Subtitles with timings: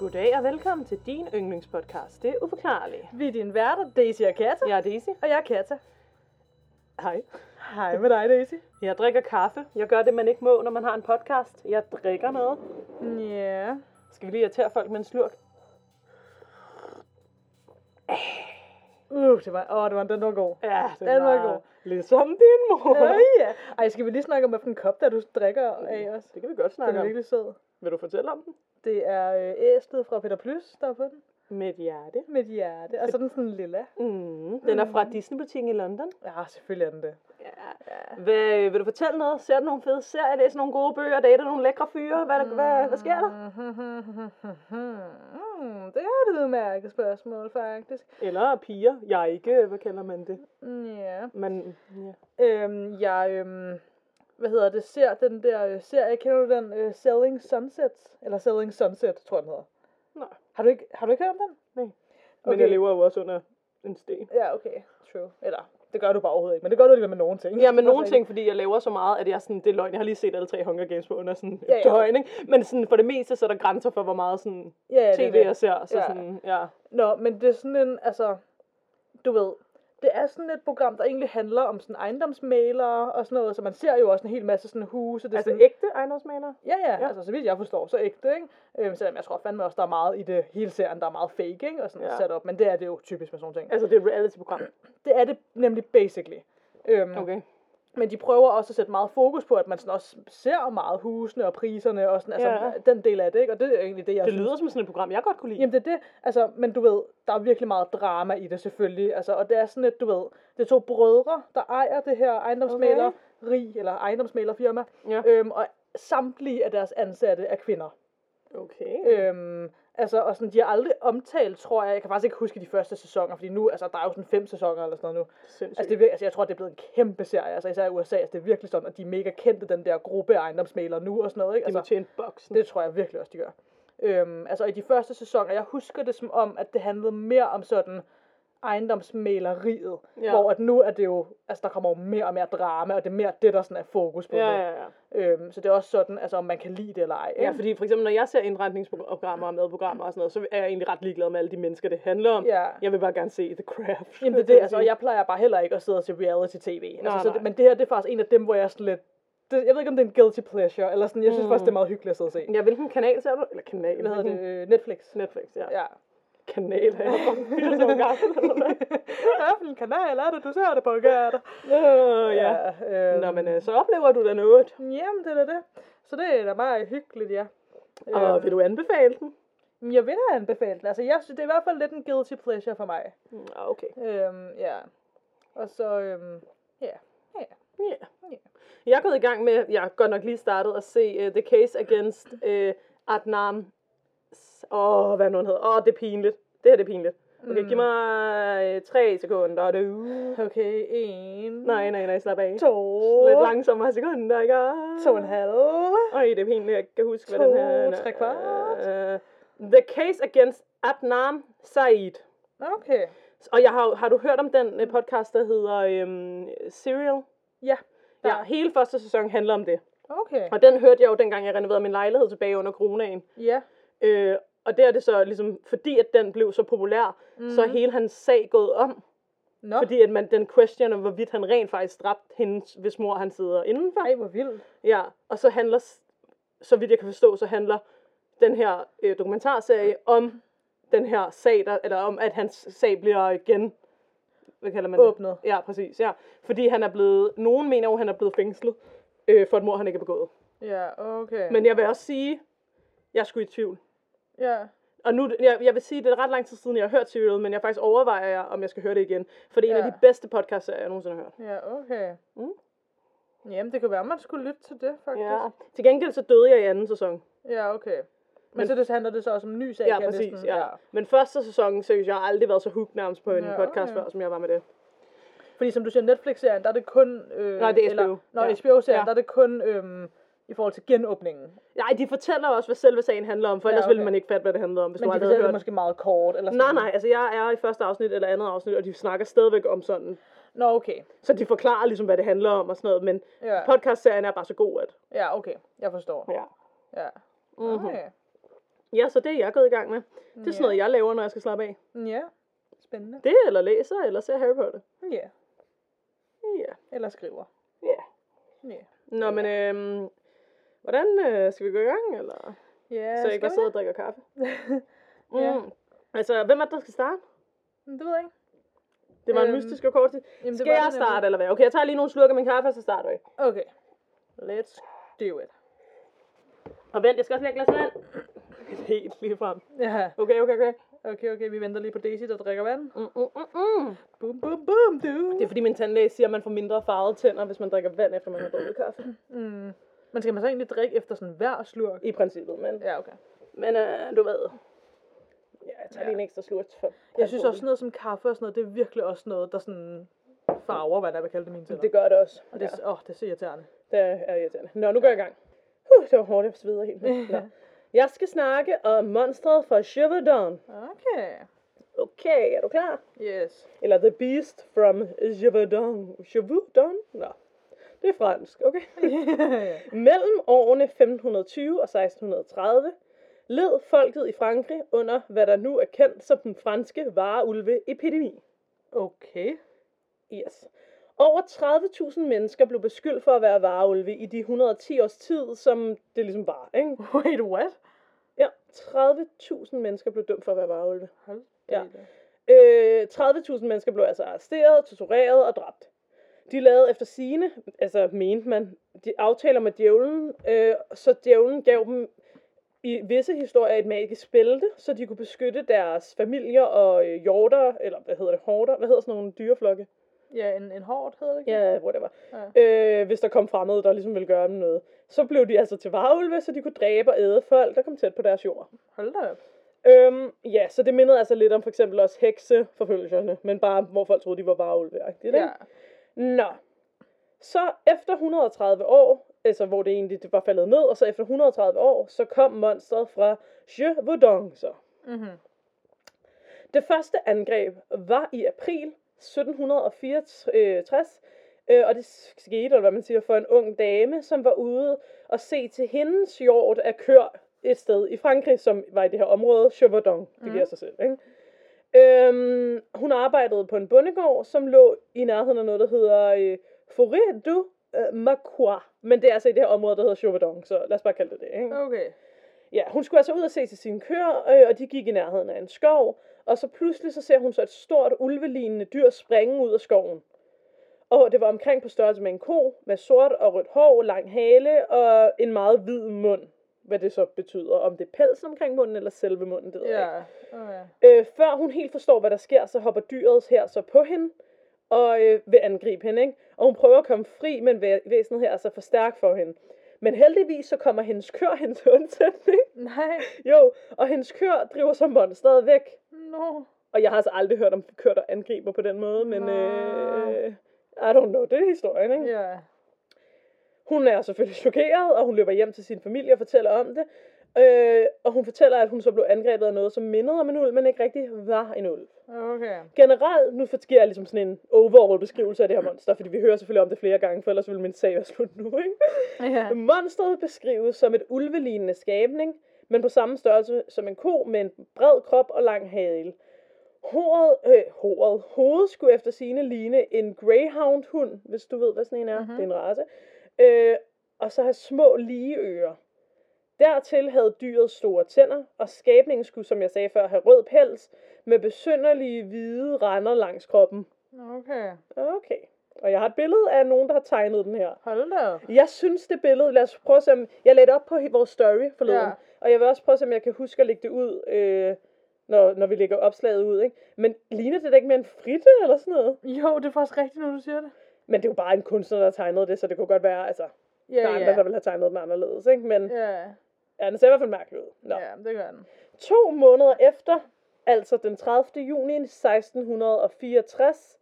[0.00, 2.22] Goddag og velkommen til din yndlingspodcast.
[2.22, 3.02] Det er uforklarligt.
[3.12, 4.68] Vi er dine værter, Daisy og Katja.
[4.68, 5.08] Jeg er Daisy.
[5.22, 5.78] Og jeg er Katja.
[7.00, 7.22] Hej.
[7.74, 8.54] Hej med dig, Daisy.
[8.82, 9.64] Jeg drikker kaffe.
[9.74, 11.64] Jeg gør det, man ikke må, når man har en podcast.
[11.68, 12.58] Jeg drikker noget.
[13.30, 13.76] Ja.
[14.12, 15.36] Skal vi lige irritere folk med en slurk?
[19.10, 20.56] Uh, det var, åh, det var, den var god.
[20.62, 21.60] Ja, det Den var god.
[21.84, 22.96] Ligesom din mor.
[22.96, 23.52] Ja, ja.
[23.78, 26.24] Ej, skal vi lige snakke om, hvilken kop, der du drikker af os?
[26.24, 27.06] Det kan vi godt Den snakke er om.
[27.06, 27.54] virkelig sød.
[27.80, 28.54] Vil du fortælle om den?
[28.84, 31.22] Det er øh, æslet fra Peter Plys, der er på den.
[31.58, 32.18] Med et hjerte.
[32.28, 33.00] Med et hjerte.
[33.02, 33.84] Og så er den sådan lilla.
[33.98, 36.12] Mm, den er fra Disney-butikken i London.
[36.24, 37.14] Ja, selvfølgelig er den det.
[37.40, 38.22] Ja.
[38.22, 39.40] Hvad, vil du fortælle noget?
[39.40, 40.36] Ser du nogle fede serier?
[40.36, 41.20] Læser nogle gode bøger?
[41.20, 42.24] Dater nogle lækre fyre?
[42.24, 43.50] Hvad, hvad, hvad sker der?
[45.60, 48.04] Mm, det er et udmærket spørgsmål, faktisk.
[48.22, 48.96] Eller piger.
[49.06, 50.38] Jeg er ikke, hvad kalder man det?
[50.60, 51.26] Mm, Ja.
[51.34, 51.76] Man,
[52.38, 52.44] ja.
[52.64, 53.78] Øhm, jeg, øhm,
[54.40, 57.92] hvad hedder det, ser den der øh, serie, kender du den, øh, Selling Sunset?
[58.22, 59.64] Eller Selling Sunset, tror jeg den hedder.
[60.14, 60.28] Nej.
[60.52, 61.56] Har du ikke, har du ikke hørt om den?
[61.74, 61.84] Nej.
[61.84, 61.92] Men
[62.54, 62.60] Okay.
[62.60, 63.40] jeg lever jo også under
[63.84, 64.28] en sten.
[64.34, 65.30] Ja, okay, true.
[65.42, 67.60] Eller, det gør du bare overhovedet ikke, men det gør du alligevel med nogen ting.
[67.60, 69.92] Ja, men nogle ting, fordi jeg laver så meget, at jeg sådan, det er løgn.
[69.92, 71.90] Jeg har lige set alle tre Hunger Games på under sådan Ja, et ja.
[71.90, 72.30] døgn, ikke?
[72.48, 75.08] Men sådan, for det meste, så er der grænser for, hvor meget sådan Ja, ja,
[75.10, 75.44] det tv det.
[75.44, 75.86] jeg ser.
[75.86, 76.06] Så Ja.
[76.06, 76.66] sådan, ja.
[76.90, 78.36] Nå, men det er sådan en, altså,
[79.24, 79.52] du ved,
[80.02, 83.62] det er sådan et program, der egentlig handler om sådan ejendomsmalere og sådan noget, så
[83.62, 85.28] man ser jo også en hel masse sådan huse.
[85.28, 86.54] Det er Altså sådan, ægte ejendomsmalere?
[86.66, 87.06] Ja, ja, Ja.
[87.08, 88.46] altså så vidt jeg forstår, så ægte, ikke?
[88.78, 91.10] Øhm, selvom jeg tror fandme også, der er meget i det hele serien, der er
[91.10, 91.82] meget fake, ikke?
[91.82, 92.12] Og sådan Ja.
[92.12, 92.18] ja.
[92.18, 93.72] sat op, men det er det jo typisk med sådan nogle ting.
[93.72, 94.60] Altså, det er et reality-program.
[95.04, 96.38] Det er det nemlig basically.
[96.88, 97.40] Øhm, Okay.
[97.94, 101.00] Men de prøver også at sætte meget fokus på, at man sådan også ser meget
[101.00, 102.92] husene og priserne og sådan, altså Ja.
[102.92, 103.52] den del af det, ikke?
[103.52, 104.44] Og det er egentlig det, jeg Det synes.
[104.46, 105.60] lyder som sådan et program, jeg godt kunne lide.
[105.60, 108.60] Jamen det er det, altså, men du ved, der er virkelig meget drama i det
[108.60, 110.24] selvfølgelig, altså, og det er sådan et, du ved,
[110.56, 113.10] det er to brødre, der ejer det her ejendomsmaleri,
[113.42, 113.72] okay.
[113.78, 115.22] eller ejendomsmalerfirma, Ja.
[115.26, 117.94] øhm, og samtlige af deres ansatte er kvinder.
[118.54, 118.96] Okay.
[119.06, 122.60] Øhm, altså, og sådan, de har aldrig omtalt, tror jeg, jeg kan faktisk ikke huske
[122.60, 125.28] de første sæsoner, fordi nu, altså, der er jo sådan fem sæsoner eller sådan noget
[125.28, 125.32] nu.
[125.46, 125.78] Sindssygt.
[125.78, 127.88] Altså, det er, altså, jeg tror, det er blevet en kæmpe serie, altså især i
[127.88, 130.40] USA, altså, det er virkelig sådan, at de er mega kendte, den der gruppe af
[130.40, 131.66] ejendomsmalere nu og sådan noget, ikke?
[131.66, 132.54] de må Altså, tjene boksen.
[132.54, 133.50] det tror jeg virkelig også, de gør.
[134.02, 137.48] Øhm, altså, i de første sæsoner, jeg husker det som om, at det handlede mere
[137.48, 138.00] om sådan
[138.62, 140.30] ejendomsmaleriet, Ja.
[140.30, 143.04] hvor at nu er det jo, altså der kommer jo mere og mere drama, og
[143.04, 144.58] det er mere det, der sådan er fokus på Ja, nu.
[144.58, 144.84] ja, ja.
[145.14, 147.32] Øhm, så det er også sådan, altså om man kan lide det eller ej.
[147.36, 147.54] Ja, ikke?
[147.54, 150.66] fordi for eksempel, når jeg ser indretningsprogrammer og madprogrammer og sådan noget, så er jeg
[150.66, 152.46] egentlig ret ligeglad med alle de mennesker, det handler om.
[152.46, 152.66] Ja.
[152.82, 154.22] Jeg vil bare gerne se The Craft.
[154.22, 156.14] Jamen det er det, altså, og jeg plejer bare heller ikke at sidde og se
[156.20, 156.82] reality-tv.
[156.98, 157.42] Altså, Nej, så nej.
[157.42, 159.00] men det her, det er faktisk en af dem, hvor jeg er sådan lidt,
[159.50, 161.48] det, jeg ved ikke, om det er en guilty pleasure, eller sådan, jeg synes Mm.
[161.50, 162.46] faktisk, det er meget hyggeligt at sidde og se.
[162.54, 163.44] Ja, hvilken kanal ser du?
[163.50, 164.00] Eller kanal?
[164.00, 164.40] Hvad hedder det?
[164.62, 165.14] Øh, Netflix.
[165.14, 165.64] Netflix, ja.
[165.70, 165.84] Ja.
[166.46, 168.74] Kanal, er jeg fucking 80 år gammel, eller hvad?
[169.38, 171.38] Hvad for en kanal er det, du ser det på, Gerda?
[171.64, 173.12] Øh, ja.
[173.12, 174.74] øhm, Nå, men øh, så oplever du da noget.
[174.78, 175.62] Jamen, det er det.
[176.04, 177.46] Så det er da meget hyggeligt, ja.
[178.06, 179.34] Og Øhm, vil du anbefale den?
[179.92, 180.86] Jeg vil da anbefale den.
[180.86, 183.12] Altså, jeg synes, det er i hvert fald lidt en guilty pleasure for mig.
[183.32, 183.86] Ja, okay.
[183.98, 184.76] Øhm, ja.
[185.54, 186.40] Og så, øhm,
[186.80, 186.86] ja.
[187.40, 187.44] Ja.
[187.78, 187.94] Ja.
[188.30, 188.36] Ja.
[188.86, 191.32] Jeg er gået i gang med, jeg har godt nok lige startet at se uh,
[191.32, 192.72] The Case Against uh,
[193.08, 193.66] Adnan.
[194.70, 195.60] Åh, oh, hvad nu han hedder.
[195.66, 196.36] Åh, oh, det er pinligt.
[196.64, 197.16] Det her det er pinligt.
[197.50, 197.68] Okay, Mm.
[197.68, 199.70] giv mig uh, tre sekunder.
[199.70, 200.06] Du.
[200.44, 201.52] Okay, en.
[201.52, 202.56] Nej, nej, nej, slap af.
[202.60, 203.26] To.
[203.28, 204.54] Lidt langsommere sekunder, ikke?
[205.04, 205.50] To og en halv.
[206.12, 207.90] Øj, det er pinligt, jeg kan huske, hvad To, den her...
[207.96, 208.36] tre kvart.
[208.78, 209.20] Uh,
[209.72, 212.12] The Case Against Adnan Said.
[212.76, 213.06] Okay.
[213.52, 217.22] Og jeg har, har du hørt om den øh, podcast, der hedder øhm, Serial?
[217.62, 217.76] Ja.
[218.24, 219.80] Ja, hele første sæson handler om det.
[220.08, 220.48] Okay.
[220.52, 223.22] Og den hørte jeg jo dengang, jeg renoverede min lejlighed tilbage under coronaen.
[223.38, 223.60] Ja.
[224.00, 224.36] Øh,
[224.70, 227.50] og der er det så ligesom, fordi at den blev så populær, mm.
[227.50, 229.02] så er hele hans sag gået om.
[229.62, 229.78] Nå.
[229.78, 233.62] Fordi at man, den questioner, hvorvidt han rent faktisk dræbte hende, hvis mor han sidder
[233.62, 234.00] indenfor.
[234.00, 234.62] Ej, hvor vildt.
[234.84, 235.78] Ja, og så handler,
[236.60, 237.78] så vidt jeg kan forstå, så handler
[238.40, 240.42] den her øh, dokumentarserie om
[240.92, 243.72] den her sag, der, eller om at hans sag bliver igen,
[244.60, 245.06] hvad kalder man det?
[245.06, 245.36] Åbnet.
[245.44, 246.12] Ja, præcis, ja.
[246.42, 248.74] Fordi han er blevet, nogen mener jo, at han er blevet fængslet
[249.28, 250.28] øh, for et mor, han ikke har begået.
[250.60, 251.52] Ja, okay.
[251.52, 252.40] Men jeg vil også sige,
[253.14, 253.78] jeg er sgu i tvivl.
[254.40, 254.58] Ja.
[255.04, 257.10] Og nu, jeg, jeg vil sige, det er ret lang tid siden, jeg har hørt
[257.10, 259.26] Serial, men jeg faktisk overvejer, jeg, om jeg skal høre det igen.
[259.50, 259.86] For det er en Ja.
[259.86, 261.32] af de bedste podcasts, jeg nogensinde har hørt.
[261.48, 262.14] Ja, okay.
[262.34, 262.50] Mm.
[263.50, 265.24] Jamen, det kunne være, man skulle lytte til det, faktisk.
[265.24, 265.38] Ja.
[265.74, 267.22] Til gengæld så døde jeg i anden sæson.
[267.48, 267.96] Ja, okay.
[267.96, 268.02] Men,
[268.52, 270.32] Men- så det handler det så også om en ny sag, Ja, præcis.
[270.32, 270.64] næsten- Ja.
[270.92, 273.92] Men første sæson, så jeg har aldrig været så hooked nærmest på en Ja, podcast
[273.92, 274.02] okay.
[274.02, 274.62] før, som jeg var med det.
[275.56, 277.22] Fordi som du siger, Netflix-serien, der er det kun...
[277.34, 278.02] Øh, Nej, det er HBO.
[278.02, 278.54] Eller, når Ja.
[278.54, 279.04] HBO-serien, Ja.
[279.04, 280.10] der er det kun øhm,
[280.50, 281.58] i forhold til genåbningen.
[281.74, 284.04] Nej, de fortæller også, hvad selve sagen handler om, for Ja, ellers ville okay.
[284.04, 285.52] man ikke fatte, hvad det handlede om, hvis Men du de aldrig havde fortæller hørt.
[285.52, 286.36] det måske meget kort.
[286.36, 286.74] Eller sådan.
[286.74, 289.66] Nej, nej, altså jeg er i første afsnit eller andet afsnit, og de snakker stadigvæk
[289.68, 290.18] om sådan.
[290.54, 291.02] Nå, okay.
[291.22, 294.30] Så de forklarer ligesom, hvad det handler om og sådan noget, men Ja, podcastserien er
[294.30, 294.96] bare så god, at...
[295.12, 295.54] ja okay.
[295.78, 296.32] Jeg forstår.
[296.32, 296.42] Ja.
[297.02, 297.08] Ja.
[297.58, 297.86] Mhm.
[297.86, 298.04] Okay.
[298.92, 300.02] Ja, så det er jeg gået i gang med.
[300.34, 301.76] Det er sådan noget, jeg laver, når jeg skal slappe af.
[302.06, 302.20] Ja,
[302.80, 303.20] spændende.
[303.24, 304.80] Det, eller læser, eller ser Harry Potter.
[305.12, 305.28] Ja,
[306.58, 306.72] Ja.
[306.92, 307.44] eller skriver.
[307.82, 307.88] Ja.
[308.68, 308.74] Ja.
[309.06, 310.08] Nå, men øhm,
[310.82, 312.52] hvordan øh, skal vi gå i gang, eller?
[312.90, 314.20] Ja, så jeg ikke bare sidder og drikker kaffe.
[315.32, 315.38] Mm.
[315.38, 315.60] Ja.
[316.14, 317.16] Altså, hvem er det, der skal starte?
[317.86, 317.92] vi?
[317.92, 318.34] Det ved jeg ikke.
[319.26, 320.20] Det var en Øhm, mystisk og kort tid.
[320.44, 320.92] Jamen, Skal jeg nemlig.
[320.92, 321.48] starte, eller hvad?
[321.48, 323.16] Okay, jeg tager lige nogle slurker af min kaffe, og så starter vi.
[323.38, 323.62] Okay.
[324.42, 324.80] Let's
[325.20, 325.50] do it.
[326.92, 327.92] Og vent, jeg skal også lægge et glas vand.
[328.92, 329.60] Helt lige frem.
[329.78, 330.72] Ja, Okay, okay, okay.
[331.04, 331.50] okay, okay.
[331.50, 332.80] Vi venter lige på Daisy, der drikker vand.
[332.82, 333.96] Mm, mm, mm, mm.
[334.20, 335.32] Boom, boom, boom, du.
[335.38, 337.90] Det er fordi min tandlæge siger, at man får mindre farvede tænder, hvis man drikker
[337.90, 339.16] vand, efter man har drukket kaffe.
[339.28, 339.70] Mm.
[340.12, 342.00] Men skal man så egentlig drikke efter sådan hver slurk?
[342.04, 343.12] I princippet, men, Ja, okay.
[343.54, 344.38] men øh, du ved.
[345.66, 346.08] Ja, jeg tager Ja.
[346.10, 346.66] lige en ekstra slurk.
[346.80, 349.28] For, Jeg synes også sådan noget som kaffe og sådan noget, det er virkelig også
[349.28, 350.08] noget, der sådan
[350.66, 351.82] farver, hvad der vil kalde det mine tænder.
[351.82, 352.42] Det gør det også.
[352.52, 353.64] og det, er, åh, det er så irriterende.
[353.90, 354.70] Det er irriterende.
[354.74, 355.34] Nå, nu går jeg i gang.
[355.98, 357.02] Uh, det var hårdt, jeg sveder helt.
[357.30, 357.38] Nå.
[357.92, 360.60] Jeg skal snakke om monstret fra Chiverdon.
[360.68, 361.34] Okay.
[361.98, 363.00] Okay, er du klar?
[363.20, 363.68] Yes.
[363.82, 365.02] Eller The Beast from
[365.34, 366.16] Chiverdon.
[366.24, 366.94] Chiverdon?
[367.12, 367.26] Nå,
[368.02, 368.80] det er fransk, okay?
[370.08, 372.92] Mellem årene 1520 og 1630
[373.48, 378.42] led folket i Frankrig under, hvad der nu er kendt som den franske vareulveepidemi.
[378.92, 379.56] okay.
[380.32, 380.68] Yes.
[381.18, 385.96] Over 30.000 mennesker blev beskyldt for at være vareulve i de 110 års tid, som
[386.16, 386.96] det ligesom var, ikke?
[387.14, 387.78] Wait, what?
[388.38, 391.08] Ja, 30.000 mennesker blev dømt for at være vareulve.
[391.24, 391.82] Hold Ja.
[392.48, 395.89] Øh, 30.000 mennesker blev altså arresteret, tortureret og dræbt.
[396.50, 401.84] De lavede efter sine, altså mente man, de aftaler med djævlen, øh, så djævlen gav
[401.86, 402.10] dem
[402.82, 407.72] i visse historier et magisk bælte, så de kunne beskytte deres familier og øh, hjorter,
[407.80, 409.86] eller hvad hedder det, horder, hvad hedder sådan nogle dyreflokke?
[410.34, 411.52] Ja, en, en hårdt hedder det ikke?
[411.52, 412.08] Ja, whatever.
[412.54, 412.62] Ja.
[413.00, 414.80] Øh, hvis der kom fremmede, der ligesom ville gøre dem noget.
[415.08, 417.96] Så blev de altså til varulve, så de kunne dræbe og æde folk, der kom
[417.96, 418.68] tæt på deres jord.
[418.96, 419.38] Hold da op.
[419.86, 424.04] Øhm, ja, så det mindede altså lidt om for eksempel også hekseforfølgelserne, men bare hvor
[424.04, 425.48] folk troede, de var varulve-agtigt, Ja.
[426.20, 426.46] Nå.
[427.40, 431.22] Så efter 130 år, altså hvor det egentlig det var faldet ned, og så efter
[431.22, 433.36] 130 år, så kom monstret fra
[433.68, 434.72] Gévaudan så.
[435.06, 435.38] Mm-hmm.
[436.74, 441.20] Det første angreb var i april 1764,
[441.68, 442.04] øh, og det
[442.38, 445.88] skete, eller hvad man siger, for en ung dame, som var ude og se til
[445.88, 450.26] hendes hjort af kør et sted i Frankrig, som var i det her område, Gévaudan,
[450.44, 451.16] det giver sig selv, ikke?
[451.96, 456.58] Øhm, hun arbejdede på en bondegård, som lå i nærheden af noget, der hedder øh,
[456.90, 457.66] Forêt du
[457.96, 458.82] øh, Macquart.
[459.02, 461.14] Men det er altså i det her område, der hedder Gévaudan, så lad os bare
[461.14, 461.78] kalde det det, ikke?
[461.78, 462.06] Okay.
[462.72, 465.10] Ja, hun skulle altså ud og se til sine køer, øh, og de gik i
[465.10, 469.10] nærheden af en skov, og så pludselig så ser hun så et stort ulvelignende dyr
[469.10, 470.22] springe ud af skoven.
[471.10, 474.32] Og det var omkring på størrelse med en ko, med sort og rødt hår, lang
[474.32, 476.42] hale og en meget hvid mund.
[476.82, 479.88] Hvad det så betyder, om det er pelsen omkring munden eller selve munden, det ved
[479.88, 480.22] jeg
[480.52, 480.56] ikke.
[480.66, 480.80] Ja.
[481.02, 481.18] Okay.
[481.20, 484.30] Øh, før hun helt forstår, hvad der sker, så hopper dyret her så på hende,
[484.90, 486.34] og øh, vil angribe hende, ikke?
[486.56, 489.34] Og hun prøver at komme fri, men væ- væsenet her er så for stærk for
[489.34, 489.54] hende.
[490.00, 492.60] Men heldigvis så kommer hendes kør hen til undsætning.
[492.74, 493.20] Nej.
[493.46, 495.82] Jo, og hendes kør driver så monsteret væk.
[496.10, 496.60] No.
[496.92, 500.32] Og jeg har altså aldrig hørt om kør, der angriber på den måde, men Nej.
[500.32, 500.52] øh,
[500.96, 502.24] I don't know, det er historien, ikke?
[502.40, 502.58] Ja.
[503.90, 507.04] Hun er selvfølgelig chokeret, og hun løber hjem til sin familie og fortæller om det.
[507.58, 510.56] Øh, og hun fortæller, at hun så blev angrebet af noget, som mindede om en
[510.56, 512.06] ulv, men ikke rigtig var en ulv.
[512.28, 512.78] Okay.
[512.96, 516.40] Generelt, nu giver jeg ligesom sådan en overall beskrivelse af det her monster, fordi vi
[516.40, 519.54] hører selvfølgelig om det flere gange, for ellers ville min sag være slut nu, ikke?
[519.58, 519.72] Ja.
[519.74, 522.54] Monstret beskrives som et ulvelignende skabning,
[522.88, 526.32] men på samme størrelse som en ko med en bred krop og lang hale.
[527.04, 532.04] Håret, øh, håret, hovedet skulle efter sine ligne en greyhound hund, hvis du ved, hvad
[532.04, 532.40] sådan en er.
[532.40, 532.48] Mhm.
[532.48, 532.56] Mm-hmm.
[532.56, 533.02] Det er en race.
[533.58, 533.96] Øh,
[534.38, 535.94] og så have små lige ører.
[536.78, 541.10] Dertil havde dyret store tænder, og skabningen skulle, som jeg sagde før, have rød pels
[541.44, 544.06] med besynderlige hvide render langs kroppen.
[544.40, 544.92] Okay.
[545.16, 545.58] Okay.
[546.02, 547.90] Og jeg har et billede af nogen, der har tegnet den her.
[548.02, 548.72] Hold da.
[548.72, 551.18] Jeg synes, det billede, lad os prøve at se, om, jeg lagde det op på
[551.30, 552.30] vores story forleden, ja.
[552.60, 554.42] og jeg vil også prøve at se, om jeg kan huske at lægge det ud,
[554.46, 554.96] øh,
[555.48, 556.96] når, når vi lægger opslaget ud, ikke?
[557.16, 559.36] Men ligner det da ikke mere en fritte eller sådan noget?
[559.44, 560.90] Jo, det er faktisk rigtigt, når du siger det.
[561.30, 563.46] Men det er jo bare en kunstner, der tegnet det, så det kunne godt være,
[563.46, 563.68] altså,
[564.08, 565.86] Ja, der er andre, der ville have tegnet den anderledes, ikke?
[565.86, 566.44] Men ja.
[567.00, 567.10] Ja.
[567.10, 567.86] den ser i hvert fald mærkelig ud.
[568.02, 568.14] Nå.
[568.14, 568.86] Ja, det gør den.
[569.18, 570.38] To måneder efter,
[570.86, 571.84] altså den 30.
[571.84, 574.18] juni 1664,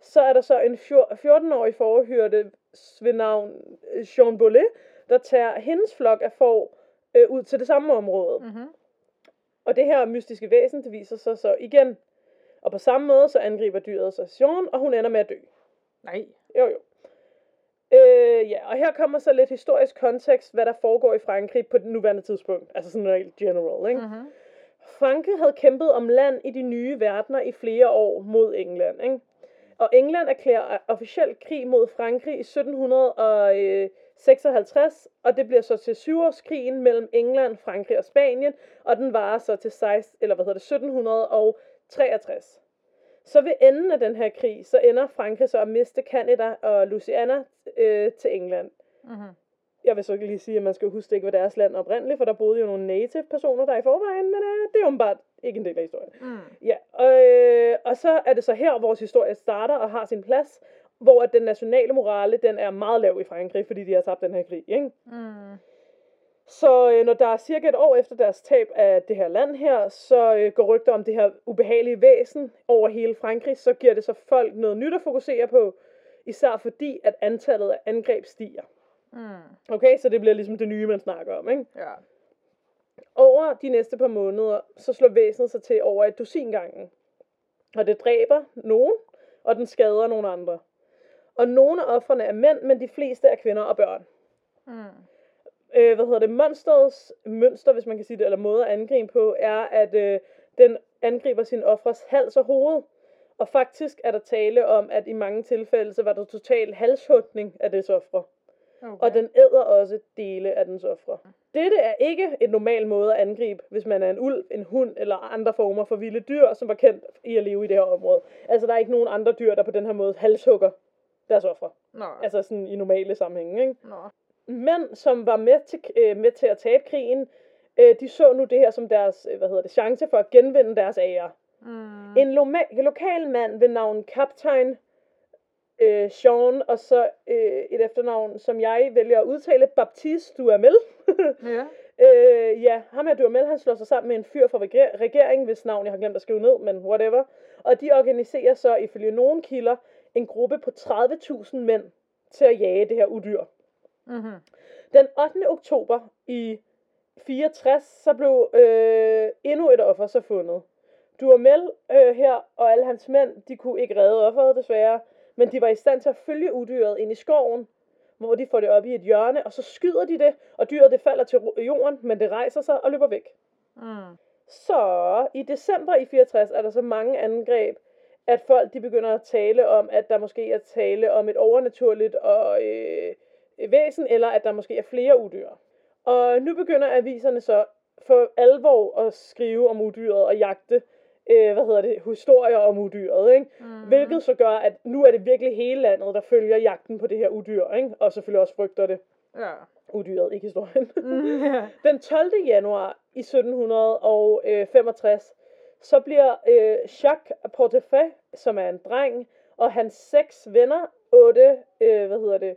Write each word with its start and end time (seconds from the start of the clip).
så 0.00 0.20
er 0.20 0.32
der 0.32 0.40
så 0.40 0.60
en 0.60 0.78
fjor- 0.78 1.14
14-årig 1.14 1.74
forhørte 1.74 2.50
ved 3.00 3.12
navn 3.12 3.78
øh, 3.92 4.06
Jean 4.18 4.38
Bollet, 4.38 4.66
der 5.08 5.18
tager 5.18 5.58
hendes 5.58 5.94
flok 5.94 6.22
af 6.22 6.32
får 6.32 6.78
øh, 7.14 7.30
ud 7.30 7.42
til 7.42 7.58
det 7.58 7.66
samme 7.66 7.92
område. 7.92 8.38
Mm. 8.38 8.44
Mhm. 8.46 8.68
Og 9.64 9.76
det 9.76 9.84
her 9.84 10.04
mystiske 10.04 10.50
væsen, 10.50 10.84
det 10.84 10.92
viser 10.92 11.16
sig 11.16 11.38
så 11.38 11.56
igen. 11.60 11.96
Og 12.62 12.70
på 12.70 12.78
samme 12.78 13.06
måde, 13.06 13.28
så 13.28 13.38
angriber 13.38 13.78
dyret 13.78 14.14
så 14.14 14.36
Jean, 14.40 14.68
og 14.72 14.78
hun 14.78 14.94
ender 14.94 15.10
med 15.10 15.20
at 15.20 15.28
dø. 15.28 15.34
Nej. 16.02 16.26
Jo, 16.58 16.66
jo. 16.66 16.78
Øh, 17.92 18.50
ja, 18.50 18.70
og 18.70 18.76
her 18.76 18.92
kommer 18.92 19.18
så 19.18 19.32
lidt 19.32 19.48
historisk 19.48 20.00
kontekst, 20.00 20.54
hvad 20.54 20.66
der 20.66 20.72
foregår 20.80 21.14
i 21.14 21.18
Frankrig 21.18 21.66
på 21.66 21.78
det 21.78 21.86
nuværende 21.86 22.22
tidspunkt. 22.22 22.70
Altså 22.74 22.90
sådan 22.90 23.04
noget 23.04 23.36
general, 23.36 23.90
ikke? 23.90 24.00
Mhm. 24.00 24.32
Frankrig 24.98 25.38
havde 25.38 25.52
kæmpet 25.52 25.92
om 25.92 26.08
land 26.08 26.40
i 26.44 26.50
de 26.50 26.62
nye 26.62 27.00
verdener 27.00 27.40
i 27.40 27.52
flere 27.52 27.90
år 27.90 28.20
mod 28.20 28.54
England, 28.54 29.02
ikke? 29.02 29.20
Og 29.78 29.88
England 29.92 30.28
erklærer 30.28 30.78
officielt 30.88 31.40
krig 31.40 31.66
mod 31.66 31.86
Frankrig 31.86 32.36
i 32.36 32.40
1756, 32.40 35.08
og 35.22 35.36
det 35.36 35.46
bliver 35.46 35.62
så 35.62 35.76
til 35.76 35.96
syvårskrigen 35.96 36.82
mellem 36.82 37.08
England, 37.12 37.56
Frankrig 37.56 37.98
og 37.98 38.04
Spanien, 38.04 38.54
og 38.84 38.96
den 38.96 39.12
varer 39.12 39.38
så 39.38 39.56
til 39.56 39.70
16, 39.70 40.18
eller 40.20 40.34
hvad 40.34 40.44
hedder 40.44 40.58
det, 40.58 40.72
1763. 40.72 42.60
Så 43.24 43.40
ved 43.40 43.52
enden 43.60 43.90
af 43.90 43.98
den 43.98 44.16
her 44.16 44.28
krig, 44.28 44.66
så 44.66 44.80
ender 44.84 45.06
Frankrig 45.06 45.48
så 45.48 45.58
at 45.58 45.68
miste 45.68 46.02
Canada 46.10 46.54
og 46.62 46.86
Louisiana 46.86 47.44
øh, 47.76 48.12
til 48.12 48.34
England. 48.36 48.70
Mhm. 49.04 49.28
Jeg 49.84 49.96
vil 49.96 50.04
så 50.04 50.12
ikke 50.12 50.26
lige 50.26 50.38
sige, 50.38 50.56
at 50.56 50.62
man 50.62 50.74
skal 50.74 50.90
huske, 50.90 51.10
det 51.10 51.16
ikke 51.16 51.24
var 51.24 51.30
deres 51.30 51.56
land 51.56 51.76
oprindeligt, 51.76 52.18
for 52.18 52.24
der 52.24 52.32
boede 52.32 52.60
jo 52.60 52.66
nogle 52.66 52.86
native 52.86 53.22
personer 53.22 53.64
der 53.66 53.76
i 53.76 53.82
forvejen, 53.82 54.24
men 54.24 54.42
øh, 54.42 54.68
det 54.72 54.80
er 54.82 54.90
jo 54.90 54.98
bare 54.98 55.16
ikke 55.42 55.58
en 55.58 55.64
del 55.64 55.78
af 55.78 55.82
historien. 55.82 56.10
Mm. 56.20 56.38
Ja, 56.62 56.76
og, 56.92 57.24
øh, 57.24 57.78
og 57.84 57.96
så 57.96 58.20
er 58.26 58.32
det 58.32 58.44
så 58.44 58.54
her, 58.54 58.78
vores 58.78 59.00
historie 59.00 59.34
starter 59.34 59.74
og 59.74 59.90
har 59.90 60.04
sin 60.04 60.22
plads, 60.22 60.60
hvor 60.98 61.22
at 61.22 61.32
den 61.32 61.42
nationale 61.42 61.92
morale, 61.92 62.36
den 62.36 62.58
er 62.58 62.70
meget 62.70 63.00
lav 63.00 63.20
i 63.20 63.24
Frankrig, 63.24 63.66
fordi 63.66 63.84
de 63.84 63.92
har 63.92 64.00
tabt 64.00 64.20
den 64.20 64.34
her 64.34 64.42
krig, 64.42 64.64
ikke? 64.68 64.90
Mm. 65.06 65.58
Så 66.60 66.90
øh, 66.90 67.06
når 67.06 67.14
der 67.14 67.26
er 67.26 67.36
cirka 67.36 67.68
et 67.68 67.74
år 67.74 67.96
efter 67.96 68.16
deres 68.16 68.40
tab 68.40 68.70
af 68.74 69.02
det 69.02 69.16
her 69.16 69.28
land 69.28 69.56
her, 69.56 69.88
så 69.88 70.34
øh, 70.34 70.52
går 70.52 70.64
rygter 70.64 70.92
om 70.92 71.04
det 71.04 71.14
her 71.14 71.30
ubehagelige 71.46 72.00
væsen 72.00 72.52
over 72.68 72.88
hele 72.88 73.14
Frankrig, 73.14 73.58
så 73.58 73.72
giver 73.72 73.94
det 73.94 74.04
så 74.04 74.12
folk 74.12 74.54
noget 74.54 74.76
nyt 74.76 74.94
at 74.94 75.02
fokusere 75.02 75.48
på, 75.48 75.74
især 76.26 76.56
fordi, 76.56 77.00
at 77.04 77.14
antallet 77.20 77.70
af 77.70 77.80
angreb 77.86 78.24
stiger. 78.24 78.62
Mm. 79.12 79.74
Okay, 79.74 79.98
så 79.98 80.08
det 80.08 80.20
bliver 80.20 80.34
ligesom 80.34 80.58
det 80.58 80.68
nye, 80.68 80.86
man 80.86 81.00
snakker 81.00 81.34
om, 81.34 81.48
ikke? 81.48 81.66
Ja. 81.76 81.92
Over 83.14 83.54
de 83.54 83.68
næste 83.68 83.96
par 83.96 84.06
måneder, 84.06 84.60
så 84.76 84.92
slår 84.92 85.08
væsenet 85.08 85.50
sig 85.50 85.62
til 85.62 85.82
over 85.82 86.04
et 86.04 86.18
dusin 86.18 86.50
gangen. 86.50 86.90
Og 87.76 87.86
det 87.86 88.00
dræber 88.00 88.44
nogen, 88.54 88.94
og 89.44 89.56
den 89.56 89.66
skader 89.66 90.06
nogle 90.06 90.28
andre. 90.28 90.58
Og 91.34 91.48
nogle 91.48 91.82
af 91.82 91.96
offrene 91.96 92.24
er 92.24 92.32
mænd, 92.32 92.62
men 92.62 92.80
de 92.80 92.88
fleste 92.88 93.28
er 93.28 93.36
kvinder 93.36 93.62
og 93.62 93.76
børn. 93.76 94.06
Mm. 94.66 95.11
Øh, 95.76 95.94
hvad 95.94 96.04
hedder 96.04 96.18
det, 96.18 96.30
monsterets 96.30 97.12
mønster, 97.24 97.72
hvis 97.72 97.86
man 97.86 97.96
kan 97.96 98.04
sige 98.04 98.16
det, 98.16 98.24
eller 98.24 98.36
måde 98.36 98.66
at 98.66 98.72
angribe 98.72 99.12
på, 99.12 99.36
er, 99.38 99.60
at 99.60 99.94
øh, 99.94 100.20
den 100.58 100.78
angriber 101.02 101.42
sin 101.42 101.64
offres 101.64 102.04
hals 102.08 102.36
og 102.36 102.44
hoved. 102.44 102.82
Og 103.38 103.48
faktisk 103.48 104.00
er 104.04 104.10
der 104.10 104.18
tale 104.18 104.66
om, 104.66 104.90
at 104.90 105.06
i 105.06 105.12
mange 105.12 105.42
tilfælde, 105.42 105.92
så 105.92 106.02
var 106.02 106.12
der 106.12 106.24
total 106.24 106.74
halshugning 106.74 107.56
af 107.60 107.70
dets 107.70 107.90
ofre. 107.90 108.22
Okay. 108.82 108.96
Og 109.00 109.14
den 109.14 109.28
æder 109.36 109.60
også 109.60 109.98
dele 110.16 110.52
af 110.52 110.64
dens 110.64 110.84
ofre. 110.84 111.18
Dette 111.54 111.76
er 111.76 111.94
ikke 111.94 112.36
en 112.40 112.50
normal 112.50 112.86
måde 112.86 113.14
at 113.14 113.20
angribe, 113.20 113.62
hvis 113.68 113.86
man 113.86 114.02
er 114.02 114.10
en 114.10 114.18
ulv, 114.18 114.44
en 114.50 114.64
hund 114.64 114.94
eller 114.96 115.16
andre 115.16 115.52
former 115.52 115.84
for 115.84 115.96
vilde 115.96 116.20
dyr, 116.20 116.54
som 116.54 116.68
var 116.68 116.74
kendt 116.74 117.04
i 117.24 117.36
at 117.36 117.44
leve 117.44 117.64
i 117.64 117.68
det 117.68 117.76
her 117.76 117.82
område. 117.82 118.20
Altså, 118.48 118.66
der 118.66 118.74
er 118.74 118.78
ikke 118.78 118.90
nogen 118.90 119.08
andre 119.08 119.32
dyr, 119.32 119.54
der 119.54 119.62
på 119.62 119.70
den 119.70 119.86
her 119.86 119.92
måde 119.92 120.14
halshugger 120.18 120.70
deres 121.28 121.44
ofre. 121.44 121.70
Nå. 121.92 122.04
Altså 122.22 122.42
sådan 122.42 122.66
i 122.66 122.76
normale 122.76 123.14
sammenhænge, 123.14 123.60
ikke? 123.60 123.76
Nå. 123.82 123.96
Mænd, 124.46 124.94
som 124.94 125.26
var 125.26 125.36
med 125.36 125.60
til, 125.66 125.80
øh, 125.96 126.16
med 126.16 126.32
til 126.32 126.46
at 126.46 126.58
tabe 126.58 126.84
krigen, 126.90 127.28
øh, 127.76 127.94
de 128.00 128.08
så 128.08 128.32
nu 128.32 128.44
det 128.44 128.58
her 128.58 128.70
som 128.70 128.88
deres, 128.88 129.26
øh, 129.30 129.38
hvad 129.38 129.48
hedder 129.48 129.62
det, 129.62 129.70
chance 129.70 130.08
for 130.08 130.16
at 130.16 130.30
genvinde 130.30 130.76
deres 130.76 130.98
ære. 130.98 131.30
Mm. 131.60 132.16
En 132.16 132.38
loma- 132.38 132.82
lokal 132.82 133.28
mand 133.28 133.58
ved 133.58 133.68
navn 133.68 134.04
Kaptajn 134.04 134.78
øh, 135.78 136.10
Sean, 136.10 136.62
og 136.68 136.78
så 136.78 137.08
øh, 137.26 137.62
et 137.70 137.84
efternavn, 137.84 138.38
som 138.38 138.60
jeg 138.60 138.90
vælger 138.94 139.20
at 139.20 139.24
udtale, 139.24 139.66
Baptiste 139.66 140.42
Duhamel. 140.42 140.76
Ja. 141.44 141.64
øh, 141.98 142.62
ja, 142.62 142.82
ham 142.90 143.06
her 143.06 143.14
Duhamel, 143.14 143.46
han 143.46 143.58
slår 143.58 143.74
sig 143.74 143.86
sammen 143.86 144.08
med 144.08 144.16
en 144.16 144.24
fyr 144.24 144.46
fra 144.48 144.58
reger- 144.58 144.96
regeringen, 145.00 145.44
hvis 145.44 145.64
navn 145.64 145.84
jeg 145.86 145.92
har 145.92 145.98
glemt 145.98 146.16
at 146.16 146.22
skrive 146.22 146.40
ned, 146.40 146.58
men 146.58 146.76
whatever. 146.78 147.24
Og 147.62 147.80
de 147.80 147.92
organiserer 147.92 148.54
så, 148.54 148.76
ifølge 148.76 149.10
nogle 149.10 149.42
kilder, 149.42 149.76
en 150.14 150.26
gruppe 150.26 150.58
på 150.58 150.70
30.000 150.78 151.56
mænd 151.56 151.84
til 152.30 152.44
at 152.44 152.60
jage 152.60 152.84
det 152.88 152.96
her 152.96 153.06
udyr. 153.06 153.44
Mhm. 154.04 154.34
Den 154.92 155.06
8. 155.18 155.50
oktober 155.50 156.00
i 156.26 156.58
64, 157.26 157.84
så 157.84 158.14
blev 158.14 158.50
øh, 158.54 159.28
endnu 159.44 159.70
et 159.70 159.80
offer 159.80 160.06
så 160.06 160.20
fundet. 160.20 160.62
Duhamel 161.20 161.70
øh, 161.90 162.16
her 162.16 162.40
og 162.56 162.72
alle 162.72 162.84
hans 162.84 163.08
mænd, 163.08 163.42
de 163.48 163.56
kunne 163.56 163.82
ikke 163.82 164.00
redde 164.00 164.26
offeret 164.26 164.56
desværre, 164.56 165.00
men 165.36 165.52
de 165.52 165.60
var 165.60 165.68
i 165.68 165.74
stand 165.74 166.00
til 166.00 166.08
at 166.08 166.16
følge 166.16 166.52
udyret 166.52 166.98
ind 166.98 167.12
i 167.12 167.14
skoven, 167.14 167.68
hvor 168.18 168.34
de 168.34 168.46
får 168.50 168.60
det 168.60 168.70
op 168.70 168.86
i 168.86 168.94
et 168.94 169.00
hjørne, 169.00 169.46
og 169.46 169.52
så 169.52 169.62
skyder 169.62 170.04
de 170.04 170.18
det, 170.18 170.34
og 170.56 170.70
dyret 170.70 170.92
det 170.92 171.00
falder 171.00 171.24
til 171.24 171.40
jorden, 171.58 171.98
men 172.02 172.20
det 172.20 172.30
rejser 172.30 172.60
sig 172.60 172.84
og 172.84 172.90
løber 172.90 173.06
væk. 173.06 173.28
Mm. 173.76 174.16
Så 174.48 175.26
i 175.34 175.42
december 175.42 175.94
i 175.94 176.04
64 176.04 176.50
er 176.50 176.62
der 176.62 176.70
så 176.70 176.82
mange 176.82 177.18
angreb, 177.18 177.76
at 178.26 178.40
folk 178.46 178.72
de 178.72 178.80
begynder 178.80 179.14
at 179.14 179.22
tale 179.22 179.68
om, 179.68 179.88
at 179.92 180.08
der 180.08 180.18
måske 180.18 180.52
er 180.52 180.58
tale 180.58 181.12
om 181.12 181.28
et 181.28 181.36
overnaturligt 181.36 182.14
og, 182.14 182.64
øh, 182.64 183.14
væsen, 183.70 184.06
eller 184.10 184.28
at 184.28 184.44
der 184.44 184.52
måske 184.52 184.78
er 184.78 184.82
flere 184.82 185.20
udyr. 185.20 185.48
Og 186.04 186.42
nu 186.42 186.54
begynder 186.54 186.96
aviserne 186.96 187.40
så 187.40 187.64
for 188.06 188.30
alvor 188.36 188.98
at 189.00 189.14
skrive 189.14 189.68
om 189.68 189.80
udyret 189.80 190.24
og 190.24 190.36
jagte, 190.36 190.82
øh, 191.30 191.52
hvad 191.52 191.66
hedder 191.66 191.80
det, 191.80 192.02
historier 192.04 192.56
om 192.58 192.78
udyret, 192.78 193.34
ikke? 193.34 193.46
Mm. 193.60 193.66
Hvilket 193.88 194.22
så 194.22 194.34
gør, 194.34 194.48
at 194.48 194.72
nu 194.84 195.04
er 195.04 195.10
det 195.10 195.26
virkelig 195.26 195.56
hele 195.56 195.80
landet, 195.80 196.14
der 196.14 196.20
følger 196.20 196.56
jagten 196.56 196.98
på 196.98 197.06
det 197.06 197.18
her 197.18 197.28
udyr, 197.28 197.70
ikke? 197.74 197.94
Og 197.98 198.12
selvfølgelig 198.12 198.40
også 198.40 198.54
frygter 198.54 198.86
det 198.86 198.98
Ja. 199.38 199.50
udyret, 199.92 200.32
ikke 200.32 200.46
historien. 200.46 200.90
Mm, 200.96 201.44
ja. 201.54 201.66
Den 201.90 201.98
12. 201.98 202.30
januar 202.46 202.98
i 203.14 203.22
1765, 203.22 205.32
så 205.80 206.00
bliver 206.00 206.34
øh, 206.48 206.78
Jacques 207.04 207.32
Portefeuille, 207.52 208.12
som 208.34 208.58
er 208.58 208.68
en 208.68 208.80
dreng, 208.84 209.28
og 209.56 209.72
hans 209.72 209.94
seks 209.94 210.48
venner, 210.52 210.86
otte, 211.12 211.58
øh, 211.80 212.06
hvad 212.06 212.18
hedder 212.20 212.38
det, 212.38 212.56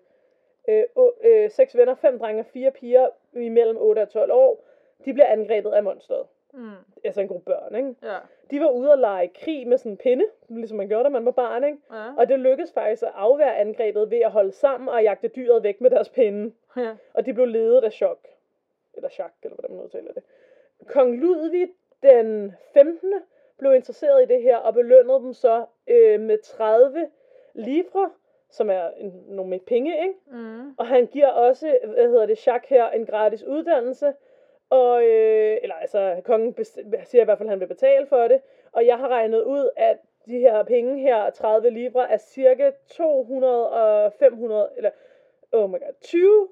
øh, 0.68 0.84
øh, 1.22 1.52
seks 1.52 1.78
venner, 1.78 1.96
fem 1.96 2.20
drenge 2.20 2.42
og 2.42 2.46
fire 2.46 2.72
piger 2.72 3.10
imellem 3.34 3.78
8 3.78 4.00
og 4.00 4.10
12 4.10 4.32
år, 4.32 4.64
de 5.06 5.14
bliver 5.14 5.28
angrebet 5.28 5.72
af 5.72 5.84
monsteret. 5.84 6.26
Mm. 6.54 6.72
Altså 7.04 7.22
en 7.22 7.28
gruppe 7.28 7.46
børn, 7.46 7.76
ikke? 7.76 7.96
Ja. 8.04 8.18
De 8.52 8.60
var 8.60 8.70
ude 8.70 8.94
at 8.94 9.00
lege 9.00 9.28
krig 9.28 9.68
med 9.68 9.78
sådan 9.78 9.92
en 9.92 9.98
pinde, 9.98 10.26
ligesom 10.50 10.78
man 10.78 10.88
gjorde, 10.88 11.04
da 11.04 11.10
man 11.10 11.26
var 11.26 11.32
barn, 11.32 11.64
ikke? 11.64 11.78
Ja. 11.92 12.14
Og 12.18 12.30
det 12.30 12.40
lykkedes 12.40 12.74
faktisk 12.74 13.04
at 13.04 13.12
afvære 13.16 13.58
angrebet 13.58 14.12
ved 14.12 14.20
at 14.20 14.32
holde 14.32 14.52
sammen 14.52 14.90
og 14.90 15.04
jagte 15.04 15.28
dyret 15.28 15.64
væk 15.64 15.82
med 15.82 15.90
deres 15.90 16.10
pinde. 16.10 16.54
Ja. 16.78 16.96
Og 17.14 17.26
de 17.26 17.34
blev 17.34 17.46
ledet 17.46 17.84
af 17.84 17.92
Chok. 17.92 18.28
Eller 18.94 19.10
Jacques, 19.18 19.44
eller 19.44 19.56
hvordan 19.56 19.76
man 19.76 19.86
udtaler 19.86 20.14
det. 20.14 20.24
Kong 20.88 21.16
Ludvig 21.16 21.70
den 22.04 22.56
15. 22.74 23.14
blev 23.58 23.74
interesseret 23.74 24.24
i 24.24 24.34
det 24.34 24.42
her, 24.42 24.58
og 24.58 24.74
belønnede 24.74 25.20
dem 25.20 25.34
så 25.34 25.66
øh, 25.88 26.20
med 26.20 26.38
30 26.38 27.10
livre, 27.54 28.12
som 28.58 28.70
er 28.70 28.90
en, 28.98 29.24
nogle 29.28 29.60
penge, 29.60 30.02
ikke? 30.02 30.14
Mm. 30.28 30.76
Og 30.78 30.88
han 30.88 31.06
giver 31.06 31.28
også, 31.28 31.78
hvad 31.84 32.08
hedder 32.08 32.26
det, 32.26 32.48
Jacques 32.48 32.70
her, 32.70 32.90
en 32.90 33.06
gratis 33.06 33.44
uddannelse. 33.44 34.14
Og, 34.70 35.04
øh, 35.04 35.58
eller 35.62 35.76
altså, 35.76 36.22
kongen 36.24 36.54
best- 36.60 37.04
siger 37.06 37.22
i 37.22 37.26
hvert 37.26 37.38
fald, 37.38 37.48
at 37.50 37.52
han 37.52 37.60
vil 37.60 37.68
betale 37.68 38.06
for 38.08 38.28
det. 38.28 38.42
Og 38.72 38.86
jeg 38.86 38.98
har 38.98 39.08
regnet 39.08 39.42
ud, 39.44 39.70
at 39.76 39.98
de 40.26 40.40
her 40.40 40.64
penge 40.64 41.00
her, 41.00 41.30
30 41.30 41.70
livre, 41.70 42.12
er 42.12 42.18
cirka 42.18 42.72
200 42.88 43.70
og 43.72 44.14
500, 44.14 44.70
eller, 44.78 44.90
oh 45.52 45.70
my 45.70 45.74
god, 45.80 45.94
20, 46.02 46.48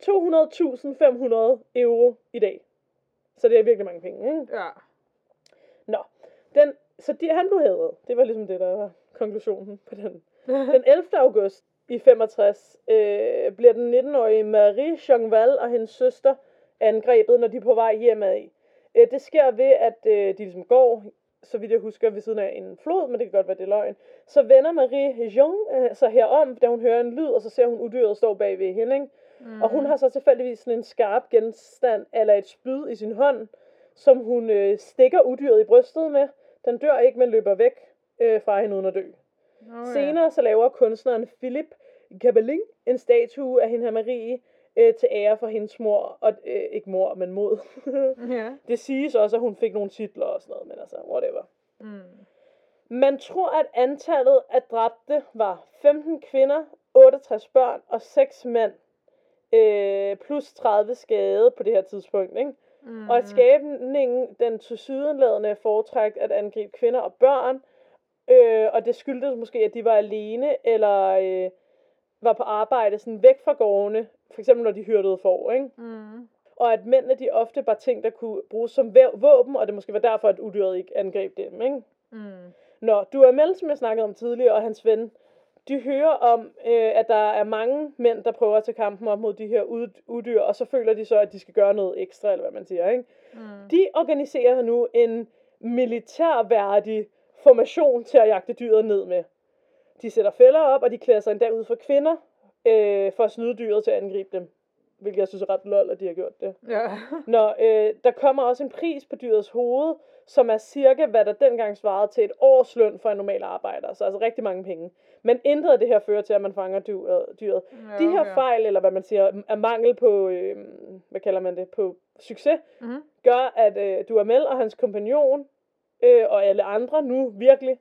200.500 0.00 1.64
euro 1.76 2.14
i 2.32 2.38
dag. 2.38 2.60
Så 3.36 3.48
det 3.48 3.58
er 3.58 3.62
virkelig 3.62 3.84
mange 3.86 4.00
penge, 4.00 4.40
ikke? 4.40 4.56
Ja. 4.56 4.68
Nå, 5.86 5.98
den, 6.54 6.72
så 6.98 7.12
de, 7.12 7.28
han 7.28 7.48
blev 7.48 7.60
hævet. 7.60 7.90
Det 8.08 8.16
var 8.16 8.24
ligesom 8.24 8.46
det, 8.46 8.60
der 8.60 8.76
var 8.76 8.90
konklusionen 9.12 9.80
på 9.86 9.94
den. 9.94 10.22
Den 10.74 10.84
11. 10.86 11.04
august 11.12 11.64
i 11.88 11.98
65 11.98 12.76
øh, 12.90 13.52
bliver 13.52 13.72
den 13.72 13.94
19-årige 13.94 14.44
Marie 14.44 14.98
Jeanval 15.08 15.58
og 15.58 15.70
hendes 15.70 15.90
søster 15.90 16.34
angrebet, 16.80 17.40
når 17.40 17.48
de 17.48 17.56
er 17.56 17.60
på 17.60 17.74
vej 17.74 17.96
hjemad. 17.96 18.48
Øh, 18.94 19.10
det 19.10 19.20
sker 19.20 19.50
ved, 19.50 19.72
at 19.80 19.98
øh, 20.06 20.12
de 20.12 20.38
ligesom 20.38 20.64
går, 20.64 21.02
så 21.42 21.58
vidt 21.58 21.72
jeg 21.72 21.80
husker, 21.80 22.10
ved 22.10 22.20
siden 22.20 22.38
af 22.38 22.52
en 22.56 22.76
flod, 22.76 23.08
men 23.08 23.20
det 23.20 23.30
kan 23.30 23.38
godt 23.38 23.46
være, 23.46 23.56
det 23.56 23.62
er 23.62 23.68
løgn. 23.68 23.96
Så 24.26 24.42
vender 24.42 24.72
Marie 24.72 25.32
Jean 25.36 25.54
øh, 25.74 25.96
sig 25.96 26.10
herom, 26.10 26.56
da 26.56 26.66
hun 26.66 26.80
hører 26.80 27.00
en 27.00 27.14
lyd, 27.14 27.28
og 27.28 27.42
så 27.42 27.50
ser 27.50 27.66
hun 27.66 27.80
udyret 27.80 28.16
stå 28.16 28.34
bag 28.34 28.58
ved 28.58 28.74
hende. 28.74 28.94
Ikke? 28.94 29.08
Mm. 29.40 29.62
Og 29.62 29.68
hun 29.68 29.86
har 29.86 29.96
så 29.96 30.10
tilfældigvis 30.10 30.58
sådan 30.58 30.78
en 30.78 30.82
skarp 30.82 31.30
genstand, 31.30 32.06
eller 32.12 32.34
et 32.34 32.46
spyd 32.46 32.88
i 32.88 32.94
sin 32.94 33.12
hånd, 33.12 33.48
som 33.94 34.18
hun 34.18 34.50
øh, 34.50 34.78
stikker 34.78 35.20
udyret 35.20 35.60
i 35.60 35.64
brystet 35.64 36.12
med. 36.12 36.28
Den 36.64 36.78
dør 36.78 36.98
ikke, 36.98 37.18
men 37.18 37.30
løber 37.30 37.54
væk 37.54 37.80
øh, 38.20 38.40
fra 38.42 38.60
hende 38.60 38.76
uden 38.76 38.86
at 38.86 38.94
dø. 38.94 39.02
Oh, 39.66 39.86
Senere 39.86 40.30
så 40.30 40.42
laver 40.42 40.68
kunstneren 40.68 41.28
Philip 41.38 41.74
Gabelin 42.20 42.60
en 42.86 42.98
statue 42.98 43.62
af 43.62 43.70
hende 43.70 43.84
her 43.84 43.90
Marie 43.90 44.40
øh, 44.76 44.94
til 44.94 45.08
ære 45.12 45.38
for 45.38 45.46
hendes 45.46 45.80
mor, 45.80 46.18
og 46.20 46.32
øh, 46.46 46.62
ikke 46.62 46.90
mor, 46.90 47.14
men 47.14 47.32
mod. 47.32 47.58
Ja. 48.36 48.50
det 48.68 48.78
siges 48.78 49.14
også, 49.14 49.36
at 49.36 49.40
hun 49.40 49.56
fik 49.56 49.74
nogle 49.74 49.88
titler 49.88 50.26
og 50.26 50.40
sådan 50.40 50.52
noget, 50.52 50.68
men 50.68 50.78
altså, 50.78 50.96
whatever. 51.10 51.42
Mm. 51.80 52.00
Man 52.88 53.18
tror, 53.18 53.60
at 53.60 53.66
antallet 53.74 54.40
af 54.50 54.62
dræbte 54.62 55.22
var 55.34 55.66
15 55.82 56.20
kvinder, 56.20 56.64
68 56.94 57.48
børn 57.48 57.82
og 57.88 58.02
6 58.02 58.44
mænd, 58.44 58.72
øh, 59.52 60.16
plus 60.16 60.52
30 60.52 60.94
skade 60.94 61.50
på 61.50 61.62
det 61.62 61.72
her 61.72 61.82
tidspunkt. 61.82 62.38
Ikke? 62.38 62.52
Mm. 62.82 63.10
Og 63.10 63.18
at 63.18 63.28
skabningen, 63.28 64.36
den 64.40 64.58
til 64.58 64.78
sydenladende 64.78 65.56
foretræk 65.56 66.12
at 66.20 66.32
angribe 66.32 66.72
kvinder 66.72 67.00
og 67.00 67.14
børn, 67.14 67.62
øh, 68.30 68.68
og 68.72 68.84
det 68.84 68.94
skyldtes 68.94 69.36
måske, 69.36 69.58
at 69.58 69.74
de 69.74 69.84
var 69.84 69.94
alene, 69.94 70.66
eller 70.66 71.08
øh, 71.08 71.50
var 72.20 72.32
på 72.32 72.42
arbejde 72.42 72.98
sådan 72.98 73.22
væk 73.22 73.40
fra 73.44 73.52
gårdene, 73.52 74.08
for 74.30 74.40
eksempel 74.40 74.64
når 74.64 74.70
de 74.70 74.82
hyrdede 74.82 75.18
for, 75.18 75.52
ikke? 75.52 75.68
Mm. 75.76 76.28
Og 76.56 76.72
at 76.72 76.86
mændene, 76.86 77.14
de 77.14 77.30
ofte 77.30 77.62
bare 77.62 77.76
ting, 77.76 78.04
der 78.04 78.10
kunne 78.10 78.42
bruges 78.50 78.72
som 78.72 78.94
våben, 79.14 79.56
og 79.56 79.66
det 79.66 79.74
måske 79.74 79.92
var 79.92 79.98
derfor, 79.98 80.28
at 80.28 80.38
udyret 80.38 80.76
ikke 80.76 80.98
angreb 80.98 81.36
dem, 81.36 81.62
ikke? 81.62 81.82
Mm. 82.10 82.52
Nå, 82.80 83.04
du 83.12 83.22
er 83.22 83.32
med, 83.32 83.54
som 83.54 83.68
jeg 83.68 83.78
snakkede 83.78 84.04
om 84.04 84.14
tidligere, 84.14 84.54
og 84.54 84.62
hans 84.62 84.84
ven, 84.84 85.10
de 85.68 85.80
hører 85.80 86.08
om, 86.08 86.40
øh, 86.66 86.92
at 86.98 87.08
der 87.08 87.14
er 87.30 87.44
mange 87.44 87.92
mænd, 87.96 88.24
der 88.24 88.32
prøver 88.32 88.56
at 88.56 88.64
tage 88.64 88.74
kampen 88.74 89.08
op 89.08 89.18
mod 89.18 89.34
de 89.34 89.46
her 89.46 89.62
ud- 89.62 90.02
udyr, 90.06 90.40
og 90.40 90.56
så 90.56 90.64
føler 90.64 90.94
de 90.94 91.04
så, 91.04 91.18
at 91.20 91.32
de 91.32 91.38
skal 91.40 91.54
gøre 91.54 91.74
noget 91.74 92.02
ekstra, 92.02 92.32
eller 92.32 92.42
hvad 92.42 92.52
man 92.52 92.66
siger, 92.66 92.90
ikke? 92.90 93.04
Mm. 93.34 93.68
De 93.70 93.86
organiserer 93.94 94.62
nu 94.62 94.88
en 94.94 95.28
militærværdig 95.60 97.06
formation 97.48 98.04
til 98.04 98.18
at 98.18 98.28
jagte 98.28 98.52
dyret 98.52 98.84
ned 98.84 99.04
med. 99.04 99.24
De 100.02 100.10
sætter 100.10 100.30
fælder 100.30 100.60
op, 100.60 100.82
og 100.82 100.90
de 100.90 100.98
klæder 100.98 101.20
sig 101.20 101.30
endda 101.30 101.50
ud 101.50 101.64
for 101.64 101.74
kvinder, 101.74 102.16
øh, 102.66 103.12
for 103.12 103.24
at 103.24 103.30
snyde 103.30 103.54
dyret 103.54 103.84
til 103.84 103.90
at 103.90 103.96
angribe 104.02 104.28
dem. 104.32 104.50
Hvilket 104.98 105.18
jeg 105.20 105.28
synes 105.28 105.42
er 105.42 105.50
ret 105.50 105.60
lol, 105.64 105.90
at 105.90 106.00
de 106.00 106.06
har 106.06 106.14
gjort 106.14 106.40
det. 106.40 106.54
Ja. 106.68 106.86
Når 107.26 107.54
øh, 107.60 107.94
der 108.04 108.10
kommer 108.10 108.42
også 108.42 108.62
en 108.62 108.70
pris 108.70 109.04
på 109.06 109.16
dyrets 109.16 109.48
hoved, 109.48 109.94
som 110.26 110.50
er 110.50 110.58
cirka, 110.58 111.06
hvad 111.06 111.24
der 111.24 111.32
dengang 111.32 111.76
svarede 111.76 112.12
til 112.12 112.24
et 112.24 112.32
års 112.40 112.76
løn 112.76 112.98
for 112.98 113.10
en 113.10 113.16
normal 113.16 113.42
arbejder. 113.42 113.94
Så 113.94 114.04
altså 114.04 114.20
rigtig 114.20 114.44
mange 114.44 114.64
penge. 114.64 114.90
Men 115.22 115.40
intet 115.44 115.70
af 115.70 115.78
det 115.78 115.88
her 115.88 115.98
fører 115.98 116.22
til, 116.22 116.32
at 116.32 116.40
man 116.40 116.52
fanger 116.54 116.78
dyret. 116.78 117.26
dyret. 117.40 117.62
ja 117.72 118.04
De 118.04 118.10
her 118.10 118.20
okay. 118.20 118.34
fejl, 118.34 118.66
eller 118.66 118.80
hvad 118.80 118.90
man 118.90 119.02
siger, 119.02 119.32
er 119.48 119.56
mangel 119.56 119.94
på, 119.94 120.28
øh, 120.28 120.56
hvad 121.08 121.20
kalder 121.20 121.40
man 121.40 121.56
det, 121.56 121.68
på 121.68 121.96
succes, 122.20 122.60
Mhm. 122.80 123.02
gør, 123.24 123.52
at 123.56 123.76
øh, 123.78 124.04
Duhamel 124.08 124.46
og 124.46 124.56
hans 124.56 124.74
kompagnon 124.74 125.46
øh, 126.02 126.24
og 126.28 126.44
alle 126.44 126.62
andre 126.62 127.02
nu 127.02 127.28
virkelig 127.28 127.78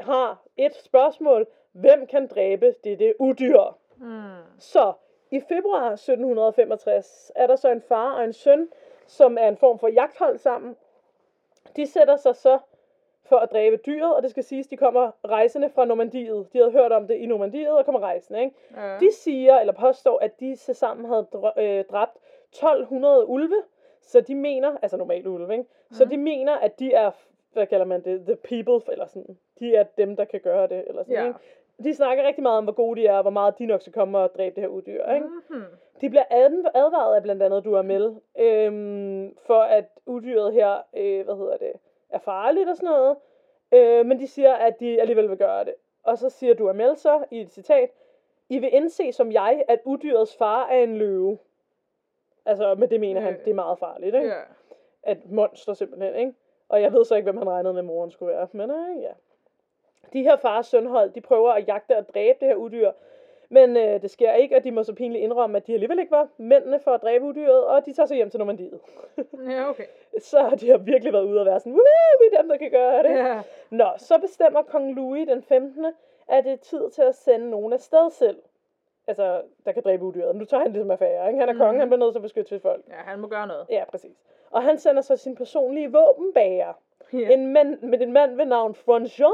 har 0.00 0.42
et 0.56 0.74
spørgsmål. 0.74 1.46
Hvem 1.72 2.06
kan 2.06 2.26
dræbe 2.26 2.74
dette 2.84 3.14
udyr? 3.20 3.76
Mm. 3.96 4.58
Så 4.58 4.92
i 5.30 5.40
februar 5.40 5.90
1765 5.90 7.32
er 7.34 7.46
der 7.46 7.56
så 7.56 7.70
en 7.70 7.82
far 7.82 8.12
og 8.12 8.24
en 8.24 8.32
søn, 8.32 8.68
som 9.06 9.38
er 9.40 9.48
en 9.48 9.56
form 9.56 9.78
for 9.78 9.88
jagthold 9.88 10.38
sammen. 10.38 10.76
De 11.76 11.86
sætter 11.86 12.16
sig 12.16 12.36
så 12.36 12.58
for 13.30 13.36
at 13.36 13.50
dræbe 13.52 13.76
dyret, 13.86 14.14
og 14.14 14.22
det 14.22 14.30
skal 14.30 14.44
siges, 14.44 14.66
de 14.66 14.76
kommer 14.76 15.10
rejsende 15.24 15.70
fra 15.70 15.84
Normandiet. 15.84 16.52
De 16.52 16.58
havde 16.58 16.70
hørt 16.70 16.92
om 16.92 17.06
det 17.06 17.14
i 17.14 17.26
Normandiet 17.26 17.70
og 17.70 17.84
kommer 17.84 18.00
rejsende. 18.00 18.40
Ikke? 18.40 18.56
Ja. 18.76 18.98
De 19.00 19.12
siger, 19.12 19.58
eller 19.58 19.72
påstår, 19.72 20.18
at 20.18 20.40
de 20.40 20.56
sammen 20.56 21.06
havde 21.06 21.26
øh, 21.58 21.84
dræbt 21.84 22.16
1200 22.52 23.28
ulve, 23.28 23.62
så 24.00 24.20
de 24.20 24.34
mener, 24.34 24.76
altså 24.82 24.96
normale 24.96 25.30
ulve, 25.30 25.52
ikke? 25.52 25.64
Så 25.92 26.04
de 26.04 26.16
mener, 26.16 26.52
at 26.52 26.78
de 26.78 26.92
er, 26.92 27.10
hvad 27.52 27.66
kalder 27.66 27.86
man 27.86 28.04
det, 28.04 28.22
the 28.26 28.36
people, 28.36 28.92
eller 28.92 29.06
sådan, 29.06 29.38
de 29.60 29.74
er 29.74 29.82
dem, 29.82 30.16
der 30.16 30.24
kan 30.24 30.40
gøre 30.40 30.66
det, 30.68 30.84
eller 30.88 31.02
sådan, 31.02 31.16
Ja. 31.22 31.26
ikke? 31.26 31.38
De 31.84 31.94
snakker 31.94 32.24
rigtig 32.26 32.42
meget 32.42 32.58
om, 32.58 32.64
hvor 32.64 32.72
gode 32.72 33.00
de 33.00 33.06
er, 33.06 33.16
og 33.16 33.22
hvor 33.22 33.30
meget 33.30 33.58
de 33.58 33.66
nok 33.66 33.80
skal 33.80 33.92
komme 33.92 34.18
og 34.18 34.34
dræbe 34.34 34.54
det 34.54 34.62
her 34.62 34.68
udyr, 34.68 35.12
ikke? 35.14 35.26
Mhm. 35.50 35.62
De 36.00 36.08
bliver 36.10 36.24
adv- 36.30 36.70
advaret 36.74 37.16
af 37.16 37.22
blandt 37.22 37.42
andet 37.42 37.64
Duhamel, 37.64 38.16
øhm, 38.38 39.36
for 39.46 39.60
at 39.62 39.84
udyret 40.06 40.52
her, 40.52 40.78
øh, 40.96 41.24
hvad 41.24 41.36
hedder 41.36 41.56
det, 41.56 41.72
er 42.10 42.18
farligt 42.18 42.68
og 42.68 42.76
sådan 42.76 42.88
noget. 42.88 43.16
Øh, 43.72 44.06
men 44.06 44.18
de 44.20 44.26
siger, 44.26 44.52
at 44.54 44.80
de 44.80 45.00
alligevel 45.00 45.28
vil 45.30 45.36
gøre 45.38 45.64
det. 45.64 45.74
Og 46.02 46.18
så 46.18 46.28
siger 46.30 46.54
Duhamel 46.54 46.96
så 46.96 47.24
i 47.30 47.40
et 47.40 47.52
citat, 47.52 47.90
I 48.48 48.58
vil 48.58 48.74
indse 48.74 49.12
som 49.12 49.32
jeg, 49.32 49.64
at 49.68 49.80
udyrets 49.84 50.36
far 50.36 50.66
er 50.68 50.82
en 50.82 50.96
løve. 50.98 51.38
Altså, 52.46 52.74
med 52.74 52.88
det 52.88 53.00
mener 53.00 53.20
han, 53.20 53.38
det 53.44 53.50
er 53.50 53.54
meget 53.54 53.78
farligt, 53.78 54.14
ikke? 54.14 54.28
Ja. 54.28 54.40
At 55.02 55.30
monster 55.30 55.74
simpelthen, 55.74 56.14
ikke? 56.14 56.32
Og 56.70 56.82
jeg 56.82 56.92
ved 56.92 57.04
så 57.04 57.14
ikke, 57.14 57.24
hvem 57.24 57.36
han 57.36 57.48
regnede 57.50 57.74
med, 57.74 57.82
moren 57.82 58.10
skulle 58.10 58.32
være. 58.34 58.48
Men 58.52 58.70
øh, 58.70 59.02
ja. 59.02 59.10
De 60.12 60.22
her 60.22 60.36
far 60.36 60.56
og 60.58 60.64
sønhold, 60.64 61.10
de 61.10 61.20
prøver 61.20 61.52
at 61.52 61.68
jagte 61.68 61.96
og 61.96 62.08
dræbe 62.14 62.36
det 62.40 62.48
her 62.48 62.54
udyr. 62.54 62.90
Men 63.48 63.76
øh, 63.76 64.02
det 64.02 64.10
sker 64.10 64.32
ikke, 64.32 64.56
og 64.56 64.64
de 64.64 64.70
må 64.72 64.82
så 64.82 64.94
pinligt 64.94 65.22
indrømme, 65.24 65.56
at 65.56 65.66
de 65.66 65.72
alligevel 65.74 65.98
ikke 65.98 66.10
var 66.10 66.28
mændene 66.36 66.80
for 66.80 66.90
at 66.90 67.02
dræbe 67.02 67.24
udyret, 67.24 67.64
og 67.64 67.86
de 67.86 67.92
tager 67.92 68.06
sig 68.06 68.16
hjem 68.16 68.30
til 68.30 68.38
Normandiet. 68.38 68.80
Ja, 69.50 69.68
okay. 69.68 69.84
så 70.18 70.56
de 70.60 70.70
har 70.70 70.76
virkelig 70.78 71.12
været 71.12 71.24
ude 71.24 71.40
og 71.40 71.46
være 71.46 71.60
sådan, 71.60 71.72
Woo, 71.72 71.80
vi 72.20 72.36
er 72.36 72.40
dem, 72.40 72.48
der 72.48 72.56
kan 72.56 72.70
gøre 72.70 73.02
det. 73.02 73.10
Ja. 73.10 73.42
Nå, 73.70 73.88
så 73.96 74.18
bestemmer 74.18 74.62
kong 74.62 74.94
Louis 74.94 75.28
den 75.28 75.42
15. 75.42 75.86
at 76.28 76.44
det 76.44 76.52
er 76.52 76.56
tid 76.56 76.90
til 76.90 77.02
at 77.02 77.14
sende 77.14 77.50
nogen 77.50 77.72
af 77.72 77.80
sted 77.80 78.10
selv. 78.10 78.38
Altså, 79.06 79.42
der 79.66 79.72
kan 79.72 79.82
dræbe 79.82 80.04
udyret. 80.04 80.36
Nu 80.36 80.44
tager 80.44 80.62
han 80.62 80.72
ligesom 80.72 80.90
affære, 80.90 81.26
ikke? 81.28 81.40
Han 81.40 81.48
er 81.48 81.54
konge, 81.54 81.72
Mhm. 81.72 81.78
han 81.80 81.88
bliver 81.88 81.98
nødt 81.98 82.12
til 82.14 82.18
at 82.18 82.22
beskytte 82.22 82.48
sit 82.48 82.62
folk. 82.62 82.84
ja, 82.88 82.94
han 82.94 83.18
må 83.18 83.26
gøre 83.28 83.46
noget. 83.46 83.66
Ja, 83.70 83.84
præcis. 83.90 84.16
Og 84.50 84.62
han 84.62 84.78
sender 84.78 85.02
så 85.02 85.16
sin 85.16 85.34
personlige 85.34 85.92
våbenbærer. 85.92 86.72
Ja. 87.12 87.18
En 87.28 87.52
mand, 87.52 87.80
med 87.82 88.00
en 88.00 88.12
mand 88.12 88.36
ved 88.36 88.44
navn 88.44 88.74
Franchon, 88.74 89.32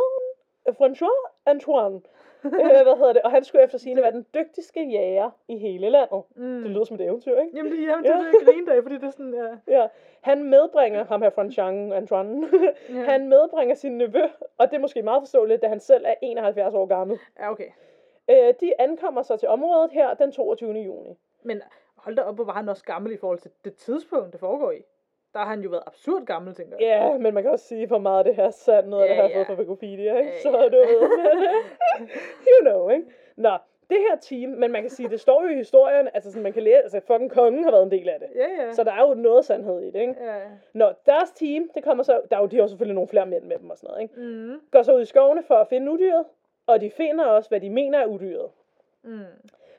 François 0.69 1.31
Antoine. 1.47 2.01
øh, 2.45 2.51
hvad 2.83 2.97
hedder 2.97 3.13
det? 3.13 3.23
Og 3.23 3.31
han 3.31 3.45
skulle 3.45 3.65
efter 3.65 3.79
sigende 3.79 4.03
være 4.03 4.13
den 4.13 4.27
dygtigste 4.35 4.81
jæger 4.81 5.31
i 5.49 5.59
hele 5.59 5.91
landet. 5.91 6.23
Mm. 6.37 6.63
Det 6.63 6.71
lyder 6.71 6.85
som 6.85 6.95
et 6.95 7.01
eventyr, 7.01 7.39
ikke? 7.41 7.57
Jamen, 7.57 7.73
det, 7.73 7.83
jamen, 7.83 8.05
det 8.05 8.11
Ja. 8.11 8.15
er 8.17 8.23
det, 8.23 8.33
jeg 8.33 8.47
griner 8.55 8.73
af, 8.73 8.83
fordi 8.83 8.95
det 8.95 9.05
er 9.05 9.11
sådan, 9.11 9.35
ja. 9.35 9.49
Ja. 9.81 9.89
Han 10.21 10.45
medbringer, 10.45 11.05
ham 11.05 11.23
her 11.23 11.31
Franchon 11.31 11.93
Antoine, 11.93 12.49
Ja. 12.89 12.95
han 12.95 13.29
medbringer 13.29 13.75
sin 13.75 13.99
nevø, 13.99 14.23
og 14.59 14.71
det 14.71 14.77
er 14.77 14.81
måske 14.81 15.03
meget 15.03 15.21
forståeligt, 15.23 15.63
da 15.63 15.69
han 15.69 15.81
selv 15.81 16.05
er 16.07 16.15
71 16.23 16.75
år 16.75 16.87
gammel. 16.87 17.19
Ja, 17.39 17.51
okay. 17.51 17.69
Øh, 18.31 18.55
de 18.61 18.73
ankommer 18.81 19.23
så 19.23 19.37
til 19.37 19.49
området 19.49 19.91
her 19.93 20.15
den 20.15 20.33
22. 20.33 20.73
juni. 20.73 21.19
Men 21.43 21.63
hold 21.97 22.17
da 22.17 22.23
op, 22.23 22.35
hvor 22.35 22.45
var 22.45 22.53
han 22.53 22.69
også 22.69 22.85
gammel 22.85 23.13
i 23.13 23.17
forhold 23.17 23.39
til 23.39 23.51
det 23.65 23.75
tidspunkt, 23.75 24.33
det 24.33 24.41
foregår 24.41 24.71
i. 24.73 24.83
Der 25.33 25.39
har 25.39 25.47
han 25.47 25.61
jo 25.61 25.71
været 25.71 25.83
absurd 25.87 26.25
gammel, 26.25 26.55
tænker 26.55 26.77
jeg. 26.81 26.87
Ja, 26.87 27.19
men 27.19 27.35
man 27.35 27.43
kan 27.43 27.53
også 27.53 27.65
sige, 27.67 27.87
hvor 27.87 27.99
meget 27.99 28.27
det 28.27 28.35
her 28.35 28.45
er 28.45 28.51
sandt, 28.51 28.89
noget 28.89 29.05
af 29.05 29.09
Ja, 29.09 29.13
det 29.13 29.17
her 29.17 29.23
har 29.23 29.29
ja. 29.31 29.39
fået 29.39 29.47
fra 29.47 29.55
Wikipedia, 29.55 30.19
ikke? 30.19 30.31
Ja, 30.31 30.41
Så 30.43 30.51
ja. 30.51 30.65
du 30.69 30.77
ved. 30.77 31.11
you 32.51 32.61
know, 32.71 32.89
ikke? 32.89 33.07
Nå, 33.37 33.57
det 33.91 33.99
her 34.11 34.17
team, 34.21 34.51
men 34.51 34.73
man 34.73 34.83
kan 34.83 34.91
sige, 34.91 35.09
det 35.09 35.21
står 35.21 35.43
jo 35.43 35.49
i 35.49 35.55
historien, 35.55 36.09
altså 36.15 36.31
sådan, 36.31 36.43
man 36.43 36.53
kan 36.53 36.63
læse, 36.63 36.77
altså 36.83 37.01
fucking 37.01 37.31
kongen 37.31 37.65
har 37.65 37.71
været 37.71 37.83
en 37.83 37.91
del 37.91 38.09
af 38.09 38.21
det. 38.21 38.29
Ja, 38.35 38.65
ja. 38.65 38.73
Så 38.73 38.85
der 38.85 38.93
er 38.93 39.09
jo 39.09 39.15
noget 39.15 39.45
sandhed 39.45 39.81
i 39.81 39.91
det, 39.91 40.01
ikke? 40.01 40.15
Ja. 40.25 40.39
Nå, 40.73 40.93
deres 41.07 41.31
team, 41.31 41.71
det 41.75 41.85
kommer 41.85 42.05
så, 42.05 42.21
der 42.31 42.37
er 42.37 42.41
jo, 42.41 42.47
de 42.47 42.57
har 42.57 42.63
jo 42.63 42.69
selvfølgelig 42.69 42.95
nogle 42.95 43.09
flere 43.09 43.27
mænd 43.27 43.45
med 43.45 43.59
dem 43.59 43.71
og 43.71 43.77
sådan 43.79 43.89
noget, 43.89 44.03
ikke? 44.03 44.21
Mm. 44.21 44.61
Går 44.71 44.83
så 44.83 44.95
ud 44.97 45.03
i 45.03 45.05
skovene 45.05 45.43
for 45.43 45.55
at 45.55 45.69
finde 45.69 45.93
udyret, 45.93 46.25
og 46.67 46.81
de 46.81 46.91
finder 46.91 47.25
også, 47.25 47.49
hvad 47.51 47.61
de 47.61 47.71
mener 47.71 47.99
er 47.99 48.07
udyret. 48.07 48.51
Mm. 49.03 49.19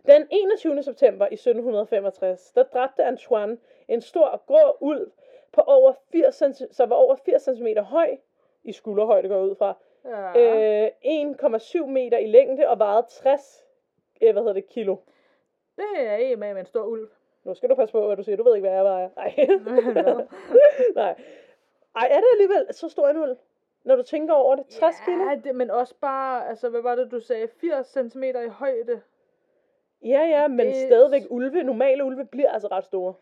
Den 0.05 0.27
21. 0.29 0.83
september 0.83 1.25
i 1.31 1.33
1765, 1.33 2.51
der 2.51 2.63
dræbte 2.63 3.03
Antoine 3.03 3.57
en 3.88 4.01
stor 4.01 4.41
grå 4.47 4.77
ulv 4.79 5.07
på 5.53 5.62
over 5.62 5.93
80 6.12 6.36
cm, 6.36 6.63
så 6.71 6.86
var 6.86 6.95
over 6.95 7.15
80 7.15 7.41
cm 7.43 7.67
høj, 7.79 8.17
i 8.63 8.71
skulderhøjde 8.71 9.27
går 9.29 9.41
ud 9.41 9.55
fra, 9.55 9.73
Ja. 10.05 10.86
øh, 10.86 10.91
1,7 11.05 11.86
meter 11.86 12.17
i 12.17 12.27
længde 12.27 12.67
og 12.67 12.79
vejede 12.79 13.05
60 13.10 13.65
øh, 14.21 14.31
hvad 14.33 14.41
hedder 14.41 14.53
det, 14.53 14.67
kilo. 14.69 14.95
Det 15.75 15.86
er 15.97 16.15
en 16.15 16.39
med 16.39 16.57
en 16.60 16.65
stor 16.65 16.83
ulv. 16.86 17.07
Nu 17.43 17.53
skal 17.53 17.69
du 17.69 17.75
passe 17.75 17.91
på, 17.91 18.05
hvad 18.07 18.17
du 18.17 18.23
siger. 18.23 18.38
Du 18.38 18.43
ved 18.43 18.55
ikke, 18.55 18.67
hvad 18.67 18.75
jeg 18.77 18.86
vejer. 18.86 19.10
Nej. 19.15 19.36
Nej. 20.95 21.15
Ej, 21.95 22.07
er 22.12 22.15
det 22.17 22.25
alligevel 22.33 22.67
så 22.73 22.89
stor 22.89 23.07
en 23.10 23.17
ulv? 23.17 23.38
Når 23.83 23.95
du 23.95 24.03
tænker 24.03 24.33
over 24.33 24.55
det. 24.55 24.65
60 24.67 24.95
kilo? 25.05 25.23
Ja, 25.23 25.36
det, 25.43 25.55
men 25.55 25.71
også 25.71 25.95
bare, 26.01 26.49
altså, 26.49 26.69
hvad 26.69 26.81
var 26.81 26.95
det, 26.95 27.12
du 27.12 27.19
sagde? 27.19 27.47
80 27.47 27.88
cm 27.88 28.23
i 28.23 28.47
højde. 28.49 29.01
Ja, 30.03 30.21
ja, 30.21 30.47
men 30.47 30.67
Det- 30.67 30.75
stadigvæk 30.75 31.23
ulve, 31.29 31.63
normale 31.63 32.03
ulve 32.05 32.25
bliver 32.25 32.51
altså 32.51 32.67
ret 32.67 32.83
store. 32.86 33.13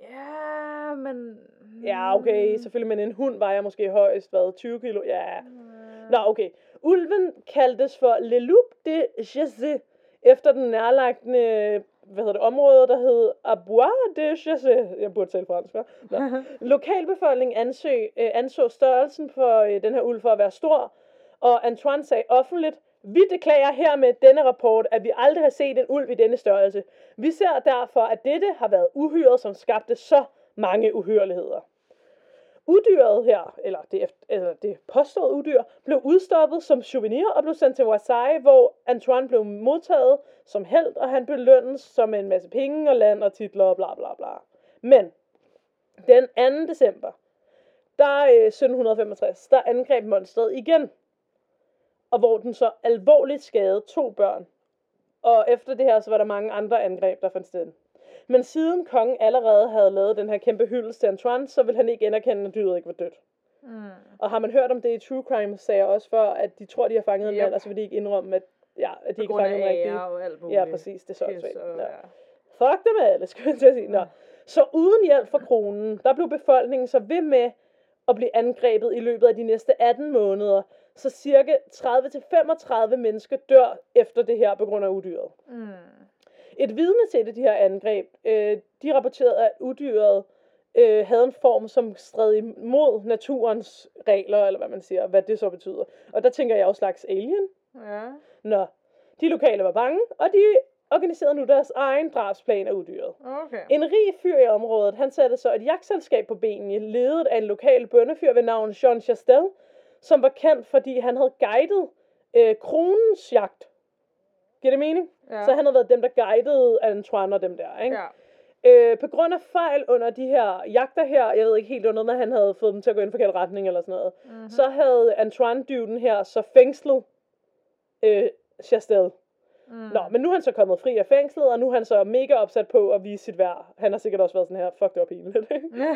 Ja, 0.00 0.94
men... 0.94 1.38
Ja, 1.84 2.16
okay, 2.16 2.56
selvfølgelig, 2.56 2.88
men 2.88 2.98
en 2.98 3.12
hund 3.12 3.38
vejer 3.38 3.60
måske 3.60 3.90
højst, 3.90 4.30
hvad, 4.30 4.56
20 4.56 4.80
kilo? 4.80 5.02
Ja. 5.06 5.40
Nå, 6.10 6.18
okay. 6.26 6.50
Ulven 6.82 7.32
kaldtes 7.54 7.98
for 7.98 8.16
Le 8.20 8.38
Loup 8.38 8.74
de 8.86 9.06
Jesse, 9.18 9.80
efter 10.22 10.52
den 10.52 10.70
nærlagte 10.70 11.84
hvad 12.12 12.24
hedder 12.24 12.32
det, 12.32 12.40
område, 12.40 12.86
der 12.88 12.98
hed 12.98 13.32
Abois 13.44 13.90
de 14.16 14.36
Jesse. 14.46 14.88
Jeg 15.00 15.14
burde 15.14 15.30
tale 15.30 15.46
fransk, 15.46 15.74
hva'? 15.74 15.82
Nå. 16.10 16.42
Lokalbefolkningen 16.74 17.56
ansø, 17.56 17.94
øh, 18.16 18.30
anså 18.34 18.68
størrelsen 18.68 19.30
for 19.30 19.58
øh, 19.60 19.82
den 19.82 19.94
her 19.94 20.00
ulv 20.00 20.20
for 20.20 20.28
at 20.28 20.38
være 20.38 20.50
stor, 20.50 20.92
og 21.40 21.66
Antoine 21.66 22.04
sagde 22.04 22.24
offentligt, 22.28 22.76
vi 23.02 23.20
deklarer 23.30 23.72
her 23.72 23.96
med 23.96 24.12
denne 24.22 24.44
rapport, 24.44 24.86
at 24.90 25.04
vi 25.04 25.12
aldrig 25.16 25.44
har 25.44 25.50
set 25.50 25.78
en 25.78 25.84
ulv 25.88 26.10
i 26.10 26.14
denne 26.14 26.36
størrelse. 26.36 26.84
Vi 27.16 27.30
ser 27.30 27.58
derfor, 27.64 28.00
at 28.00 28.24
dette 28.24 28.46
har 28.58 28.68
været 28.68 28.88
uhyret, 28.94 29.40
som 29.40 29.54
skabte 29.54 29.96
så 29.96 30.24
mange 30.58 30.94
uhyreligheder. 30.94 31.60
Udyret 32.66 33.24
her, 33.24 33.54
eller 33.64 33.78
det, 33.92 34.14
eller 34.28 34.52
det 34.52 34.78
påståede 34.86 35.34
udyr, 35.34 35.62
blev 35.84 36.00
udstoppet 36.04 36.62
som 36.62 36.82
souvenir 36.82 37.26
og 37.26 37.42
blev 37.42 37.54
sendt 37.54 37.76
til 37.76 37.84
Versailles, 37.84 38.42
hvor 38.42 38.74
Antoine 38.86 39.28
blev 39.28 39.44
modtaget 39.44 40.18
som 40.44 40.64
held, 40.64 40.96
og 40.96 41.10
han 41.10 41.26
belønnes 41.26 41.80
som 41.80 42.14
en 42.14 42.28
masse 42.28 42.48
penge 42.48 42.90
og 42.90 42.96
land 42.96 43.22
og 43.22 43.32
titler 43.32 43.64
og 43.64 43.76
bla 43.76 43.94
bla 43.94 44.14
bla. 44.14 44.28
Men 44.80 45.12
den 46.06 46.28
2. 46.66 46.72
december, 46.72 47.12
der 47.98 48.24
øh, 48.24 48.46
1765, 48.46 49.48
der 49.48 49.62
angreb 49.66 50.04
monstret 50.04 50.52
igen, 50.56 50.90
og 52.10 52.18
hvor 52.18 52.38
den 52.38 52.54
så 52.54 52.70
alvorligt 52.82 53.42
skadede 53.42 53.82
to 53.88 54.10
børn 54.10 54.46
og 55.22 55.44
efter 55.48 55.74
det 55.74 55.86
her, 55.86 56.00
så 56.00 56.10
var 56.10 56.18
der 56.18 56.24
mange 56.24 56.52
andre 56.52 56.82
angreb, 56.82 57.20
der 57.22 57.28
fandt 57.28 57.46
sted. 57.46 57.66
Men 58.30 58.42
siden 58.42 58.84
kongen 58.84 59.16
allerede 59.20 59.68
havde 59.68 59.90
lavet 59.90 60.16
den 60.16 60.28
her 60.28 60.38
kæmpe 60.38 60.66
hyldest 60.66 61.00
til 61.00 61.06
Antoine, 61.06 61.48
så 61.48 61.62
ville 61.62 61.76
han 61.76 61.88
ikke 61.88 62.06
anerkende, 62.06 62.44
at 62.48 62.54
dyret 62.54 62.76
ikke 62.76 62.86
var 62.86 62.92
dødt. 62.92 63.14
Mm. 63.62 63.68
Og 64.18 64.30
har 64.30 64.38
man 64.38 64.50
hørt 64.50 64.70
om 64.70 64.82
det 64.82 64.90
i 65.02 65.08
True 65.08 65.22
Crime, 65.22 65.58
sagde 65.58 65.78
jeg 65.78 65.86
også 65.86 66.10
før, 66.10 66.22
at 66.30 66.58
de 66.58 66.66
tror, 66.66 66.88
de 66.88 66.94
har 66.94 67.02
fanget 67.02 67.28
en 67.28 67.34
Yep. 67.34 67.42
mand, 67.42 67.54
og 67.54 67.60
så 67.60 67.68
vil 67.68 67.76
de 67.76 67.82
ikke 67.82 67.96
indrømme, 67.96 68.36
at, 68.36 68.42
ja, 68.78 68.92
at 69.06 69.16
de 69.16 69.22
ikke 69.22 69.34
fangede 69.38 69.58
den 69.60 69.68
rigtige. 69.68 69.86
ære 69.92 70.08
og 70.08 70.24
alt 70.24 70.42
muligt. 70.42 70.58
Ja, 70.60 70.64
præcis. 70.70 71.04
Det 71.04 71.10
er 71.10 71.14
så 71.14 71.26
Pis 71.26 71.34
åndssvagt. 71.34 71.56
og- 71.56 71.76
Ja. 71.78 71.82
ja. 71.82 71.88
Fuck 72.58 72.84
dem 72.84 72.94
alle, 73.02 73.26
skulle 73.26 73.50
jeg 73.50 73.58
til 73.58 73.66
at 73.66 73.74
sige. 73.74 73.88
Nå. 73.88 74.04
Så 74.46 74.64
uden 74.72 75.04
hjælp 75.06 75.28
fra 75.28 75.38
kronen, 75.38 76.00
der 76.04 76.14
blev 76.14 76.28
befolkningen 76.28 76.86
så 76.88 76.98
ved 76.98 77.20
med 77.22 77.50
at 78.08 78.14
blive 78.14 78.36
angrebet 78.36 78.94
i 78.94 79.00
løbet 79.00 79.26
af 79.26 79.34
de 79.34 79.42
næste 79.42 79.82
18 79.82 80.12
måneder. 80.12 80.62
Så 80.96 81.10
cirka 81.10 81.56
30-35 81.72 82.96
mennesker 82.96 83.36
dør 83.36 83.78
efter 83.94 84.22
det 84.22 84.38
her 84.38 84.54
på 84.54 84.66
grund 84.66 84.84
af 84.84 84.88
udyret. 84.88 85.30
Mm. 85.48 85.66
Et 86.58 86.76
vidne 86.76 87.06
til 87.10 87.20
et 87.20 87.28
af 87.28 87.34
de 87.34 87.42
her 87.42 87.52
angreb, 87.52 88.06
øh, 88.24 88.58
de 88.82 88.94
rapporterede, 88.94 89.44
at 89.44 89.52
udyret 89.60 90.24
øh, 90.74 91.06
havde 91.06 91.24
en 91.24 91.32
form, 91.32 91.68
som 91.68 91.96
stred 91.96 92.34
imod 92.34 93.04
naturens 93.04 93.88
regler, 94.08 94.46
eller 94.46 94.58
hvad 94.58 94.68
man 94.68 94.82
siger, 94.82 95.06
hvad 95.06 95.22
det 95.22 95.38
så 95.38 95.50
betyder. 95.50 95.84
Og 96.12 96.22
der 96.22 96.30
tænker 96.30 96.56
jeg 96.56 96.66
jo 96.66 96.72
slags 96.72 97.04
alien. 97.04 97.48
Ja. 97.74 98.02
Nå, 98.42 98.66
de 99.20 99.28
lokale 99.28 99.64
var 99.64 99.72
bange, 99.72 100.00
og 100.18 100.28
de 100.32 100.44
organiserede 100.90 101.34
nu 101.34 101.44
deres 101.44 101.72
egen 101.76 102.10
drabsplan 102.10 102.66
af 102.68 102.72
udyret. 102.72 103.14
Okay. 103.44 103.62
En 103.70 103.84
rig 103.84 104.14
fyr 104.22 104.38
i 104.38 104.46
området, 104.46 104.94
han 104.94 105.10
satte 105.10 105.36
så 105.36 105.54
et 105.54 105.64
jagtselskab 105.64 106.26
på 106.26 106.34
benene, 106.34 106.78
ledet 106.78 107.26
af 107.26 107.36
en 107.36 107.44
lokal 107.44 107.86
bøndefyr 107.86 108.32
ved 108.32 108.42
navn 108.42 108.70
Jean 108.82 109.00
Chastel, 109.00 109.48
som 110.00 110.22
var 110.22 110.28
kendt, 110.28 110.66
fordi 110.66 110.98
han 110.98 111.16
havde 111.16 111.32
guidet 111.40 111.88
øh, 112.34 112.56
kronens 112.56 113.32
jagt. 113.32 113.68
Giver 114.62 114.72
det 114.72 114.78
mening? 114.78 115.10
Ja. 115.30 115.44
Så 115.44 115.50
han 115.52 115.64
havde 115.64 115.74
været 115.74 115.88
dem, 115.88 116.02
der 116.02 116.08
guidede 116.08 116.78
Antoine 116.82 117.34
og 117.34 117.42
dem 117.42 117.56
der, 117.56 117.78
ikke? 117.84 117.96
Ja. 117.96 118.06
Øh, 118.64 118.98
på 118.98 119.06
grund 119.06 119.34
af 119.34 119.40
fejl 119.40 119.84
under 119.88 120.10
de 120.10 120.26
her 120.26 120.62
jagter 120.72 121.04
her, 121.04 121.32
jeg 121.32 121.46
ved 121.46 121.56
ikke 121.56 121.68
helt, 121.68 121.94
med, 121.94 122.08
at 122.14 122.18
han 122.18 122.32
havde 122.32 122.54
fået 122.54 122.74
dem 122.74 122.82
til 122.82 122.90
at 122.90 122.96
gå 122.96 123.00
i 123.00 123.04
en 123.04 123.10
forkert 123.10 123.34
retning 123.34 123.66
eller 123.66 123.80
sådan 123.80 123.92
noget, 123.92 124.12
Mhm. 124.24 124.48
så 124.48 124.68
havde 124.68 125.14
Antoine-dyven 125.14 125.98
her 125.98 126.22
så 126.22 126.42
fængslet 126.42 127.02
øh, 128.02 128.28
Chastel. 128.64 129.10
Mm. 129.70 129.74
Nå, 129.94 130.00
men 130.10 130.20
nu 130.20 130.28
er 130.28 130.32
han 130.32 130.42
så 130.42 130.52
kommet 130.52 130.80
fri 130.80 130.96
af 130.96 131.06
fængslet, 131.06 131.46
og 131.50 131.58
nu 131.58 131.68
er 131.68 131.74
han 131.74 131.84
så 131.84 132.04
mega 132.04 132.34
opsat 132.34 132.68
på 132.68 132.90
at 132.90 133.04
vise 133.04 133.24
sit 133.24 133.38
værd. 133.38 133.66
Han 133.78 133.92
har 133.92 133.98
sikkert 133.98 134.20
også 134.20 134.34
været 134.34 134.48
sådan 134.48 134.62
her, 134.62 134.70
fuck 134.78 134.94
det 134.94 135.00
var 135.00 135.06
pinligt? 135.06 135.36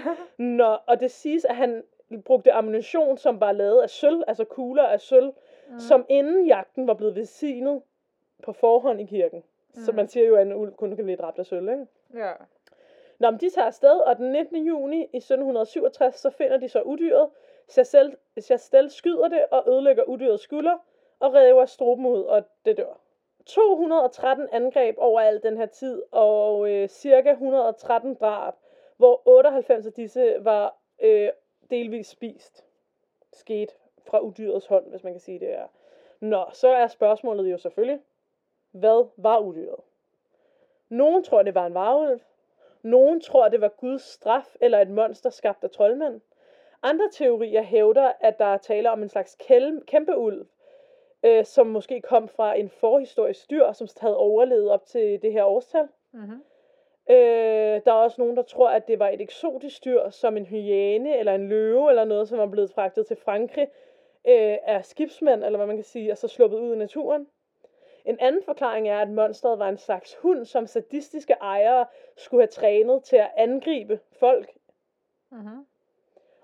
Nå, 0.39 0.77
og 0.87 1.01
det 1.01 1.11
siges, 1.11 1.45
at 1.45 1.57
han 1.57 1.83
brugte 2.25 2.53
ammunition, 2.53 3.19
som 3.19 3.41
var 3.41 3.53
lavet 3.53 3.83
af 3.83 3.91
sølv, 3.91 4.23
altså 4.29 4.45
kugler 4.45 4.83
af 4.83 5.01
sølv, 5.01 5.33
mm. 5.69 5.79
som 5.79 6.07
inden 6.09 6.47
jagten 6.47 6.87
var 6.87 6.95
blevet 6.95 7.15
velsignet 7.17 7.83
på 8.43 8.53
forhånd 8.53 9.01
i 9.01 9.05
kirken. 9.05 9.45
Mm. 9.75 9.81
Så 9.81 9.93
man 9.93 10.09
siger 10.09 10.27
jo, 10.27 10.37
at 10.37 10.47
en 10.47 10.53
ulv 10.53 10.73
kun 10.73 10.97
kan 10.97 11.05
blive 11.05 11.17
dræbt 11.17 11.39
af 11.39 11.47
sølv, 11.47 11.69
ikke? 11.69 11.87
ja. 12.15 12.33
Nå, 13.19 13.31
men 13.31 13.41
de 13.41 13.51
tager 13.51 13.67
afsted, 13.67 14.01
og 14.01 14.17
den 14.17 14.33
19. 14.33 14.67
juni 14.67 14.97
i 14.97 15.17
1767, 15.17 16.17
så 16.17 16.31
finder 16.31 16.57
de 16.57 16.69
så 16.69 16.83
udyret. 16.83 17.29
Chastel, 17.69 18.17
Chastel 18.41 18.91
skyder 18.91 19.29
det 19.29 19.45
og 19.51 19.65
ødelægger 19.69 20.03
udyrets 20.03 20.43
skulder, 20.43 20.79
og 21.19 21.35
river 21.35 21.67
struben 21.67 22.07
ud, 22.07 22.23
og 22.23 22.45
det 22.65 22.77
dør. 22.77 23.01
213 23.47 24.49
angreb 24.53 24.95
over 24.99 25.21
al 25.21 25.43
den 25.43 25.57
her 25.57 25.67
tid, 25.67 26.03
og 26.11 26.71
øh, 26.71 26.89
cirka 26.89 27.31
113 27.31 28.15
drab, 28.15 28.55
hvor 28.97 29.23
98 29.29 29.87
af 29.87 29.93
disse 29.93 30.37
var 30.41 30.77
øh, 31.03 31.29
delvis 31.71 32.07
spist. 32.07 32.65
Sket 33.33 33.77
fra 34.07 34.19
udyrets 34.19 34.67
hånd, 34.67 34.91
hvis 34.91 35.05
man 35.05 35.13
kan 35.13 35.21
sige 35.21 35.41
det 35.41 35.55
er. 35.55 35.67
Nå, 36.21 36.45
så 36.53 36.69
er 36.69 36.87
spørgsmålet 36.87 37.53
jo 37.53 37.59
selvfølgelig, 37.59 38.01
hvad 38.73 39.09
var 39.17 39.39
udyret? 39.39 39.81
Nogen 40.89 41.25
tror, 41.25 41.43
det 41.43 41.55
var 41.55 41.67
en 41.67 41.75
varulv. 41.75 42.21
Nogen 42.83 43.21
tror, 43.21 43.49
det 43.49 43.61
var 43.61 43.69
Guds 43.69 44.03
straf 44.03 44.57
eller 44.61 44.79
et 44.79 44.91
monster 44.91 45.31
skabt 45.31 45.65
af 45.65 45.71
troldmænd. 45.71 46.21
Andre 46.83 47.09
teorier 47.13 47.63
hævder, 47.63 48.13
at 48.21 48.39
der 48.39 48.45
er 48.45 48.59
tale 48.59 48.91
om 48.91 49.03
en 49.03 49.09
slags 49.09 49.37
kæl- 49.41 49.85
kæmpeulv, 49.87 50.47
øh, 51.23 51.45
som 51.45 51.67
måske 51.67 52.01
kom 52.01 52.29
fra 52.29 52.55
en 52.55 52.69
forhistorisk 52.71 53.51
dyr, 53.51 53.73
som 53.73 53.89
havde 54.01 54.17
overlevet 54.17 54.71
op 54.71 54.87
til 54.87 55.23
det 55.23 55.33
her 55.33 55.45
årstal. 55.45 55.89
Mm-hmm. 56.13 56.43
Øh, 57.11 57.81
der 57.85 57.93
er 57.93 58.03
også 58.05 58.21
nogen, 58.21 58.37
der 58.37 58.43
tror, 58.43 58.71
at 58.71 58.89
det 58.89 58.99
var 58.99 59.09
et 59.09 59.21
eksotisk 59.21 59.85
dyr, 59.85 60.11
som 60.11 60.37
en 60.37 60.47
hyæne 60.47 61.19
eller 61.19 61.35
en 61.35 61.49
løve 61.49 61.89
eller 61.89 62.05
noget, 62.05 62.29
som 62.29 62.39
var 62.39 62.47
blevet 62.47 62.71
fragtet 62.71 63.07
til 63.07 63.17
Frankrig 63.17 63.69
øh, 64.29 64.57
af 64.63 64.85
skibsmænd, 64.85 65.45
eller 65.45 65.57
hvad 65.57 65.67
man 65.67 65.77
kan 65.77 65.85
sige, 65.85 66.13
og 66.13 66.19
så 66.19 66.29
sluppet 66.29 66.59
ud 66.59 66.75
i 66.75 66.79
naturen. 66.79 67.27
En 68.05 68.21
anden 68.21 68.43
forklaring 68.43 68.89
er, 68.89 68.99
at 68.99 69.11
monstret 69.11 69.59
var 69.59 69.69
en 69.69 69.77
slags 69.77 70.15
hund, 70.15 70.45
som 70.45 70.67
sadistiske 70.67 71.33
ejere 71.33 71.87
skulle 72.17 72.43
have 72.43 72.49
trænet 72.49 73.03
til 73.03 73.17
at 73.17 73.31
angribe 73.37 74.01
folk. 74.21 74.51
Mm-hmm. 75.31 75.67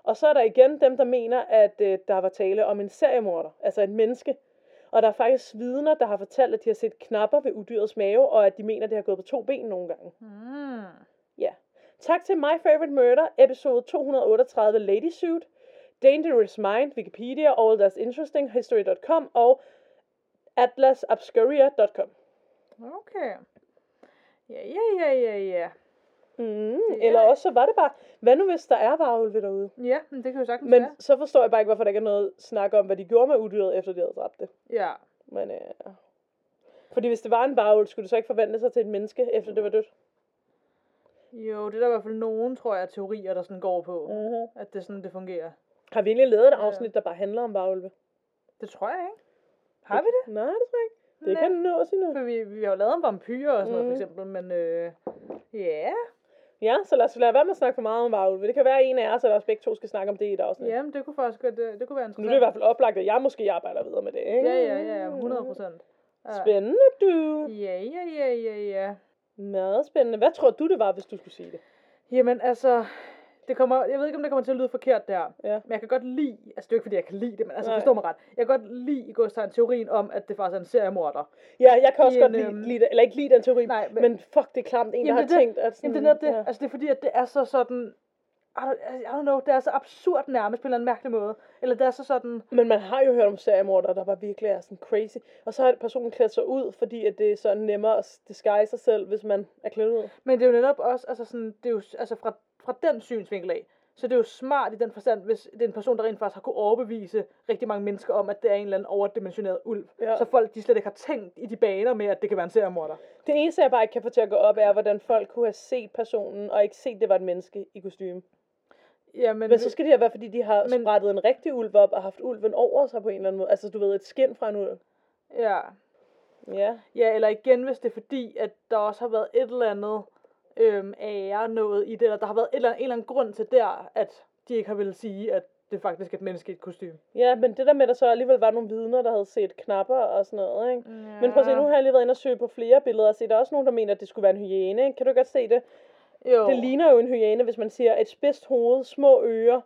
Og 0.03 0.17
så 0.17 0.27
er 0.27 0.33
der 0.33 0.41
igen 0.41 0.81
dem, 0.81 0.97
der 0.97 1.03
mener, 1.03 1.39
at 1.39 1.81
øh, 1.81 1.99
der 2.07 2.17
var 2.17 2.29
tale 2.29 2.65
om 2.65 2.79
en 2.79 2.89
seriemorder, 2.89 3.49
altså 3.63 3.81
et 3.81 3.89
menneske. 3.89 4.35
Og 4.91 5.01
der 5.01 5.07
er 5.07 5.13
faktisk 5.13 5.55
vidner, 5.55 5.93
der 5.93 6.05
har 6.05 6.17
fortalt, 6.17 6.53
at 6.53 6.63
de 6.63 6.69
har 6.69 6.75
set 6.75 6.99
knapper 6.99 7.39
ved 7.39 7.51
udyrets 7.51 7.97
mave, 7.97 8.29
og 8.29 8.45
at 8.45 8.57
de 8.57 8.63
mener, 8.63 8.83
at 8.83 8.89
det 8.89 8.95
har 8.95 9.03
gået 9.03 9.17
på 9.17 9.23
to 9.23 9.41
ben 9.41 9.65
nogle 9.65 9.87
gange. 9.87 10.11
Mm. 10.19 11.05
Ja. 11.37 11.49
Tak 11.99 12.23
til 12.23 12.37
My 12.37 12.59
Favorite 12.63 12.93
Murder, 12.93 13.27
episode 13.37 13.81
238 13.81 14.79
Lady 14.79 15.09
Suit, 15.09 15.47
Dangerous 16.03 16.57
Mind, 16.57 16.91
Wikipedia, 16.97 17.61
All 17.61 17.81
That's 17.81 17.99
Interesting, 17.99 18.51
History.com 18.51 19.29
og 19.33 19.61
atlasobscuria.com. 20.63 22.09
Okay. 22.93 23.33
Ja, 24.49 24.61
ja, 24.67 24.99
ja, 24.99 25.13
ja, 25.13 25.37
ja. 25.39 25.69
Mm, 26.37 26.45
Det 26.45 27.07
eller 27.07 27.19
er- 27.19 27.27
også 27.27 27.43
så 27.43 27.51
var 27.51 27.65
det 27.65 27.75
bare, 27.75 27.89
hvad 28.19 28.35
nu 28.35 28.49
hvis 28.49 28.65
der 28.65 28.75
er 28.75 28.97
varulve 28.97 29.41
derude? 29.41 29.69
Ja, 29.77 29.99
men 30.09 30.23
det 30.23 30.31
kan 30.33 30.41
jo 30.41 30.45
sagtens 30.45 30.69
Men 30.69 30.81
være. 30.81 30.91
så 30.99 31.17
forstår 31.17 31.41
jeg 31.41 31.51
bare 31.51 31.61
ikke, 31.61 31.67
hvorfor 31.67 31.83
der 31.83 31.89
ikke 31.89 31.97
er 31.97 32.01
noget 32.03 32.31
snak 32.37 32.73
om, 32.73 32.85
hvad 32.85 32.95
de 32.97 33.05
gjorde 33.05 33.27
med 33.27 33.37
udyret, 33.37 33.77
efter 33.77 33.93
de 33.93 33.99
havde 33.99 34.13
dræbt 34.15 34.39
det. 34.39 34.49
Ja. 34.69 34.91
Men, 35.25 35.51
øh, 35.51 35.57
fordi 36.91 37.07
hvis 37.07 37.21
det 37.21 37.31
var 37.31 37.43
en 37.43 37.55
varulv, 37.55 37.87
skulle 37.87 38.03
det 38.03 38.09
så 38.09 38.15
ikke 38.15 38.27
forvandle 38.27 38.59
sig 38.59 38.73
til 38.73 38.79
et 38.79 38.87
menneske, 38.87 39.33
efter 39.33 39.53
det 39.53 39.63
var 39.63 39.69
dødt? 39.69 39.93
Jo, 41.33 41.65
det 41.69 41.75
er 41.75 41.79
der 41.79 41.87
i 41.87 41.91
hvert 41.91 42.03
fald 42.03 42.13
nogen, 42.15 42.55
tror 42.55 42.75
jeg, 42.75 42.89
teorier, 42.89 43.33
der 43.33 43.41
sådan 43.41 43.59
går 43.59 43.81
på. 43.81 44.07
Mm-hmm. 44.07 44.47
At 44.55 44.73
det 44.73 44.79
er 44.79 44.83
sådan, 44.83 45.03
det 45.03 45.11
fungerer. 45.11 45.51
Har 45.91 46.01
vi 46.01 46.09
egentlig 46.09 46.27
lavet 46.27 46.47
et 46.47 46.51
Ja. 46.51 46.65
afsnit, 46.65 46.93
der 46.93 47.01
bare 47.01 47.15
handler 47.15 47.41
om 47.41 47.53
varulve? 47.53 47.91
Det 48.61 48.69
tror 48.69 48.89
jeg 48.89 49.07
ikke. 49.11 49.23
Har 49.89 50.01
vi 50.01 50.07
det? 50.17 50.33
Nej, 50.33 50.43
det 50.43 50.65
tror 50.69 50.79
jeg 50.81 50.85
ikke. 50.89 50.95
Det 51.25 51.33
Nej. 51.33 51.41
kan 51.43 51.51
nås 51.51 51.89
endnu. 51.89 52.13
For 52.13 52.23
vi, 52.23 52.43
vi 52.43 52.63
har 52.63 52.71
jo 52.71 52.77
lavet 52.77 52.93
om 52.93 53.03
vampyrer 53.03 53.51
og 53.51 53.65
sådan 53.65 53.71
noget, 53.71 53.85
Mhm. 53.85 53.91
for 53.95 54.01
eksempel, 54.03 54.25
men 54.25 54.51
øh, 54.51 54.91
ja, 55.53 55.89
Ja, 56.61 56.75
så 56.85 56.95
lad 56.95 57.05
os 57.05 57.15
lade 57.15 57.33
være 57.33 57.45
med 57.45 57.51
at 57.51 57.57
snakke 57.57 57.75
for 57.75 57.81
meget 57.81 58.05
om 58.05 58.11
varulve. 58.11 58.47
Det 58.47 58.55
kan 58.55 58.65
være 58.65 58.83
en 58.83 58.99
af 58.99 59.15
os, 59.15 59.23
eller 59.23 59.37
os 59.37 59.43
begge 59.43 59.61
to 59.61 59.75
skal 59.75 59.89
snakke 59.89 60.09
om 60.11 60.17
det 60.17 60.25
i 60.25 60.33
et 60.33 60.39
afsnit. 60.39 60.69
jamen, 60.69 60.93
det 60.93 61.05
kunne 61.05 61.15
faktisk 61.15 61.41
godt, 61.41 61.57
det, 61.57 61.79
det 61.79 61.87
kunne 61.87 61.95
være 61.97 62.07
Nu 62.07 62.09
interessant. 62.11 62.25
er 62.25 62.29
det 62.29 62.35
i 62.37 62.43
hvert 62.45 62.53
fald 62.53 62.63
oplagt, 62.63 62.97
at 62.97 63.05
jeg 63.05 63.21
måske 63.21 63.51
arbejder 63.51 63.83
videre 63.83 64.01
med 64.01 64.11
det, 64.11 64.19
ikke? 64.19 64.49
Ja, 64.49 64.55
ja, 64.55 64.77
ja, 64.81 65.03
ja, 65.03 65.07
100 65.07 65.43
procent. 65.43 65.81
Spændende, 66.41 66.77
du. 67.01 67.45
Ja, 67.49 67.81
ja, 67.81 68.03
ja, 68.17 68.33
ja, 68.33 68.55
ja. 68.57 68.95
Meget 69.35 69.85
spændende. 69.85 70.17
Hvad 70.17 70.31
tror 70.31 70.49
du, 70.49 70.67
det 70.67 70.79
var, 70.79 70.91
hvis 70.91 71.05
du 71.05 71.17
skulle 71.17 71.33
sige 71.33 71.51
det? 71.51 71.59
Jamen, 72.11 72.41
altså, 72.41 72.85
det 73.49 73.57
kommer, 73.57 73.85
jeg 73.85 73.99
ved 73.99 74.05
ikke, 74.05 74.15
om 74.17 74.23
det 74.23 74.31
kommer 74.31 74.43
til 74.43 74.51
at 74.51 74.57
lyde 74.57 74.69
forkert 74.69 75.07
der, 75.07 75.33
Ja. 75.43 75.59
men 75.65 75.71
jeg 75.71 75.79
kan 75.79 75.87
godt 75.87 76.05
lide, 76.05 76.37
altså 76.47 76.53
det 76.55 76.63
er 76.63 76.67
jo 76.71 76.75
ikke, 76.75 76.83
fordi 76.83 76.95
jeg 76.95 77.05
kan 77.05 77.15
lide 77.15 77.37
det, 77.37 77.47
men 77.47 77.55
altså 77.55 77.71
Nej. 77.71 77.79
forstå 77.79 77.93
mig 77.93 78.03
ret, 78.03 78.15
jeg 78.37 78.47
kan 78.47 78.59
godt 78.59 78.71
lide 78.73 79.05
i 79.09 79.13
godstegn 79.13 79.49
teorien 79.49 79.89
om, 79.89 80.11
at 80.13 80.27
det 80.29 80.35
faktisk 80.37 80.55
er 80.55 80.59
en 80.59 80.65
seriemorder. 80.65 81.29
Ja, 81.59 81.73
jeg 81.73 81.93
kan 81.95 82.05
også 82.05 82.17
I 82.17 82.21
godt 82.21 82.31
en, 82.31 82.37
lide, 82.41 82.47
øhm, 82.47 82.61
lide 82.61 82.79
det, 82.79 82.87
eller 82.91 83.03
ikke 83.03 83.15
lide 83.15 83.29
den 83.33 83.41
teori, 83.41 83.65
Nej, 83.65 83.87
men, 83.91 84.01
men- 84.01 84.19
fuck, 84.33 84.55
det 84.55 84.65
er 84.65 84.69
klamt, 84.69 84.95
en, 84.95 85.05
der 85.05 85.13
har 85.13 85.21
det 85.21 85.25
er 85.31 85.35
det. 85.35 85.37
tænkt, 85.39 85.57
at 85.57 85.75
sådan, 85.77 85.89
Jamen, 85.89 86.03
det 86.03 86.09
er 86.09 86.13
netop 86.13 86.21
det. 86.21 86.37
Ja. 86.37 86.43
Altså, 86.47 86.59
det 86.59 86.65
er 86.65 86.69
fordi, 86.69 86.87
at 86.87 87.01
det 87.01 87.09
er 87.13 87.25
så 87.25 87.45
sådan... 87.45 87.93
I 88.57 88.61
don't, 88.61 89.01
I 89.01 89.05
don't 89.05 89.21
know, 89.21 89.39
det 89.45 89.53
er 89.53 89.59
så 89.59 89.69
absurd 89.73 90.23
nærmest 90.27 90.61
på 90.61 90.67
en 90.67 90.73
eller 90.73 90.77
anden 90.77 90.85
mærkelig 90.85 91.11
måde. 91.11 91.35
Eller 91.61 91.75
det 91.75 91.87
er 91.87 91.91
så 91.91 92.03
sådan... 92.03 92.41
Men 92.49 92.67
man 92.67 92.79
har 92.79 93.01
jo 93.01 93.13
hørt 93.13 93.27
om 93.27 93.37
seriemordere, 93.37 93.93
der 93.95 94.03
var 94.03 94.15
virkelig 94.15 94.49
er 94.49 94.61
sådan 94.61 94.77
crazy. 94.77 95.17
Og 95.45 95.53
så 95.53 95.63
har 95.63 95.75
personen 95.81 96.11
klædt 96.11 96.33
sig 96.33 96.45
ud, 96.47 96.71
fordi 96.71 97.05
at 97.05 97.17
det 97.17 97.31
er 97.31 97.35
så 97.37 97.53
nemmere 97.53 97.97
at 97.97 98.19
disguise 98.27 98.69
sig 98.69 98.79
selv, 98.79 99.07
hvis 99.07 99.23
man 99.23 99.47
er 99.63 99.69
klædt 99.69 99.89
ud. 99.89 100.09
Men 100.23 100.39
det 100.39 100.45
er 100.45 100.49
jo 100.49 100.55
netop 100.55 100.79
også, 100.79 101.05
altså 101.09 101.25
sådan, 101.25 101.55
det 101.63 101.65
er 101.65 101.69
jo, 101.69 101.81
altså 101.99 102.15
fra, 102.15 102.33
fra 102.69 102.91
den 102.91 103.01
synsvinkel 103.01 103.51
af, 103.51 103.65
så 103.95 104.07
det 104.07 104.13
er 104.13 104.17
jo 104.17 104.23
smart 104.23 104.73
i 104.73 104.75
den 104.75 104.91
forstand, 104.91 105.21
hvis 105.21 105.49
det 105.53 105.61
er 105.61 105.65
en 105.65 105.73
person, 105.73 105.97
der 105.97 106.03
rent 106.03 106.19
faktisk 106.19 106.35
har 106.35 106.41
kunne 106.41 106.55
overbevise 106.55 107.25
rigtig 107.49 107.67
mange 107.67 107.83
mennesker 107.83 108.13
om, 108.13 108.29
at 108.29 108.41
det 108.43 108.51
er 108.51 108.55
en 108.55 108.63
eller 108.63 108.77
anden 108.77 108.85
overdimensioneret 108.85 109.59
ulv. 109.65 109.87
Ja. 110.01 110.17
Så 110.17 110.25
folk, 110.25 110.55
de 110.55 110.61
slet 110.61 110.75
ikke 110.77 110.85
har 110.87 110.93
tænkt 110.93 111.33
i 111.37 111.45
de 111.45 111.55
baner 111.55 111.93
med, 111.93 112.05
at 112.05 112.21
det 112.21 112.29
kan 112.29 112.37
være 112.37 112.43
en 112.43 112.49
seriemorder. 112.49 112.95
Det 113.27 113.35
eneste, 113.37 113.61
jeg 113.61 113.71
bare 113.71 113.81
ikke 113.83 113.91
kan 113.91 114.01
få 114.01 114.09
til 114.09 114.21
at 114.21 114.29
gå 114.29 114.35
op, 114.35 114.57
er, 114.59 114.73
hvordan 114.73 114.99
folk 114.99 115.27
kunne 115.29 115.45
have 115.45 115.53
set 115.53 115.91
personen, 115.91 116.51
og 116.51 116.63
ikke 116.63 116.75
set, 116.75 116.95
at 116.95 117.01
det 117.01 117.09
var 117.09 117.15
et 117.15 117.21
menneske 117.21 117.65
i 117.73 117.79
kostume. 117.79 118.21
Jamen, 119.15 119.49
Men 119.49 119.59
så 119.59 119.69
skal 119.69 119.85
det 119.85 119.91
have 119.91 119.99
været, 119.99 120.11
fordi 120.11 120.27
de 120.27 120.43
har 120.43 120.67
Men- 120.67 120.81
sprættet 120.83 121.09
en 121.11 121.23
rigtig 121.23 121.53
ulv 121.53 121.75
op, 121.75 121.91
og 121.91 122.01
haft 122.03 122.19
ulven 122.21 122.53
over 122.53 122.87
sig 122.87 123.01
på 123.03 123.09
en 123.09 123.15
eller 123.15 123.27
anden 123.27 123.37
måde. 123.37 123.49
Altså, 123.49 123.69
du 123.69 123.79
ved, 123.79 123.95
et 123.95 124.03
skin 124.05 124.35
fra 124.35 124.49
en 124.49 124.55
ulv. 124.55 124.77
ja. 125.37 125.59
Ja. 126.53 126.77
Ja, 126.95 127.15
eller 127.15 127.27
igen, 127.27 127.63
hvis 127.63 127.79
det 127.79 127.89
er 127.89 127.93
fordi, 127.93 128.37
at 128.37 128.51
der 128.71 128.77
også 128.77 129.01
har 129.01 129.07
været 129.07 129.27
et 129.33 129.41
eller 129.41 129.71
andet 129.71 130.01
øhm, 130.59 130.93
ære 131.01 131.47
noget 131.47 131.83
i 131.87 131.91
det, 131.91 132.01
eller 132.01 132.17
der 132.17 132.25
har 132.25 132.33
været 132.33 132.47
et 132.53 132.55
eller 132.55 132.69
andet, 132.69 132.79
en 132.79 132.83
eller 132.83 132.95
anden 132.95 133.05
grund 133.05 133.33
til 133.33 133.47
der, 133.51 133.89
at 133.95 134.23
de 134.47 134.55
ikke 134.55 134.69
har 134.69 134.75
ville 134.75 134.93
sige, 134.93 135.33
at 135.33 135.43
det 135.71 135.77
er 135.77 135.81
faktisk 135.81 136.13
et 136.13 136.21
menneske 136.21 136.51
i 136.51 136.55
et 136.55 136.61
kostume. 136.61 136.93
Ja, 137.15 137.35
men 137.35 137.53
det 137.53 137.67
der 137.67 137.73
med, 137.73 137.81
at 137.81 137.87
der 137.87 137.93
så 137.93 138.09
alligevel 138.09 138.39
var 138.39 138.51
nogle 138.51 138.69
vidner, 138.69 139.01
der 139.01 139.11
havde 139.11 139.25
set 139.25 139.55
knapper 139.55 139.95
og 139.95 140.25
sådan 140.25 140.37
noget, 140.37 140.71
ikke? 140.71 140.89
Ja. 140.89 141.21
Men 141.21 141.31
prøv 141.31 141.39
at 141.39 141.45
se, 141.45 141.55
nu 141.55 141.61
har 141.61 141.73
jeg 141.73 141.83
lige 141.83 141.93
været 141.93 142.01
inde 142.01 142.11
og 142.11 142.17
søge 142.17 142.35
på 142.35 142.47
flere 142.47 142.81
billeder, 142.81 143.07
og 143.07 143.15
se, 143.15 143.27
der 143.27 143.35
er 143.35 143.39
også 143.39 143.55
nogen, 143.55 143.65
der 143.65 143.71
mener, 143.71 143.93
at 143.93 143.99
det 143.99 144.07
skulle 144.07 144.23
være 144.23 144.35
en 144.35 144.45
hyæne, 144.45 144.85
ikke? 144.85 144.97
Kan 144.97 145.05
du 145.05 145.13
godt 145.13 145.27
se 145.27 145.47
det? 145.47 145.61
Jo. 146.25 146.47
Det 146.47 146.57
ligner 146.57 146.91
jo 146.91 146.99
en 146.99 147.07
hyæne, 147.07 147.43
hvis 147.43 147.57
man 147.57 147.69
siger 147.69 147.95
et 148.01 148.09
spidst 148.09 148.45
hoved, 148.45 148.83
små 148.83 149.23
ører, 149.23 149.61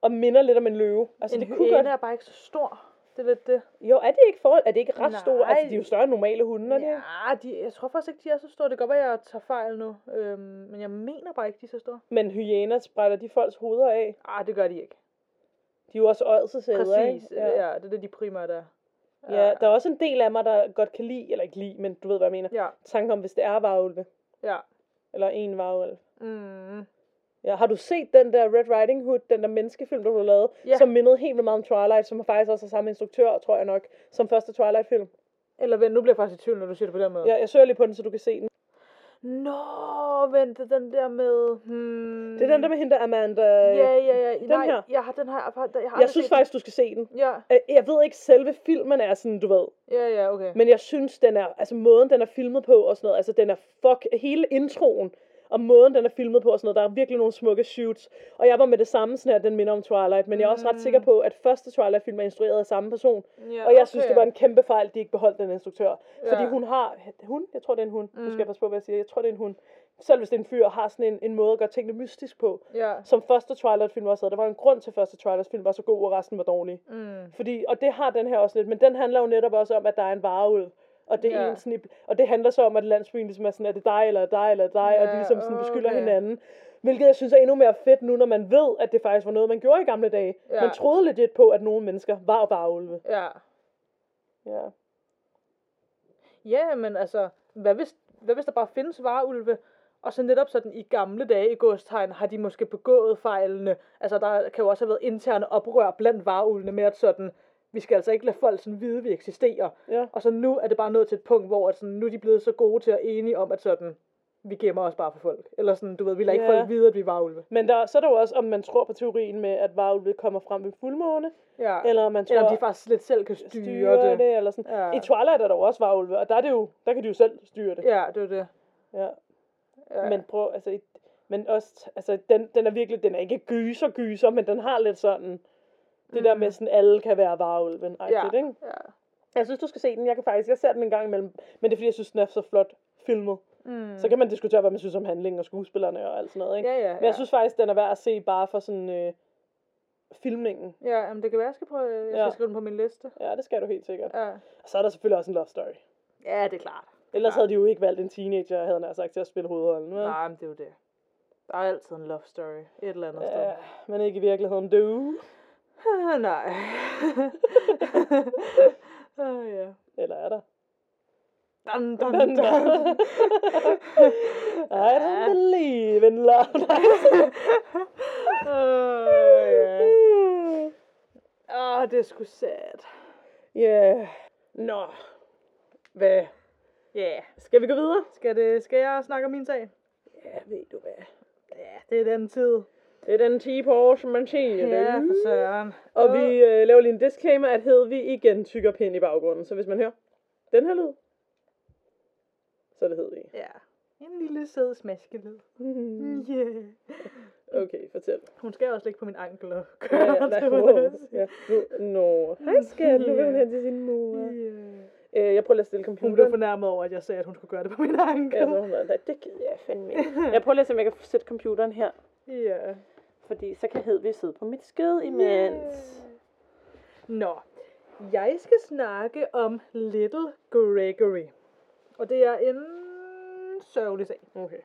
og 0.00 0.12
minder 0.12 0.42
lidt 0.42 0.58
om 0.58 0.66
en 0.66 0.76
løve. 0.76 1.08
Altså, 1.20 1.36
en 1.36 1.40
det 1.40 1.48
kunne 1.48 1.58
hyæne 1.58 1.76
godt... 1.76 1.86
er 1.86 1.96
bare 1.96 2.12
ikke 2.12 2.24
så 2.24 2.32
stor. 2.32 2.85
Det 3.16 3.22
er 3.22 3.26
lidt 3.26 3.46
det. 3.46 3.62
Jo, 3.80 3.96
er 3.96 4.10
de 4.10 4.18
ikke 4.26 4.40
for... 4.40 4.60
Er 4.66 4.70
de 4.72 4.78
ikke 4.78 4.92
ret 4.92 5.10
Nej. 5.12 5.20
store? 5.20 5.48
Altså, 5.48 5.68
de 5.68 5.74
er 5.74 5.78
jo 5.78 5.84
større 5.84 6.02
end 6.02 6.10
normale 6.10 6.44
hunde, 6.44 6.74
er 6.74 6.78
de? 6.78 6.84
ikke? 6.84 7.02
Ja, 7.28 7.34
de, 7.42 7.64
jeg 7.64 7.72
tror 7.72 7.88
faktisk 7.88 8.08
ikke, 8.08 8.20
de 8.24 8.30
er 8.30 8.36
så 8.36 8.48
store. 8.48 8.68
Det 8.68 8.78
kan 8.78 8.86
godt 8.86 8.96
være, 8.96 9.10
jeg 9.10 9.20
tager 9.20 9.42
fejl 9.42 9.78
nu. 9.78 9.96
Øhm, 10.14 10.38
men 10.40 10.80
jeg 10.80 10.90
mener 10.90 11.32
bare 11.32 11.46
ikke, 11.46 11.58
de 11.60 11.66
er 11.66 11.70
så 11.70 11.78
store. 11.78 12.00
Men 12.08 12.30
hyæner 12.30 12.78
sprætter 12.78 13.16
de 13.16 13.28
folks 13.28 13.56
hoveder 13.56 13.90
af. 13.90 14.16
Ah, 14.24 14.46
det 14.46 14.54
gør 14.54 14.68
de 14.68 14.80
ikke. 14.80 14.96
De 15.92 15.98
er 15.98 16.02
jo 16.02 16.08
også 16.08 16.24
ådsesæder, 16.24 16.98
ikke? 17.00 17.20
Præcis. 17.20 17.32
Ja. 17.36 17.68
ja. 17.68 17.74
det 17.74 17.84
er 17.84 17.88
det, 17.88 18.02
de 18.02 18.08
primært 18.08 18.50
er. 18.50 18.62
Ja, 19.30 19.54
der 19.60 19.66
er 19.66 19.70
også 19.70 19.88
en 19.88 20.00
del 20.00 20.20
af 20.20 20.30
mig, 20.30 20.44
der 20.44 20.72
godt 20.72 20.92
kan 20.92 21.04
lide, 21.04 21.32
eller 21.32 21.42
ikke 21.42 21.56
lide, 21.56 21.74
men 21.78 21.94
du 21.94 22.08
ved, 22.08 22.18
hvad 22.18 22.26
jeg 22.26 22.32
mener. 22.32 22.48
Ja, 22.52 22.66
Tanken 22.84 23.10
om, 23.10 23.20
hvis 23.20 23.32
det 23.32 23.44
er 23.44 23.56
varulve, 23.56 24.04
ja. 24.42 24.56
eller 25.14 25.28
en 25.28 25.58
varulv. 25.58 25.96
Mm. 26.20 26.86
Ja, 27.46 27.54
har 27.56 27.66
du 27.66 27.76
set 27.76 28.08
den 28.12 28.32
der 28.32 28.44
Red 28.44 28.80
Riding 28.80 29.04
Hood, 29.04 29.18
den 29.30 29.42
der 29.42 29.48
menneskefilm, 29.48 30.04
der 30.04 30.12
blev 30.12 30.24
lavet, 30.24 30.50
Ja. 30.66 30.76
som 30.76 30.88
mindede 30.88 31.16
helt 31.16 31.36
vildt 31.36 31.44
meget 31.44 31.58
om 31.58 31.62
Twilight, 31.62 32.06
som 32.06 32.24
faktisk 32.24 32.50
også 32.50 32.66
er 32.66 32.70
samme 32.70 32.90
instruktør, 32.90 33.38
tror 33.38 33.56
jeg 33.56 33.64
nok, 33.64 33.82
som 34.10 34.28
første 34.28 34.52
Twilight-film? 34.52 35.08
Eller 35.58 35.76
vent, 35.76 35.94
nu 35.94 36.00
bliver 36.00 36.12
jeg 36.12 36.16
faktisk 36.16 36.40
i 36.40 36.44
tvivl, 36.44 36.58
når 36.58 36.66
du 36.66 36.74
siger 36.74 36.86
det 36.86 36.92
på 36.92 36.98
den 36.98 37.12
måde. 37.12 37.24
Ja, 37.26 37.34
jeg 37.38 37.48
søger 37.48 37.64
lige 37.64 37.76
på 37.76 37.86
den, 37.86 37.94
så 37.94 38.02
du 38.02 38.10
kan 38.10 38.18
se 38.18 38.40
den. 38.40 38.48
Nå, 39.22 40.26
vent, 40.30 40.58
det 40.58 40.70
den 40.70 40.92
der 40.92 41.08
med... 41.08 41.56
Hmm. 41.64 42.36
Det 42.38 42.42
er 42.42 42.52
den 42.52 42.62
der 42.62 42.68
med 42.68 42.76
hende, 42.76 42.90
der 42.96 43.02
Amanda. 43.02 43.42
Ja, 43.42 43.94
ja, 43.96 44.18
ja. 44.30 44.38
Den 44.38 44.48
Nej, 44.48 44.66
her. 44.66 44.82
jeg 44.88 45.00
har 45.04 45.12
den 45.12 45.28
her... 45.28 45.34
Jeg 45.34 45.52
har, 45.54 45.68
jeg 45.82 45.90
har 45.90 46.00
Jeg 46.00 46.10
synes 46.10 46.28
faktisk, 46.28 46.52
du 46.52 46.58
skal 46.58 46.72
se 46.72 46.94
den. 46.94 47.08
Ja, 47.16 47.32
Øh, 47.52 47.58
Jeg 47.68 47.86
ved 47.86 48.04
ikke, 48.04 48.16
selve 48.16 48.54
filmen 48.66 49.00
er 49.00 49.14
sådan, 49.14 49.38
du 49.38 49.48
ved. 49.48 49.66
ja, 49.92 50.08
ja, 50.08 50.32
okay. 50.34 50.52
Men 50.54 50.68
jeg 50.68 50.80
synes, 50.80 51.18
den 51.18 51.36
er, 51.36 51.46
altså 51.58 51.74
måden, 51.74 52.10
den 52.10 52.22
er 52.22 52.26
filmet 52.26 52.64
på 52.64 52.74
og 52.74 52.96
sådan 52.96 53.06
noget, 53.08 53.16
altså 53.16 53.32
den 53.32 53.50
er 53.50 53.56
fuck, 53.82 54.06
hele 54.12 54.46
introen 54.50 55.12
og 55.48 55.60
måden, 55.60 55.94
den 55.94 56.04
er 56.04 56.08
filmet 56.08 56.42
på 56.42 56.50
og 56.50 56.60
sådan 56.60 56.66
noget, 56.66 56.76
der 56.76 56.82
er 56.82 56.88
virkelig 56.88 57.18
nogle 57.18 57.32
smukke 57.32 57.64
shoots. 57.64 58.08
Og 58.38 58.46
jeg 58.46 58.58
var 58.58 58.64
med 58.66 58.78
det 58.78 58.86
samme 58.88 59.16
sådan 59.16 59.32
her, 59.32 59.38
den 59.48 59.56
minder 59.56 59.72
om 59.72 59.82
Twilight, 59.82 60.28
men 60.28 60.40
jeg 60.40 60.46
er 60.46 60.50
også 60.50 60.68
ret 60.68 60.74
Mm. 60.74 60.78
sikker 60.78 61.00
på, 61.00 61.18
at 61.20 61.34
første 61.34 61.70
Twilight-film 61.70 62.20
er 62.20 62.24
instrueret 62.24 62.58
af 62.58 62.66
samme 62.66 62.90
person. 62.90 63.24
ja, 63.52 63.66
Og 63.66 63.74
jeg 63.74 63.88
synes, 63.88 64.06
det 64.06 64.16
var 64.16 64.22
en 64.22 64.32
kæmpe 64.32 64.62
fejl, 64.62 64.90
de 64.94 64.98
ikke 64.98 65.10
beholdt 65.10 65.38
den 65.38 65.50
instruktør. 65.50 65.94
Fordi 66.28 66.42
Ja. 66.42 66.48
hun 66.48 66.62
har, 66.64 66.96
hun, 67.22 67.46
jeg 67.54 67.62
tror 67.62 67.74
det 67.74 67.82
er 67.82 67.86
en 67.86 67.92
hund, 67.92 68.08
nu 68.14 68.20
Mm. 68.22 68.26
skal 68.30 68.38
jeg 68.38 68.46
passe 68.46 68.60
på, 68.60 68.68
hvad 68.68 68.76
jeg 68.76 68.82
siger, 68.82 68.96
jeg 68.96 69.06
tror 69.06 69.22
det 69.22 69.28
er 69.28 69.32
en 69.32 69.38
hund. 69.38 69.54
Selv 70.00 70.18
hvis 70.18 70.28
det 70.28 70.36
er 70.36 70.40
en 70.40 70.44
fyr, 70.44 70.68
har 70.68 70.88
sådan 70.88 71.12
en, 71.12 71.18
en 71.22 71.34
måde 71.34 71.52
at 71.52 71.58
gøre 71.58 71.68
tingene 71.68 71.98
mystisk 71.98 72.40
på. 72.40 72.60
Ja. 72.74 72.92
Som 73.04 73.22
første 73.22 73.54
Twilight-film 73.54 74.06
også 74.06 74.26
havde. 74.26 74.30
Der 74.30 74.42
var 74.42 74.46
en 74.48 74.54
grund 74.54 74.80
til, 74.80 74.90
at 74.90 74.94
første 74.94 75.16
Twilight-film 75.16 75.64
var 75.64 75.72
så 75.72 75.82
god, 75.82 76.04
og 76.04 76.12
resten 76.12 76.38
var 76.38 76.44
dårlig. 76.44 76.80
Mm. 76.88 77.32
Fordi, 77.36 77.64
og 77.68 77.80
det 77.80 77.92
har 77.92 78.10
den 78.10 78.26
her 78.26 78.38
også 78.38 78.58
lidt, 78.58 78.68
men 78.68 78.78
den 78.80 78.96
handler 78.96 79.20
jo 79.20 79.26
netop 79.26 79.52
også 79.52 79.74
om, 79.76 79.86
at 79.86 79.96
der 79.96 80.02
er 80.02 80.12
en 80.12 80.22
vareulv. 80.22 80.70
Og 81.06 81.22
det, 81.22 81.34
er 81.34 81.42
Ja. 81.42 81.50
en 81.50 81.56
sådan, 81.56 81.72
i- 81.72 81.88
og 82.06 82.18
det 82.18 82.28
handler 82.28 82.50
så 82.50 82.62
om, 82.62 82.76
at 82.76 82.84
landsbyen 82.84 83.26
ligesom 83.26 83.46
er 83.46 83.50
sådan, 83.50 83.66
er 83.66 83.72
det 83.72 83.84
dig, 83.84 84.04
eller 84.08 84.26
dig, 84.26 84.50
eller 84.50 84.66
dig, 84.68 84.98
og 85.00 85.06
de 85.06 85.10
Ja, 85.10 85.16
ligesom 85.16 85.40
sådan 85.40 85.58
beskylder 85.58 85.90
okay. 85.90 85.98
hinanden. 85.98 86.40
Hvilket 86.80 87.06
jeg 87.06 87.14
synes 87.16 87.32
er 87.32 87.36
endnu 87.36 87.54
mere 87.54 87.74
fedt 87.84 88.02
nu, 88.02 88.16
når 88.16 88.26
man 88.26 88.50
ved, 88.50 88.76
at 88.78 88.92
det 88.92 89.02
faktisk 89.02 89.26
var 89.26 89.32
noget, 89.32 89.48
man 89.48 89.60
gjorde 89.60 89.82
i 89.82 89.84
gamle 89.84 90.08
dage. 90.08 90.34
Ja. 90.50 90.60
Man 90.60 90.70
troede 90.70 91.04
legit 91.04 91.30
på, 91.30 91.48
at 91.48 91.62
nogle 91.62 91.84
mennesker 91.86 92.18
var 92.26 92.46
vareulve. 92.46 93.00
Ja. 93.08 93.26
Ja. 94.46 94.62
Ja, 96.44 96.74
men 96.74 96.96
altså, 96.96 97.28
hvad 97.54 97.74
hvis, 97.74 97.96
hvad 98.20 98.34
hvis 98.34 98.44
der 98.44 98.52
bare 98.52 98.66
findes 98.66 99.02
vareulve, 99.02 99.58
og 100.02 100.12
så 100.12 100.22
netop 100.22 100.48
sådan 100.48 100.72
i 100.74 100.82
gamle 100.82 101.24
dage 101.24 101.52
i 101.52 101.54
godstegn, 101.54 102.12
har 102.12 102.26
de 102.26 102.38
måske 102.38 102.66
begået 102.66 103.18
fejlene. 103.18 103.76
Altså, 104.00 104.18
der 104.18 104.48
kan 104.48 104.62
jo 104.64 104.68
også 104.68 104.84
have 104.84 104.88
været 104.88 105.02
interne 105.02 105.52
oprør 105.52 105.90
blandt 105.90 106.26
vareulvene 106.26 106.72
med, 106.72 106.84
at 106.84 106.96
sådan, 106.96 107.30
vi 107.76 107.80
skal 107.80 107.94
altså 107.94 108.12
ikke 108.12 108.24
lade 108.26 108.36
folk 108.40 108.60
sådan 108.60 108.80
vide, 108.80 108.98
at 108.98 109.04
vi 109.04 109.12
eksisterer. 109.12 109.70
Ja. 109.90 110.06
Og 110.12 110.22
så 110.22 110.30
nu 110.30 110.58
er 110.58 110.66
det 110.68 110.76
bare 110.76 110.90
nået 110.90 111.08
til 111.08 111.16
et 111.16 111.22
punkt, 111.22 111.46
hvor 111.46 111.68
at 111.68 111.76
sådan, 111.76 111.94
nu 111.94 112.06
er 112.06 112.10
de 112.10 112.18
blevet 112.18 112.42
så 112.42 112.52
gode 112.52 112.82
til 112.84 112.90
at 112.90 112.98
enige 113.02 113.38
om, 113.38 113.52
at 113.52 113.60
sådan, 113.60 113.96
vi 114.42 114.54
gemmer 114.54 114.82
os 114.82 114.94
bare 114.94 115.12
for 115.12 115.18
folk. 115.18 115.48
Eller 115.58 115.74
sådan, 115.74 115.96
du 115.96 116.04
ved, 116.04 116.14
vi 116.14 116.24
lader 116.24 116.32
ikke 116.32 116.44
Ja. 116.44 116.58
folk 116.60 116.68
vide, 116.68 116.88
at 116.88 116.94
vi 116.94 117.00
er 117.00 117.04
vareulve. 117.04 117.42
Men 117.48 117.68
der, 117.68 117.86
så 117.86 117.98
er 117.98 118.00
der 118.00 118.08
jo 118.08 118.14
også, 118.14 118.34
om 118.34 118.44
man 118.44 118.62
tror 118.62 118.84
på 118.84 118.92
teorien 118.92 119.40
med, 119.40 119.50
at 119.50 119.76
varulve 119.76 120.12
kommer 120.12 120.40
frem 120.40 120.64
ved 120.64 120.72
fuldmåne, 120.80 121.30
Ja. 121.58 121.78
eller 121.84 122.02
om 122.02 122.12
man 122.12 122.24
tror, 122.24 122.34
Eller 122.36 122.48
om 122.48 122.54
de 122.54 122.60
faktisk 122.60 122.88
lidt 122.88 123.02
selv 123.02 123.24
kan 123.24 123.36
styre, 123.36 123.48
styre 123.62 124.10
det. 124.10 124.18
det. 124.18 124.36
eller 124.36 124.50
sådan. 124.50 124.72
Ja. 124.72 124.90
I 124.92 125.00
Twilight 125.00 125.42
er 125.42 125.48
der 125.48 125.54
jo 125.54 125.60
også 125.60 125.84
varulve, 125.84 126.18
og 126.18 126.28
der, 126.28 126.34
er 126.34 126.40
det 126.40 126.50
jo, 126.50 126.68
der 126.86 126.92
kan 126.92 127.02
de 127.02 127.08
jo 127.08 127.14
selv 127.14 127.38
styre 127.44 127.74
det. 127.74 127.84
Ja, 127.84 128.04
det 128.14 128.22
er 128.22 128.26
det. 128.26 128.46
Ja. 128.94 129.08
Ja. 129.94 130.08
Men 130.08 130.22
prøv, 130.28 130.50
altså, 130.54 130.78
men 131.28 131.48
også, 131.48 131.90
altså, 131.96 132.18
den, 132.28 132.48
den 132.54 132.66
er 132.66 132.70
virkelig, 132.70 133.02
den 133.02 133.14
er 133.14 133.18
ikke 133.18 133.38
gyser 133.38 133.88
gyser, 133.88 134.30
men 134.30 134.46
den 134.46 134.58
har 134.58 134.78
lidt 134.78 134.98
sådan, 134.98 135.40
det 136.12 136.24
der 136.24 136.34
med 136.34 136.50
sådan, 136.50 136.68
alle 136.68 137.00
kan 137.00 137.16
være 137.16 137.38
varulven, 137.38 137.96
ja. 138.00 138.24
ikke? 138.34 138.54
ja. 138.62 138.70
Jeg 139.34 139.46
synes, 139.46 139.60
du 139.60 139.66
skal 139.66 139.80
se 139.80 139.96
den, 139.96 140.06
jeg 140.06 140.14
kan 140.14 140.24
faktisk, 140.24 140.48
jeg 140.48 140.58
ser 140.58 140.72
den 140.72 140.82
en 140.82 140.90
gang 140.90 141.06
imellem, 141.06 141.32
men 141.60 141.70
det 141.70 141.76
er 141.76 141.78
fordi, 141.78 141.86
jeg 141.86 141.94
synes, 141.94 142.10
den 142.10 142.20
er 142.20 142.26
så 142.26 142.42
flot 142.42 142.72
filmet. 143.06 143.38
Mm. 143.64 143.98
Så 143.98 144.08
kan 144.08 144.18
man 144.18 144.28
diskutere, 144.28 144.60
hvad 144.60 144.70
man 144.70 144.78
synes 144.78 144.94
om 144.94 145.04
handlingen 145.04 145.38
og 145.38 145.44
skuespillerne 145.44 146.10
og 146.10 146.18
alt 146.18 146.30
sådan 146.30 146.40
noget, 146.40 146.56
ikke? 146.58 146.68
Ja, 146.70 146.88
ja, 146.88 146.94
Men 146.94 147.04
jeg 147.04 147.14
synes 147.14 147.30
faktisk, 147.30 147.56
den 147.58 147.68
er 147.68 147.74
værd 147.74 147.90
at 147.90 147.98
se 147.98 148.20
bare 148.20 148.46
for 148.46 148.58
sådan, 148.60 148.88
øh, 148.90 149.12
filmningen. 150.22 150.74
Ja, 150.84 150.98
jamen, 151.06 151.22
det 151.22 151.30
kan 151.30 151.38
være, 151.38 151.46
jeg 151.48 151.54
skal 151.54 151.66
prøve, 151.66 151.94
jeg 151.94 152.06
skal 152.10 152.18
Ja. 152.20 152.30
skrive 152.30 152.46
den 152.46 152.54
på 152.54 152.60
min 152.60 152.76
liste. 152.76 153.10
Ja, 153.20 153.36
det 153.36 153.44
skal 153.44 153.60
du 153.62 153.66
helt 153.66 153.86
sikkert. 153.86 154.10
Ja. 154.14 154.28
Og 154.30 154.38
så 154.68 154.78
er 154.78 154.82
der 154.82 154.88
selvfølgelig 154.88 155.18
også 155.18 155.30
en 155.30 155.34
love 155.34 155.46
story. 155.46 155.74
Ja, 156.24 156.44
det 156.44 156.52
er 156.52 156.58
klart. 156.62 156.84
Ellers 157.12 157.30
Ja. 157.32 157.34
havde 157.34 157.48
de 157.48 157.54
jo 157.54 157.64
ikke 157.64 157.80
valgt 157.80 158.00
en 158.00 158.08
teenager, 158.08 158.64
havde 158.64 158.80
han 158.84 158.94
sagt, 158.94 159.12
til 159.12 159.20
at 159.20 159.26
spille 159.26 159.48
hovedrollen. 159.48 159.90
vel? 159.94 160.04
Nej, 160.04 160.28
men 160.28 160.36
det 160.36 160.42
er 160.42 160.46
jo 160.46 160.54
det. 160.54 160.74
Der 161.50 161.54
er 161.54 161.62
altid 161.62 161.96
en 161.96 162.06
love 162.08 162.20
story 162.24 162.58
et 162.58 162.88
eller 162.88 163.08
andet 163.08 163.22
sted. 163.22 163.40
Ja, 163.40 163.52
men 163.86 164.00
ikke 164.00 164.16
i 164.16 164.20
virkeligheden. 164.20 164.68
Du. 164.68 165.14
Nej. 166.18 166.54
ah, 169.16 169.48
ja. 169.48 169.74
Eller 169.96 170.16
er 170.16 170.28
der? 170.28 170.40
Dun, 171.66 171.96
dun, 171.96 172.12
Dun. 172.12 172.36
I 174.70 174.98
don't 174.98 175.28
believe 175.28 176.06
in 176.06 176.16
love. 176.16 176.66
Ah, 178.46 179.06
ja. 179.50 180.70
Ah, 181.48 181.90
det 181.90 181.98
er 181.98 182.02
sgu 182.02 182.24
sad. 182.24 182.78
Ja. 183.54 183.60
yeah. 183.60 184.08
Nå. 184.54 184.86
Hvad? 185.92 186.26
Ja. 186.94 187.00
Yeah. 187.00 187.22
Skal 187.38 187.62
vi 187.62 187.66
gå 187.66 187.74
videre? 187.74 188.04
Skal, 188.12 188.36
det, 188.36 188.64
skal 188.64 188.78
jeg 188.78 189.04
snakke 189.04 189.24
om 189.24 189.30
min 189.30 189.46
sag? 189.46 189.70
Ja, 190.24 190.38
ved 190.46 190.64
du 190.72 190.78
hvad. 190.78 191.04
Ja, 191.56 191.78
det 191.90 192.00
er 192.00 192.04
den 192.04 192.28
tid. 192.28 192.62
Det 193.06 193.14
er 193.14 193.18
den 193.28 193.38
10 193.40 193.62
på 193.62 193.72
år, 193.74 193.96
som 193.96 194.10
man 194.10 194.26
siger. 194.26 194.66
Ja, 194.68 194.96
for 194.98 195.14
søren. 195.24 195.72
Og 195.94 196.12
vi 196.18 196.24
øh, 196.44 196.66
laver 196.66 196.80
lige 196.80 196.92
en 196.92 196.98
disclaimer, 196.98 197.48
at 197.48 197.62
Hedvig 197.62 198.12
igen 198.12 198.44
tykker 198.44 198.70
pind 198.70 198.96
i 198.96 199.00
baggrunden. 199.00 199.44
Så 199.44 199.54
hvis 199.54 199.66
man 199.66 199.78
hører 199.78 199.90
den 200.52 200.66
her 200.66 200.74
lyd, 200.74 200.92
så 202.78 202.84
er 202.84 202.88
det 202.88 202.98
Hedvig. 202.98 203.22
Ja. 203.34 203.46
En 204.00 204.18
lille 204.26 204.46
sød 204.46 204.74
smaskelyd. 204.74 205.38
Yeah. 205.60 206.64
Okay, 207.52 207.88
fortæl. 207.92 208.18
Hun 208.40 208.52
skal 208.52 208.72
også 208.72 208.86
ligge 208.86 208.98
på 208.98 209.04
min 209.04 209.16
ankel 209.18 209.52
og 209.52 209.64
Ja, 209.82 209.86
køre 209.88 210.00
ja, 210.22 210.26
nej, 210.26 210.40
til 210.40 210.50
wow. 210.50 210.60
undervisning. 210.68 211.12
ja. 211.12 211.26
Nu, 211.48 211.62
nå. 211.92 212.36
Hej 212.44 212.62
skat, 212.62 213.00
nu 213.00 213.14
vil 213.14 213.24
hun 213.24 213.34
hen 213.34 213.50
til 213.50 213.62
sin 213.62 213.80
mor. 213.80 214.16
Yeah. 214.32 215.28
Øh, 215.28 215.34
jeg 215.34 215.44
prøver 215.44 215.54
lige 215.54 215.60
at 215.60 215.66
stille 215.66 215.78
Hun 215.78 215.84
computeren. 215.84 216.14
blev 216.14 216.30
fornærmet 216.30 216.68
over, 216.68 216.84
at 216.84 216.92
jeg 216.92 217.02
sagde, 217.02 217.18
at 217.18 217.26
hun 217.26 217.34
skulle 217.34 217.48
gøre 217.50 217.62
det 217.62 217.70
på 217.72 217.82
min 217.82 217.96
ankel. 218.00 218.38
Ja, 218.38 218.44
så 218.46 218.60
hun 218.60 218.70
var, 218.70 218.82
"Nej, 218.82 218.98
det 219.06 219.20
gider 219.20 219.36
jeg 219.50 219.58
fandme 219.66 219.90
ikke. 219.90 220.10
Jeg 220.32 220.42
prøver 220.42 220.54
lige 220.54 220.60
at 220.60 220.66
se, 220.66 220.72
om 220.72 220.78
jeg 220.78 220.86
kan 220.92 220.94
sætte 221.02 221.26
computeren 221.26 221.72
her. 221.72 221.90
Ja. 222.28 222.74
Fordi 223.26 223.54
så 223.54 223.68
kan 223.68 223.82
Hedvig 223.82 224.14
sidde 224.14 224.32
på 224.32 224.44
mit 224.44 224.64
skød 224.64 225.02
imens. 225.02 226.02
Nå, 227.06 227.38
jeg 228.12 228.36
skal 228.38 228.58
snakke 228.60 229.34
om 229.34 229.60
Little 229.72 230.32
Gregory. 230.50 231.26
Og 231.98 232.08
det 232.08 232.24
er 232.24 232.38
en 232.38 232.66
sørgelig 233.62 234.06
sag. 234.06 234.20
Okay. 234.34 234.60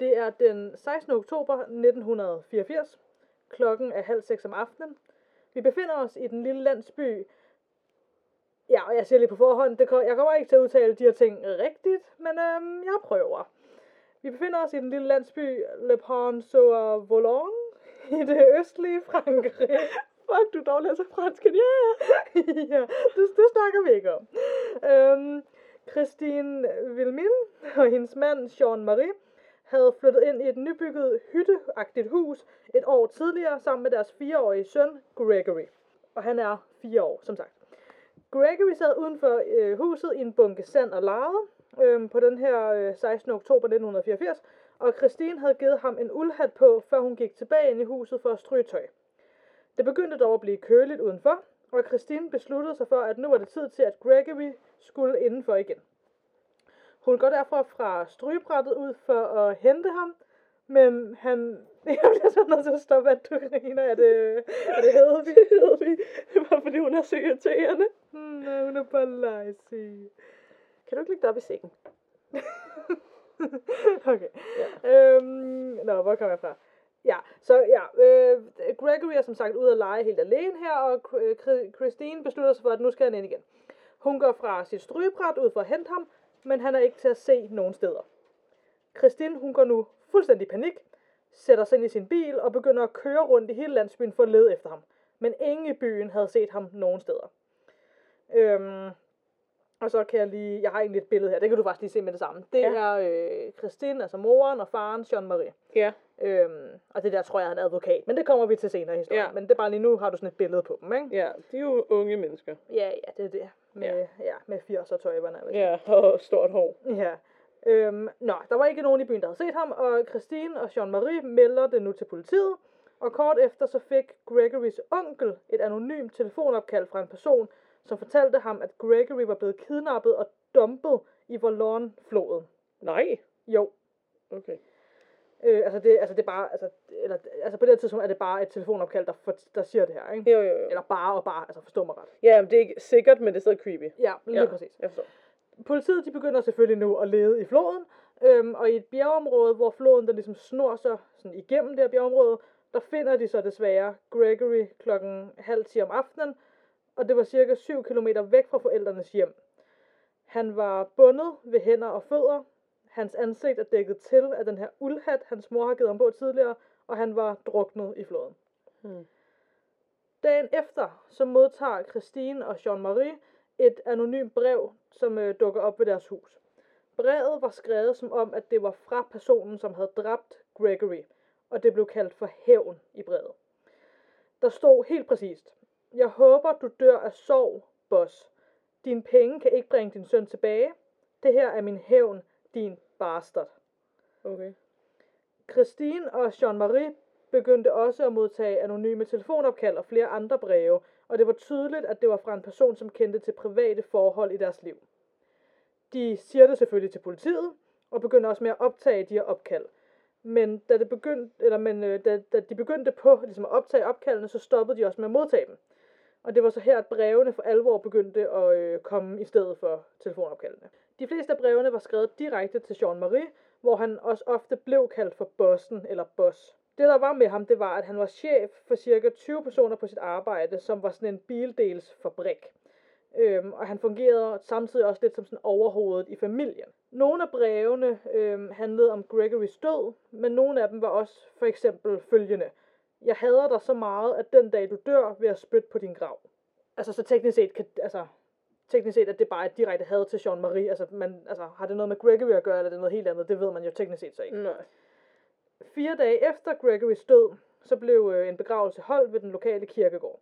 Det 0.00 0.16
er 0.16 0.30
den 0.30 0.76
16. 0.76 1.12
oktober 1.12 1.54
1984. 1.54 3.00
Klokken 3.48 3.92
er 3.92 4.02
halv 4.02 4.22
seks 4.22 4.44
om 4.44 4.54
aftenen. 4.54 4.96
Vi 5.54 5.60
befinder 5.60 5.94
os 5.94 6.16
i 6.16 6.26
den 6.26 6.42
lille 6.42 6.62
landsby. 6.62 7.26
Ja, 8.68 8.88
og 8.88 8.94
jeg 8.94 9.06
siger 9.06 9.18
lige 9.18 9.28
på 9.28 9.36
forhånd, 9.36 9.76
det 9.76 9.88
kom, 9.88 10.02
jeg 10.02 10.16
kommer 10.16 10.34
ikke 10.34 10.48
til 10.48 10.56
at 10.56 10.62
udtale 10.62 10.94
de 10.94 11.04
her 11.04 11.12
ting 11.12 11.38
rigtigt, 11.42 12.02
men 12.18 12.38
øhm, 12.38 12.84
jeg 12.84 12.94
prøver. 13.02 13.44
Vi 14.22 14.30
befinder 14.30 14.64
os 14.64 14.72
i 14.72 14.76
den 14.76 14.90
lille 14.90 15.06
landsby 15.06 15.64
Le 15.78 15.96
Pont 15.96 16.44
sur 16.44 16.96
Volant 17.08 17.54
i 18.10 18.24
det 18.24 18.46
østlige 18.58 19.02
Frankrig. 19.02 19.78
Fuck, 20.26 20.54
du 20.54 20.62
dog 20.66 20.82
læser 20.82 21.04
fransk, 21.14 21.44
ja. 21.44 21.50
ja, 22.74 22.80
det, 23.14 23.24
det 23.36 23.46
snakker 23.52 23.82
vi 23.84 23.90
ikke 23.94 24.14
om. 24.14 24.26
Øhm, 24.90 25.42
Christine 25.90 26.68
Vilmin 26.86 27.36
og 27.76 27.90
hendes 27.90 28.16
mand 28.16 28.50
Jean-Marie 28.50 29.14
havde 29.64 29.92
flyttet 30.00 30.22
ind 30.22 30.42
i 30.42 30.48
et 30.48 30.56
nybygget 30.56 31.20
hytteagtigt 31.32 32.10
hus 32.10 32.46
et 32.74 32.84
år 32.86 33.06
tidligere 33.06 33.60
sammen 33.60 33.82
med 33.82 33.90
deres 33.90 34.12
fireårige 34.12 34.64
søn 34.64 35.02
Gregory. 35.14 35.66
Og 36.14 36.22
han 36.22 36.38
er 36.38 36.66
fire 36.82 37.02
år, 37.02 37.20
som 37.22 37.36
sagt. 37.36 37.52
Gregory 38.30 38.74
sad 38.74 38.96
uden 38.98 39.18
for 39.18 39.42
øh, 39.46 39.78
huset 39.78 40.12
i 40.16 40.20
en 40.20 40.32
bunke 40.32 40.62
sand 40.62 40.90
og 40.92 41.02
lave 41.02 41.48
øh, 41.82 42.10
på 42.10 42.20
den 42.20 42.38
her 42.38 42.66
øh, 42.68 42.96
16. 42.96 43.30
oktober 43.32 43.66
1984, 43.66 44.42
og 44.78 44.92
Christine 44.98 45.40
havde 45.40 45.54
givet 45.54 45.78
ham 45.78 45.98
en 45.98 46.10
uldhat 46.10 46.52
på, 46.52 46.82
før 46.90 47.00
hun 47.00 47.16
gik 47.16 47.36
tilbage 47.36 47.70
ind 47.70 47.80
i 47.80 47.84
huset 47.84 48.20
for 48.20 48.30
at 48.30 48.38
stryge 48.38 48.62
tøj. 48.62 48.86
Det 49.76 49.84
begyndte 49.84 50.16
dog 50.16 50.34
at 50.34 50.40
blive 50.40 50.56
køligt 50.56 51.00
udenfor, 51.00 51.42
og 51.72 51.82
Christine 51.86 52.30
besluttede 52.30 52.74
sig 52.74 52.88
for, 52.88 53.00
at 53.00 53.18
nu 53.18 53.28
var 53.28 53.38
det 53.38 53.48
tid 53.48 53.68
til, 53.68 53.82
at 53.82 54.00
Gregory 54.00 54.52
skulle 54.78 55.20
indenfor 55.20 55.56
igen. 55.56 55.76
Hun 57.00 57.18
går 57.18 57.30
derfor 57.30 57.62
fra 57.62 58.06
strygebrættet 58.08 58.72
ud 58.74 58.94
for 58.94 59.22
at 59.24 59.56
hente 59.56 59.90
ham, 59.90 60.14
men 60.66 61.16
han... 61.20 61.66
Jeg 61.86 61.98
bliver 62.00 62.30
så 62.30 62.44
nødt 62.48 62.64
til 62.64 62.72
at 62.72 62.80
stoppe, 62.80 63.10
at 63.10 63.30
du 63.30 63.38
griner. 63.38 63.82
Er 63.82 63.94
det, 63.94 64.36
er 64.66 64.80
det 64.80 64.92
Hedvig? 64.92 65.36
Hedvig. 65.50 65.98
Det 66.34 66.50
var 66.50 66.60
fordi 66.60 66.78
hun 66.78 66.94
er 66.94 67.02
så 67.02 67.16
irriterende. 67.16 67.86
Hmm, 68.10 68.20
nej, 68.20 68.64
hun 68.64 68.76
er 68.76 68.82
bare 68.82 69.20
lejsig. 69.20 70.10
Kan 70.90 70.96
du 70.96 71.00
ikke 71.00 71.10
lægge 71.10 71.22
dig 71.22 71.30
op 71.30 71.36
i 71.36 71.40
sengen? 71.40 71.70
okay. 74.12 74.28
Ja. 74.58 75.16
Øhm, 75.16 75.78
nå, 75.84 76.02
hvor 76.02 76.14
kommer 76.14 76.28
jeg 76.30 76.40
fra? 76.40 76.54
Ja, 77.04 77.16
så 77.40 77.58
ja, 77.58 78.02
øh, 78.04 78.42
Gregory 78.76 79.12
er 79.14 79.22
som 79.22 79.34
sagt 79.34 79.54
ude 79.54 79.72
at 79.72 79.78
lege 79.78 80.04
helt 80.04 80.20
alene 80.20 80.58
her, 80.58 80.72
og 80.72 81.00
Chr- 81.08 81.70
Christine 81.76 82.24
beslutter 82.24 82.52
sig 82.52 82.62
for, 82.62 82.70
at 82.70 82.80
nu 82.80 82.90
skal 82.90 83.04
han 83.04 83.14
ind 83.14 83.26
igen. 83.26 83.42
Hun 83.98 84.20
går 84.20 84.32
fra 84.32 84.64
sit 84.64 84.82
strygebræt 84.82 85.38
ud 85.38 85.50
for 85.50 85.60
at 85.60 85.66
hente 85.66 85.88
ham, 85.88 86.08
men 86.42 86.60
han 86.60 86.74
er 86.74 86.78
ikke 86.78 86.96
til 86.96 87.08
at 87.08 87.16
se 87.16 87.48
nogen 87.50 87.74
steder. 87.74 88.06
Christine, 88.98 89.38
hun 89.38 89.52
går 89.52 89.64
nu 89.64 89.86
fuldstændig 90.10 90.46
i 90.46 90.50
panik, 90.50 90.74
sætter 91.32 91.64
sig 91.64 91.76
ind 91.76 91.84
i 91.84 91.88
sin 91.88 92.06
bil 92.06 92.40
og 92.40 92.52
begynder 92.52 92.82
at 92.82 92.92
køre 92.92 93.26
rundt 93.26 93.50
i 93.50 93.54
hele 93.54 93.74
landsbyen 93.74 94.12
for 94.12 94.22
at 94.22 94.28
lede 94.28 94.52
efter 94.52 94.68
ham. 94.68 94.80
Men 95.18 95.34
ingen 95.40 95.66
i 95.66 95.72
byen 95.72 96.10
havde 96.10 96.28
set 96.28 96.50
ham 96.50 96.68
nogen 96.72 97.00
steder. 97.00 97.30
Øhm, 98.34 98.90
og 99.80 99.90
så 99.90 100.04
kan 100.04 100.18
jeg 100.20 100.26
lige, 100.28 100.62
jeg 100.62 100.70
har 100.70 100.80
egentlig 100.80 100.98
et 101.00 101.08
billede 101.08 101.30
her, 101.32 101.38
det 101.38 101.48
kan 101.48 101.58
du 101.58 101.64
faktisk 101.64 101.80
lige 101.80 101.90
se 101.90 102.02
med 102.02 102.12
det 102.12 102.18
samme. 102.18 102.44
Det 102.52 102.60
Ja. 102.60 102.72
er 102.74 102.92
øh, 103.46 103.52
Christine, 103.58 104.02
altså 104.02 104.16
moren 104.16 104.60
og 104.60 104.68
faren, 104.68 105.00
Jean-Marie. 105.02 105.52
Ja. 105.74 105.92
Øhm, 106.22 106.68
og 106.94 107.02
det 107.02 107.12
der 107.12 107.22
tror 107.22 107.40
jeg 107.40 107.48
er 107.48 107.52
en 107.52 107.58
advokat, 107.58 108.06
men 108.06 108.16
det 108.16 108.26
kommer 108.26 108.46
vi 108.46 108.56
til 108.56 108.70
senere 108.70 108.94
i 108.96 108.98
historien. 108.98 109.24
Ja. 109.24 109.32
Men 109.32 109.42
det 109.42 109.50
er 109.50 109.54
bare 109.54 109.70
lige 109.70 109.80
nu, 109.80 109.96
har 109.96 110.10
du 110.10 110.16
sådan 110.16 110.26
et 110.28 110.36
billede 110.36 110.62
på 110.62 110.78
dem, 110.82 110.92
ikke? 110.92 111.06
Ja, 111.12 111.28
de 111.52 111.56
er 111.56 111.60
jo 111.60 111.86
unge 111.88 112.16
mennesker. 112.16 112.54
Ja, 112.70 112.88
ja, 112.88 113.10
det 113.16 113.24
er 113.24 113.28
det. 113.28 113.48
Med, 113.74 113.86
ja. 113.88 114.06
ja 114.24 114.34
med 114.46 114.58
80'er 114.70 114.96
tøjberne. 114.96 115.38
Ja, 115.52 115.78
og 115.86 116.20
stort 116.20 116.50
hår. 116.50 116.76
Ja. 116.96 117.12
Øhm, 117.66 118.08
nå, 118.20 118.34
der 118.48 118.56
var 118.56 118.66
ikke 118.66 118.82
nogen 118.82 119.00
i 119.00 119.04
byen, 119.04 119.20
der 119.20 119.26
havde 119.26 119.36
set 119.38 119.54
ham, 119.54 119.72
og 119.76 120.04
Christine 120.08 120.60
og 120.60 120.68
Jean-Marie 120.76 121.22
melder 121.26 121.66
det 121.66 121.82
nu 121.82 121.92
til 121.92 122.04
politiet. 122.04 122.54
Og 123.00 123.12
kort 123.12 123.38
efter 123.38 123.66
så 123.66 123.78
fik 123.78 124.12
Gregorys 124.26 124.80
onkel 124.90 125.34
et 125.48 125.60
anonymt 125.60 126.14
telefonopkald 126.14 126.86
fra 126.86 127.00
en 127.00 127.06
person, 127.06 127.48
som 127.86 127.98
fortalte 127.98 128.38
ham, 128.38 128.62
at 128.62 128.78
Gregory 128.78 129.22
var 129.22 129.34
blevet 129.34 129.56
kidnappet 129.56 130.16
og 130.16 130.26
dumpet 130.54 131.00
i 131.28 131.36
Volon-floden. 131.36 132.46
Nej. 132.80 133.18
Jo, 133.46 133.70
Okay. 134.30 134.56
øh, 135.44 135.60
altså, 135.64 135.78
det, 135.78 135.98
altså 136.00 136.14
det 136.14 136.22
er 136.22 136.26
bare, 136.26 136.52
altså, 136.52 136.68
eller, 136.90 137.16
altså 137.42 137.58
på 137.58 137.64
det 137.64 137.72
her 137.72 137.76
tidspunkt 137.78 138.02
er 138.02 138.06
det 138.06 138.16
bare 138.16 138.42
et 138.42 138.48
telefonopkald, 138.48 139.06
der, 139.06 139.12
for, 139.12 139.34
der 139.54 139.62
siger 139.62 139.84
det 139.84 139.94
her, 139.94 140.12
ikke? 140.12 140.30
Jo, 140.30 140.40
jo, 140.40 140.58
jo. 140.58 140.68
Eller 140.68 140.82
bare 140.82 141.14
og 141.14 141.24
bare, 141.24 141.44
altså 141.48 141.60
forstå 141.62 141.84
mig 141.84 141.96
ret. 141.96 142.08
Ja, 142.22 142.42
men 142.42 142.50
det 142.50 142.56
er 142.56 142.60
ikke 142.60 142.74
sikkert, 142.78 143.20
men 143.20 143.26
det 143.34 143.36
er 143.36 143.40
stadig 143.40 143.58
creepy. 143.58 143.90
Ja, 143.98 144.12
lige 144.26 144.40
ja, 144.40 144.46
præcis. 144.46 144.78
Jeg 144.80 144.90
forstår. 144.90 145.04
Politiet 145.66 146.04
de 146.04 146.10
begynder 146.10 146.40
selvfølgelig 146.40 146.78
nu 146.78 146.96
at 146.96 147.08
lede 147.08 147.40
i 147.40 147.44
floden, 147.44 147.84
øhm, 148.22 148.54
og 148.54 148.70
i 148.70 148.76
et 148.76 148.84
bjergeområde, 148.84 149.54
hvor 149.54 149.70
floden 149.70 150.06
den 150.06 150.14
ligesom 150.14 150.34
snor 150.34 150.76
sig 150.76 150.96
sådan 151.16 151.38
igennem 151.38 151.70
det 151.70 151.78
her 151.78 151.88
bjergeområde, 151.88 152.38
der 152.74 152.80
finder 152.80 153.16
de 153.16 153.28
så 153.28 153.40
desværre 153.40 153.94
Gregory 154.10 154.66
klokken 154.78 155.32
halv 155.38 155.64
10 155.64 155.80
om 155.80 155.90
aftenen, 155.90 156.34
og 156.96 157.08
det 157.08 157.16
var 157.16 157.24
cirka 157.24 157.54
7 157.54 157.82
km 157.82 158.08
væk 158.24 158.46
fra 158.46 158.58
forældrenes 158.58 159.12
hjem. 159.12 159.34
Han 160.24 160.56
var 160.56 160.84
bundet 160.84 161.36
ved 161.44 161.60
hænder 161.60 161.88
og 161.88 162.02
fødder, 162.02 162.44
hans 162.90 163.14
ansigt 163.14 163.58
er 163.58 163.64
dækket 163.64 163.98
til 163.98 164.32
af 164.36 164.44
den 164.44 164.58
her 164.58 164.68
uldhat, 164.78 165.22
hans 165.26 165.50
mor 165.50 165.66
har 165.66 165.74
givet 165.74 165.88
ham 165.88 165.98
på 165.98 166.10
tidligere, 166.18 166.54
og 166.86 166.96
han 166.96 167.16
var 167.16 167.34
druknet 167.46 167.94
i 167.96 168.04
floden. 168.04 168.36
Hmm. 168.80 169.06
Dagen 170.22 170.48
efter, 170.52 171.06
så 171.10 171.24
modtager 171.24 171.82
Christine 171.82 172.46
og 172.46 172.56
Jean-Marie 172.56 173.16
et 173.58 173.80
anonymt 173.86 174.34
brev, 174.34 174.72
som 174.90 175.18
øh, 175.18 175.34
dukker 175.40 175.60
op 175.60 175.78
ved 175.78 175.86
deres 175.86 176.08
hus. 176.08 176.40
Brevet 176.96 177.42
var 177.42 177.50
skrevet 177.50 177.96
som 177.96 178.12
om, 178.12 178.34
at 178.34 178.50
det 178.50 178.62
var 178.62 178.70
fra 178.70 179.02
personen, 179.10 179.58
som 179.58 179.74
havde 179.74 179.90
dræbt 179.96 180.42
Gregory, 180.54 181.02
og 181.50 181.62
det 181.62 181.72
blev 181.72 181.86
kaldt 181.86 182.14
for 182.14 182.30
hævn 182.46 182.80
i 182.94 183.02
brevet. 183.02 183.32
Der 184.42 184.48
stod 184.48 184.84
helt 184.84 185.06
præcist, 185.06 185.54
jeg 185.94 186.08
håber, 186.08 186.52
du 186.52 186.70
dør 186.80 186.98
af 186.98 187.12
sorg, 187.12 187.64
boss. 187.88 188.30
Dine 188.84 189.02
penge 189.02 189.40
kan 189.40 189.52
ikke 189.52 189.68
bringe 189.68 189.90
din 189.94 190.06
søn 190.06 190.26
tilbage. 190.26 190.72
Det 191.22 191.32
her 191.32 191.48
er 191.48 191.60
min 191.60 191.76
hævn, 191.76 192.22
din 192.54 192.78
bastard. 192.98 193.48
Okay. 194.24 194.52
Christine 195.52 196.14
og 196.14 196.26
Jean-Marie 196.26 196.94
begyndte 197.30 197.72
også 197.72 198.06
at 198.06 198.12
modtage 198.12 198.62
anonyme 198.62 199.04
telefonopkald 199.04 199.76
og 199.76 199.84
flere 199.84 200.06
andre 200.06 200.38
breve, 200.38 200.80
og 201.08 201.18
det 201.18 201.26
var 201.26 201.32
tydeligt, 201.32 201.84
at 201.84 202.00
det 202.00 202.08
var 202.08 202.16
fra 202.16 202.34
en 202.34 202.42
person, 202.42 202.76
som 202.76 202.88
kendte 202.88 203.18
til 203.18 203.32
private 203.32 203.82
forhold 203.82 204.30
i 204.30 204.36
deres 204.36 204.62
liv. 204.62 204.76
De 205.92 206.16
siger 206.16 206.46
det 206.46 206.58
selvfølgelig 206.58 206.92
til 206.92 206.98
politiet, 206.98 207.54
og 207.90 208.00
begynder 208.00 208.30
også 208.30 208.44
med 208.44 208.50
at 208.50 208.60
optage 208.60 209.04
de 209.04 209.14
her 209.14 209.22
opkald. 209.22 209.66
Men 210.22 210.58
da, 210.58 210.78
det 210.78 210.88
begyndte, 210.88 211.44
eller, 211.44 211.58
men, 211.58 211.84
øh, 211.84 212.04
da, 212.04 212.22
da 212.32 212.40
de 212.40 212.54
begyndte 212.54 212.92
på 212.92 213.20
ligesom 213.24 213.44
at 213.44 213.50
optage 213.50 213.86
opkaldene, 213.86 214.28
så 214.28 214.38
stoppede 214.38 214.78
de 214.78 214.86
også 214.86 215.00
med 215.00 215.06
at 215.06 215.12
modtage 215.12 215.46
dem. 215.46 215.58
Og 216.22 216.34
det 216.34 216.42
var 216.42 216.50
så 216.50 216.60
her, 216.60 216.78
at 216.78 216.86
brevene 216.86 217.32
for 217.32 217.42
alvor 217.42 217.78
begyndte 217.78 218.30
at 218.30 218.58
øh, 218.58 218.78
komme 218.78 219.20
i 219.20 219.24
stedet 219.24 219.58
for 219.58 219.84
telefonopkaldene. 220.00 220.68
De 220.98 221.08
fleste 221.08 221.32
af 221.32 221.38
brevene 221.38 221.72
var 221.72 221.78
skrevet 221.78 222.18
direkte 222.18 222.58
til 222.58 222.74
Jean-Marie, 222.74 223.30
hvor 223.60 223.76
han 223.76 223.98
også 224.02 224.24
ofte 224.26 224.56
blev 224.56 224.88
kaldt 224.88 225.14
for 225.14 225.24
bossen 225.36 225.86
eller 225.88 226.04
boss. 226.16 226.56
Det 226.78 226.88
der 226.88 226.98
var 226.98 227.12
med 227.12 227.28
ham, 227.28 227.46
det 227.46 227.58
var, 227.58 227.76
at 227.76 227.84
han 227.84 227.98
var 227.98 228.06
chef 228.06 228.50
for 228.68 228.74
cirka 228.74 229.10
20 229.10 229.42
personer 229.42 229.76
på 229.76 229.86
sit 229.86 229.98
arbejde, 229.98 230.58
som 230.58 230.82
var 230.82 230.90
sådan 230.90 231.14
en 231.14 231.18
bildelsfabrik. 231.18 232.46
Øhm, 233.18 233.52
og 233.52 233.66
han 233.66 233.78
fungerede 233.78 234.38
samtidig 234.42 234.86
også 234.86 235.02
lidt 235.02 235.14
som 235.14 235.24
sådan 235.24 235.38
overhovedet 235.42 236.08
i 236.08 236.16
familien. 236.16 236.68
Nogle 236.90 237.22
af 237.22 237.30
brevene 237.30 237.98
øhm, 238.14 238.50
handlede 238.50 238.92
om 238.92 239.04
Gregorys 239.04 239.56
død, 239.56 239.92
men 240.10 240.32
nogle 240.32 240.62
af 240.62 240.68
dem 240.68 240.82
var 240.82 240.88
også 240.88 241.26
for 241.38 241.46
eksempel 241.46 242.00
følgende. 242.00 242.50
Jeg 243.02 243.16
hader 243.16 243.48
dig 243.48 243.60
så 243.60 243.74
meget, 243.74 244.16
at 244.16 244.32
den 244.32 244.50
dag 244.50 244.70
du 244.70 244.76
dør, 244.86 245.14
vil 245.18 245.26
jeg 245.26 245.38
spytte 245.38 245.68
på 245.68 245.78
din 245.78 245.92
grav. 245.92 246.18
Altså 246.76 246.92
så 246.92 247.02
teknisk 247.02 247.34
set, 247.34 247.54
kan, 247.54 247.66
altså, 247.82 248.06
teknisk 248.68 248.94
set, 248.94 249.08
at 249.08 249.18
det 249.18 249.28
bare 249.28 249.44
er 249.44 249.48
et 249.48 249.56
direkte 249.56 249.84
had 249.84 250.06
til 250.06 250.16
Jean-Marie. 250.16 250.68
Altså, 250.68 250.86
man, 250.90 251.22
altså, 251.28 251.46
har 251.56 251.66
det 251.66 251.76
noget 251.76 251.88
med 251.88 251.98
Gregory 251.98 252.30
at 252.30 252.42
gøre, 252.42 252.58
eller 252.58 252.68
er 252.68 252.70
det 252.70 252.80
noget 252.80 252.92
helt 252.92 253.08
andet? 253.08 253.28
Det 253.28 253.40
ved 253.40 253.52
man 253.52 253.64
jo 253.64 253.70
teknisk 253.70 254.00
set 254.00 254.16
så 254.16 254.22
ikke. 254.22 254.42
Nej. 254.42 254.64
Fire 255.62 255.96
dage 255.96 256.30
efter 256.30 256.54
Gregorys 256.54 257.04
død, 257.04 257.30
så 257.64 257.76
blev 257.76 258.12
øh, 258.14 258.28
en 258.28 258.36
begravelse 258.36 258.82
holdt 258.82 259.12
ved 259.12 259.20
den 259.20 259.30
lokale 259.30 259.66
kirkegård. 259.66 260.20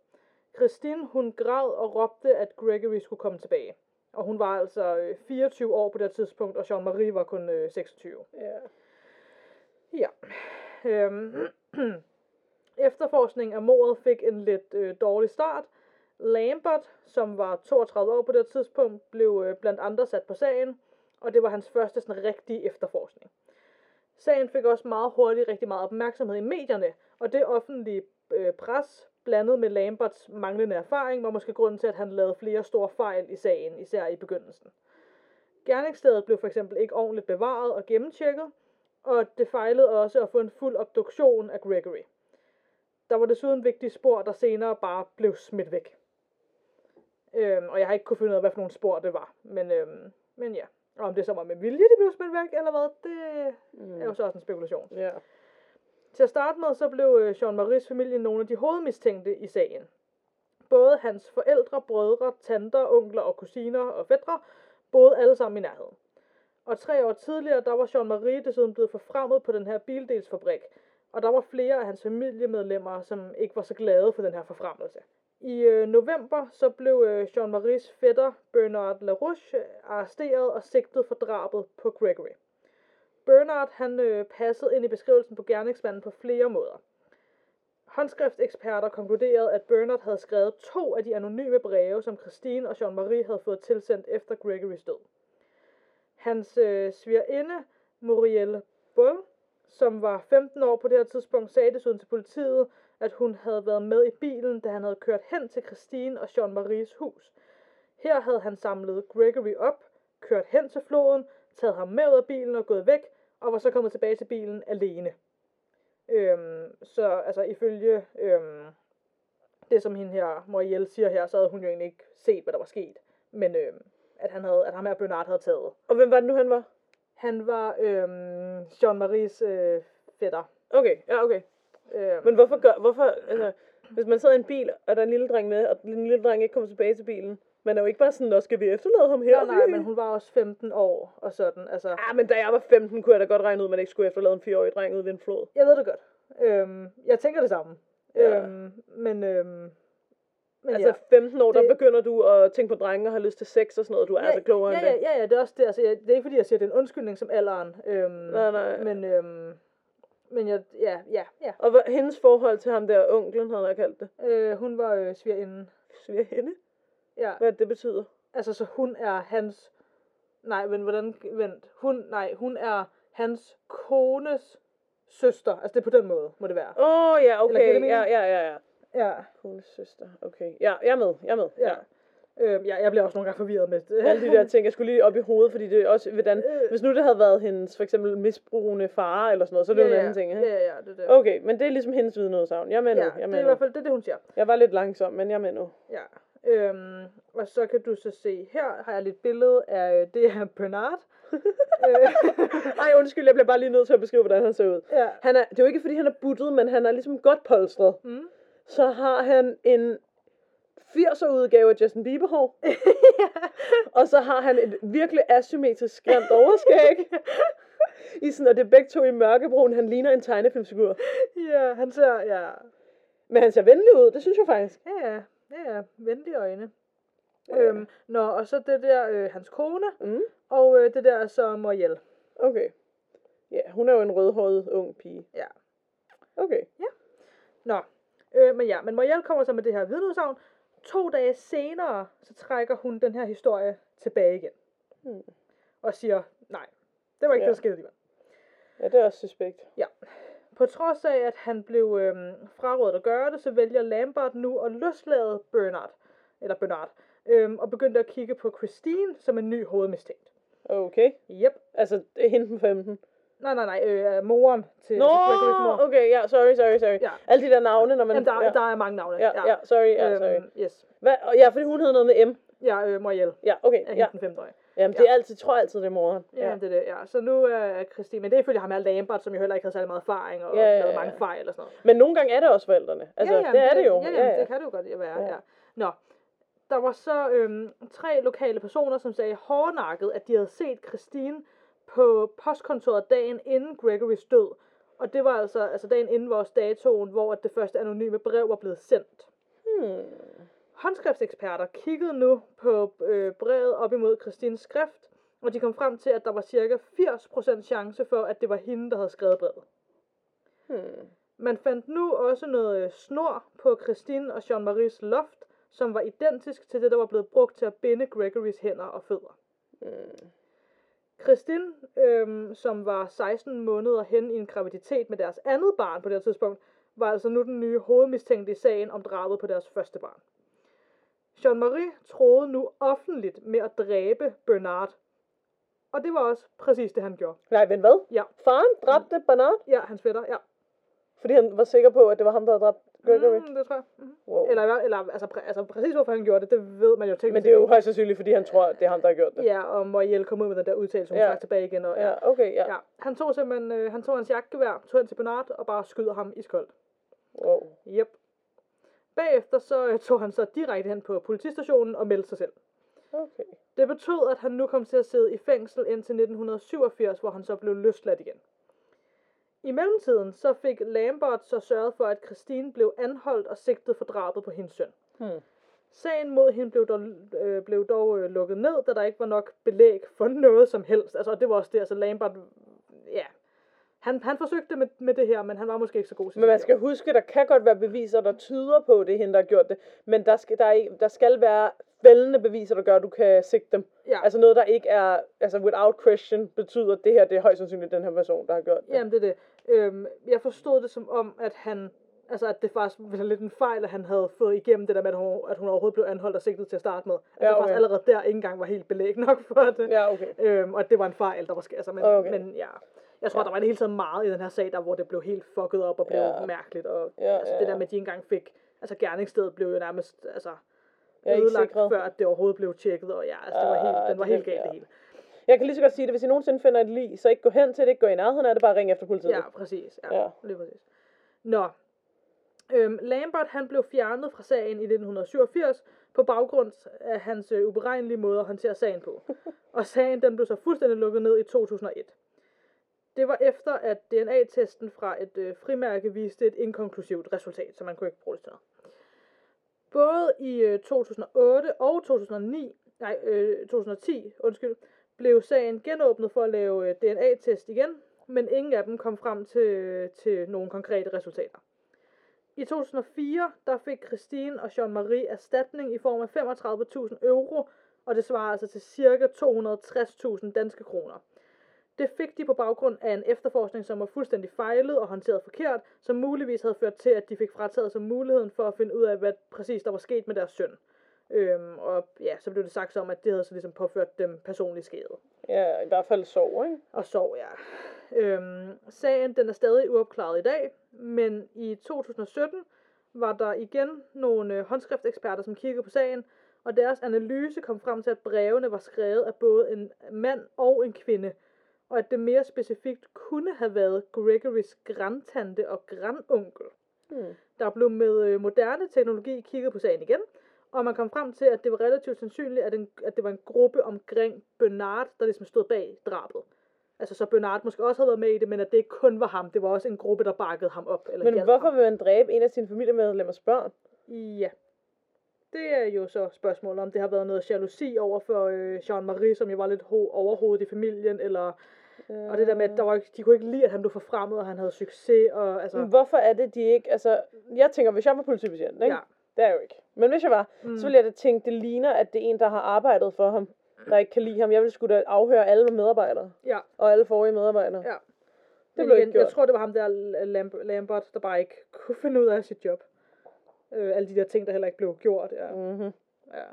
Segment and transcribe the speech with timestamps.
[0.55, 3.75] Christine, hun græd og råbte, at Gregory skulle komme tilbage.
[4.13, 7.71] Og hun var altså øh, 24 år på det tidspunkt, og Jean-Marie var kun øh,
[7.71, 8.25] 26.
[8.33, 8.59] Ja.
[9.93, 10.07] Ja.
[10.85, 11.47] Øhm.
[12.79, 15.65] Efterforskningen af mordet fik en lidt øh, dårlig start.
[16.19, 20.79] Lambert, som var 32 år på det tidspunkt, blev øh, blandt andre sat på sagen,
[21.19, 23.31] og det var hans første sådan, rigtige efterforskning.
[24.17, 29.09] Sagen fik også meget hurtigt rigtig meget opmærksomhed i medierne, og det offentlige øh, pres,
[29.23, 33.25] blandet med Lamberts manglende erfaring, var måske grunden til, at han lavede flere store fejl
[33.29, 34.71] i sagen, især i begyndelsen.
[35.65, 38.51] Gerningsstedet blev for eksempel ikke ordentligt bevaret og gennemtjekket,
[39.03, 42.03] og det fejlede også at få en fuld obduktion af Gregory.
[43.09, 45.97] Der var desuden vigtige spor, der senere bare blev smidt væk.
[47.33, 49.33] Øhm, og jeg har ikke kunne finde ud af, hvad for nogle spor det var.
[49.43, 50.65] Men, øhm, men ja,
[50.97, 54.01] og om det så var med vilje, de blev smidt væk, eller hvad, det Mm.
[54.01, 54.87] er jo så også en spekulation.
[54.91, 55.11] Ja.
[56.13, 59.87] Til at starte med, så blev øh, Jean-Maries familie nogle af de hovedmistænkte i sagen.
[60.69, 64.39] Både hans forældre, brødre, tanter, onkler og kusiner og fædre
[64.91, 65.95] boede alle sammen i nærheden.
[66.65, 70.61] Og tre år tidligere, der var Jean-Marie desuden blevet forfremmet på den her bildelsfabrik,
[71.11, 74.43] og der var flere af hans familiemedlemmer, som ikke var så glade for den her
[74.43, 74.99] forfremmelse.
[75.41, 81.65] I øh, november så blev øh, Jean-Maries fætter Bernard LaRouche arresteret og sigtet for drabet
[81.77, 82.35] på Gregory.
[83.25, 86.81] Bernard han øh, passede ind i beskrivelsen på gerningsmanden på flere måder.
[87.85, 93.25] Håndskriftseksperter konkluderede, at Bernard havde skrevet to af de anonyme breve, som Christine og Jean-Marie
[93.25, 94.99] havde fået tilsendt efter Gregorys død.
[96.15, 97.63] Hans øh, svigerinde,
[97.99, 98.61] Muriel
[98.95, 99.17] Bull,
[99.69, 102.67] som var 15 år på det her tidspunkt, sagde desuden til politiet,
[102.99, 106.27] at hun havde været med i bilen, da han havde kørt hen til Christine og
[106.37, 107.33] Jean-Maries hus.
[107.95, 109.83] Her havde han samlet Gregory op,
[110.19, 113.01] kørt hen til floden, taget ham med ud af bilen og gået væk,
[113.39, 115.13] og var så kommet tilbage til bilen alene.
[116.09, 118.65] Øhm, så altså ifølge øhm,
[119.69, 122.53] det, som hende her, Moriel siger her, så havde hun jo egentlig ikke set, hvad
[122.53, 122.97] der var sket.
[123.31, 123.81] Men øhm,
[124.19, 125.71] at, han havde, at ham her Bernard havde taget.
[125.87, 126.63] Og hvem var det nu, han var?
[127.13, 129.81] Han var øhm, Jean-Maries øh,
[130.19, 130.43] fætter.
[130.69, 131.41] Okay, ja, okay.
[131.95, 133.51] Øhm, Men hvorfor gør, hvorfor, altså,
[133.89, 136.07] hvis man sidder i en bil, og der er en lille dreng med, og den
[136.07, 138.59] lille dreng ikke kommer tilbage til bilen, man er jo ikke bare sådan, nå, skal
[138.59, 139.45] vi efterlade ham her?
[139.45, 141.67] nej, nej, men hun var også 15 år og sådan.
[141.67, 143.79] Altså, Ah, men da jeg var 15, kunne jeg da godt regne ud, at man
[143.79, 145.47] ikke skulle efterlade en 4-årig dreng ud ved en flod.
[145.55, 145.99] jeg ved det godt.
[146.41, 147.75] Øhm, jeg tænker det samme.
[148.15, 148.37] Ja.
[148.43, 149.71] Øhm, men øhm,
[150.63, 151.17] men Altså ja.
[151.17, 153.77] 15 år, der Det- begynder du at tænke på drenge og have lyst til sex
[153.77, 154.07] og sådan noget.
[154.07, 155.01] Du er altså klogere ja, ja, det.
[155.01, 155.65] ja, ja, det er også det.
[155.65, 157.75] Altså, jeg, det er ikke fordi, jeg siger, at det er en undskyldning som alderen.
[157.87, 158.83] Øhm, Nej, nej.
[158.83, 159.53] Men, øhm,
[160.31, 161.53] men jeg, ja, ja, ja.
[161.59, 164.09] Og hvad, hendes forhold til ham der, onklen havde jeg kaldt det.
[164.25, 165.65] Øh, hun var øh, svigerinde.
[166.05, 166.51] Sviger hende?
[167.17, 168.03] Ja, Hvad det betyder?
[168.33, 169.71] altså så hun er hans...
[170.43, 171.15] Nej, men hvordan...
[171.31, 171.65] Vent.
[171.75, 174.59] Hun, nej, hun er hans kones
[175.07, 175.51] søster.
[175.55, 176.73] Altså det er på den måde, må det være.
[176.77, 177.73] Åh, oh, ja, okay.
[177.73, 177.91] mening?
[177.91, 178.55] Ja, ja, ja, ja.
[178.95, 179.11] Ja,
[179.41, 180.05] Kones søster.
[180.21, 180.51] Okay.
[180.61, 181.13] Ja, jeg er med.
[181.23, 181.47] Jeg er med.
[181.57, 181.73] ja.
[182.41, 183.99] Øh, ja, jeg bliver også nogle gange forvirret med det.
[184.07, 186.37] Alle de der ting, jeg skulle lige op i hovedet, fordi det er også, hvordan,
[186.37, 186.69] Øh.
[186.69, 189.75] hvis nu det havde været hendes, for eksempel misbrugende far eller sådan noget, så er
[189.75, 190.49] det ja, jo en ja, anden ting, Ja, ikke?
[190.49, 191.05] ja, ja, det er det.
[191.09, 192.71] Okay, men det er ligesom hendes vidneudsagn.
[192.71, 193.01] Jeg er med nu.
[193.01, 193.45] ja, Jeg det er er med i nu.
[193.47, 194.17] hvert fald det, er det, hun siger.
[194.35, 195.69] Jeg var lidt langsom, men jeg er med nu.
[195.91, 196.01] Ja.
[196.51, 200.25] Øhm, og så kan du så se, her har jeg lidt billede af, øh, det
[200.25, 200.99] er Bernard.
[201.89, 202.09] øh,
[202.85, 204.81] Ej, undskyld, jeg bliver bare lige nødt til at beskrive, hvordan han ser ud.
[204.91, 205.07] ja.
[205.21, 207.43] Han er, det er jo ikke, fordi han er buttet, men han er ligesom godt
[207.43, 207.95] polstret.
[208.03, 208.19] Mm.
[208.69, 209.97] Så har han en
[210.79, 212.59] 80'er udgave af Justin Bieber hår.
[213.99, 217.09] Og så har han et virkelig asymmetrisk grimt overskæg.
[218.21, 219.73] I sådan, og det er begge to i mørkebrun.
[219.73, 220.95] Han ligner en tegnefilmsfigur.
[221.51, 222.49] ja, han ser, ja,
[223.27, 224.79] Men han ser venlig ud, det synes jeg faktisk.
[224.85, 226.71] ja, ja, ja, ja, venlige øjne.
[227.49, 227.61] Ja.
[227.61, 231.27] Øhm, nå, og så det der, øh, hans kone, Mm, og øh, det der er
[231.27, 231.97] så Moriel.
[232.35, 232.69] okay.
[233.51, 235.27] Ja, hun er jo en rødhåret ung pige.
[235.33, 235.45] Ja.
[236.35, 236.61] Okay.
[237.63, 237.79] Nå,
[238.35, 240.35] øh, men ja, men Moriel kommer så med det her vidneudsagn.
[240.83, 244.51] To dage senere, så trækker hun den her historie tilbage igen.
[245.01, 245.23] Hmm.
[245.81, 246.65] Og siger, nej,
[247.21, 247.49] det var ikke Ja.
[247.49, 247.93] det, der skete alligevel.
[248.79, 249.61] Ja, det er også suspekt.
[250.55, 254.57] På trods af, at han blev øhm, frarådet at gøre det, så vælger Lambert nu
[254.59, 255.91] at løslade Bernard,
[256.41, 256.91] eller Bernard,
[257.25, 260.27] øhm, og begyndte at kigge på Christine som en ny hovedmistænkt.
[260.65, 261.11] Okay.
[261.31, 261.59] Yep.
[261.73, 262.99] Altså, hende på 15.
[263.39, 265.85] Nej, nej, nej, øh, moren til Nå, Gregorys mor.
[265.87, 266.99] okay, ja, sorry, sorry, sorry.
[267.01, 267.09] Ja.
[267.27, 268.15] Alle de der navne, når man...
[268.15, 268.49] Jamen, der, ja.
[268.49, 269.17] der er mange navne.
[269.17, 270.35] Ja, ja, sorry, ja, sorry.
[270.35, 270.85] Øhm, yes.
[270.99, 271.15] Hvad?
[271.23, 272.37] og Ja, fordi hun hed noget med M.
[272.61, 274.05] Ja, øh, Moriel Ja, okay, er ja.
[274.11, 274.41] den femte
[274.77, 276.25] Jamen, det er altid, tror jeg altid, det er moren.
[276.37, 276.95] Ja, det er det, ja.
[277.05, 279.65] Så nu er Christine, men det er ifølge ham her Lambert, som jo heller ikke
[279.65, 280.95] havde særlig meget erfaring og Ja, ja, lavet ja.
[280.95, 281.85] mange fejl og sådan noget.
[281.85, 283.07] Men nogle gange er det også forældrene.
[283.17, 284.01] Altså, ja, ja, det er det jo.
[284.01, 284.39] Ja, ja, ja, ja.
[284.39, 285.21] det kan det jo godt være, Ja.
[285.25, 285.27] ja.
[285.27, 285.35] ja.
[285.75, 285.91] Nå,
[286.69, 291.37] der var så øhm, tre lokale personer, som sagde hårdnakket, at de havde set Christine
[291.95, 294.55] på postkontoret dagen inden Gregorys død.
[294.97, 298.49] Og det var altså, altså dagen inden vores datoen, hvor at det første anonyme brev
[298.49, 299.27] var blevet sendt.
[299.65, 300.03] Hmm.
[300.73, 305.09] Håndskriftseksperter kiggede nu på øh, brevet op imod Christines skrift,
[305.41, 308.55] og de kom frem til, at der var cirka 80% chance for, at det var
[308.55, 309.63] hende, der havde skrevet brevet.
[310.67, 311.07] Hmm.
[311.37, 316.69] Man fandt nu også noget øh, snor på Christine og Jean-Maries loft, som var identisk
[316.69, 319.37] til det, der var blevet brugt til at binde Gregorys hænder og fødder.
[319.71, 320.29] Hmm.
[321.23, 326.09] Christine, øhm, som var 16 måneder hen i en graviditet med deres andet barn på
[326.09, 326.59] det tidspunkt,
[326.95, 330.21] var altså nu den nye hovedmistænkte i sagen om drabet på deres første barn.
[331.45, 334.95] Jean-Marie troede nu offentligt med at dræbe Bernard.
[335.91, 337.37] Og det var også præcis det, han gjorde.
[337.51, 338.05] Nej, men hvad?
[338.11, 340.37] Ja, Faren dræbte Bernard, ja hans fætter, ja.
[341.21, 343.39] fordi han var sikker på, at det var ham, der havde dræbt Gregory.
[343.47, 343.83] Mm, det tror jeg.
[343.97, 344.15] Mm.
[344.27, 344.49] Wow.
[344.49, 347.33] Eller, eller altså, præ- altså, præcis hvorfor han gjorde det, det ved man jo teknisk
[347.33, 349.35] Men det er jo højst sandsynligt, fordi han tror, det er ham, der har gjort
[349.35, 349.45] det.
[349.45, 351.27] Ja, og Moriel kom ud med den der udtalelse, hun ja.
[351.27, 351.85] trak tilbage igen.
[351.85, 352.07] Og, ja.
[352.07, 352.65] Ja, okay, ja.
[352.67, 352.75] ja.
[352.99, 356.13] Han tog simpelthen øh, han tog hans jagtgevær, tog hen til Bernard og bare skyder
[356.13, 356.71] ham iskoldt.
[357.45, 357.67] Wow.
[357.87, 358.09] Yep.
[359.15, 362.51] Bagefter så øh, tog han så direkte hen på politistationen og meldte sig selv.
[363.13, 363.43] Okay.
[363.77, 367.43] Det betød, at han nu kom til at sidde i fængsel indtil 1987, hvor han
[367.43, 368.35] så blev løsladt igen.
[369.63, 374.05] I mellemtiden så fik Lambert så sørget for, at Christine blev anholdt og sigtet for
[374.05, 374.87] drabet på hendes søn.
[375.17, 375.39] Hmm.
[375.91, 377.01] Sagen mod hende blev dog,
[377.41, 380.83] øh, blev dog øh, lukket ned, da der ikke var nok belæg for noget som
[380.83, 381.15] helst.
[381.15, 382.31] Altså, og det var også det, altså Lambert,
[383.11, 383.25] ja,
[383.99, 386.47] Han, han forsøgte med, med det her, men han var måske ikke så god Men
[386.47, 389.33] man skal huske, der kan godt være beviser, der tyder på, at det er hende,
[389.33, 389.77] der har gjort det.
[390.05, 391.71] Men der skal, der, er, der skal være
[392.01, 393.85] fældende beviser, der gør, at du kan sigte dem.
[394.07, 394.19] Ja.
[394.23, 397.57] Altså noget, der ikke er, altså without question, betyder, at det her, det er højst
[397.57, 398.93] sandsynligt den her person, der har gjort det.
[398.93, 399.35] Jamen, det er det.
[399.67, 401.89] Øhm, jeg forstod det som om, at han...
[402.31, 405.01] Altså, at det faktisk var lidt en fejl, at han havde fået igennem det der
[405.01, 407.15] med, at hun, at hun overhovedet blev anholdt og sigtet til at starte med.
[407.15, 407.61] At Ja, det okay.
[407.61, 409.89] faktisk allerede der ikke engang var helt belæg nok for det.
[409.89, 410.27] Ja, okay.
[410.39, 411.75] Øhm, og at det var en fejl, der var sket.
[411.77, 412.31] Altså, men, Okay.
[412.31, 412.67] men ja.
[413.21, 413.43] Jeg tror, Ja.
[413.43, 415.43] der var det hele taget meget i den her sag, der hvor det blev helt
[415.45, 416.45] fucket op og blev Ja.
[416.45, 416.85] mærkeligt.
[416.85, 417.77] Og Ja, altså, ja, det der ja.
[417.77, 418.53] med, at de engang fik...
[418.81, 420.49] Altså, gerningsstedet blev jo nærmest altså,
[421.25, 421.91] Jeg er ikke ødelagt, sikret.
[421.91, 423.13] før at det overhovedet blev tjekket.
[423.13, 424.85] Og ja, altså, det var helt, den var helt galt det hele.
[425.47, 427.41] Jeg kan lige så godt sige det, hvis I nogensinde finder et lig, så ikke
[427.41, 429.31] gå hen til det, ikke gå i nærheden af det, bare ring efter politiet.
[429.31, 429.99] Ja, præcis.
[430.03, 430.21] Ja, Ja.
[430.21, 430.29] ja.
[430.43, 430.81] lige præcis.
[431.43, 431.67] Nå.
[432.73, 438.17] Øhm, Lambert, han blev fjernet fra sagen i 1987 på baggrund af hans øh, uberegnelige
[438.17, 439.21] måde at håndtere sagen på.
[439.73, 442.05] Og sagen den blev så fuldstændig lukket ned i 2001.
[443.15, 447.95] Det var efter, at DNA-testen fra et øh, frimærke viste et inkonklusivt resultat, så man
[447.95, 448.61] kunne ikke bruge det til noget.
[449.91, 454.75] Både i øh, 2008 og 2009, nej, øh, 2010, undskyld,
[455.17, 459.45] blev sagen genåbnet for at lave øh, DNA-test igen, men ingen af dem kom frem
[459.45, 461.59] til, øh, til nogle konkrete resultater.
[462.55, 467.69] I 2004 der fik Christine og Jean-Marie erstatning i form af 35.000 euro,
[468.05, 469.25] og det svarer altså til ca.
[469.25, 471.23] 260.000 danske kroner.
[471.99, 475.81] Det fik de på baggrund af en efterforskning, som var fuldstændig fejlet og håndteret forkert,
[476.01, 479.03] som muligvis havde ført til, at de fik frataget sig muligheden for at finde ud
[479.03, 480.77] af, hvad præcis der var sket med deres søn.
[481.29, 484.39] Øhm, og ja, så blev det sagt som, at det havde så ligesom påført dem
[484.45, 485.17] personlig skade
[485.49, 486.77] Ja, i hvert fald sov, ikke?
[486.91, 487.47] og sov, ja.
[488.19, 492.59] Øhm, sagen den er stadig uopklaret i dag, men i 2017
[493.13, 496.25] var der igen nogle øh, håndskrifteksperter, som kiggede på sagen,
[496.63, 500.85] og deres analyse kom frem til, at brevene var skrevet af både en mand og
[500.85, 501.33] en kvinde,
[501.89, 506.65] og at det mere specifikt kunne have været Gregorys grandtante og grandonkel.
[507.09, 507.35] Hmm.
[507.59, 510.19] Der blev med øh, moderne teknologi kigget på sagen igen,
[510.71, 513.29] og man kom frem til, at det var relativt sandsynligt, at, en, at det var
[513.29, 516.41] en gruppe omkring Bernard, der ligesom stod bag drabet.
[516.99, 519.19] Altså så Bernard måske også havde været med i det, men at det ikke kun
[519.19, 521.09] var ham, det var også en gruppe, der bakkede ham op.
[521.13, 521.75] Eller Men hvorfor ham.
[521.75, 523.71] vil man dræbe en af sine familiemedlemmers børn?
[524.07, 524.49] Ja.
[525.53, 529.33] Det er jo så spørgsmålet, om det har været noget jalousi over for øh, Jean-Marie,
[529.33, 531.51] som jo var lidt ho- overhovedet i familien, eller...
[532.29, 533.91] Og det der med, at der var, ikke- de kunne ikke lide, at han blev
[533.91, 535.77] forfremmet, og han havde succes, og altså...
[535.77, 536.91] Men hvorfor er det, de ikke...
[536.91, 537.21] Altså,
[537.55, 538.95] jeg tænker, hvis jeg var politibetjent, ikke?
[538.95, 539.01] Ja.
[539.35, 539.75] Det er jeg jo ikke.
[539.95, 540.77] Men hvis jeg var, mm.
[540.77, 543.29] så ville jeg da tænke, det ligner, at det er en, der har arbejdet for
[543.29, 543.49] ham,
[543.89, 544.51] der ikke kan lide ham.
[544.51, 547.81] Jeg ville sgu da afhøre alle medarbejdere, Ja, og alle forrige medarbejdere.
[547.85, 547.93] ja.
[548.75, 549.23] Det blev igen, ikke gjort.
[549.25, 549.87] Jeg tror, det var ham der,
[550.25, 552.83] Lamb- Lambert, der bare ikke kunne finde ud af sit job.
[553.73, 555.31] Øh, alle de der ting, der heller ikke blev gjort.
[555.31, 555.51] Ja.
[555.55, 555.91] Mm-hmm.
[556.33, 556.43] ja.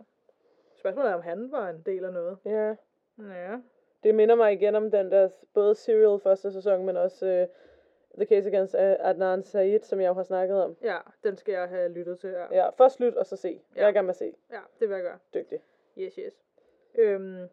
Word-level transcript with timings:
Spørgsmålet 0.75 1.11
er, 1.11 1.15
om 1.15 1.23
han 1.23 1.53
var 1.53 1.69
en 1.69 1.83
del 1.87 2.05
af 2.05 2.13
noget. 2.13 2.39
Ja. 2.45 2.69
Ja. 3.19 3.57
Det 4.07 4.15
minder 4.15 4.35
mig 4.35 4.53
igen 4.53 4.75
om 4.75 4.91
den 4.91 5.11
der, 5.11 5.29
både 5.55 5.75
Serial 5.75 6.21
første 6.21 6.53
sæson, 6.53 6.87
men 6.87 6.97
også 6.97 7.27
uh, 7.27 8.17
The 8.17 8.27
Case 8.27 8.49
Against 8.49 8.75
uh, 8.75 8.81
Adnan 8.81 9.43
Said, 9.45 9.81
som 9.81 10.01
jeg 10.01 10.09
jo 10.09 10.13
har 10.15 10.23
snakket 10.23 10.63
om. 10.63 10.77
Ja, 10.83 10.99
den 11.25 11.37
skal 11.37 11.53
jeg 11.53 11.69
have 11.69 11.89
lyttet 11.93 12.19
til. 12.19 12.31
Ja, 12.31 12.47
Ja, 12.51 12.69
først 12.69 13.01
lyt, 13.01 13.15
og 13.15 13.27
så 13.27 13.37
se. 13.37 13.61
Jeg 13.75 13.83
Ja. 13.83 13.89
er 13.89 13.93
gerne 13.93 14.07
med 14.07 14.11
at 14.11 14.17
se. 14.17 14.35
ja 14.53 14.59
det 14.81 14.89
vil 14.89 14.95
jeg 14.95 15.03
gøre. 15.03 15.19
Dygtig. 15.35 15.61
Yes, 15.99 16.15
yes. 16.15 16.33
Øhm, 16.95 17.49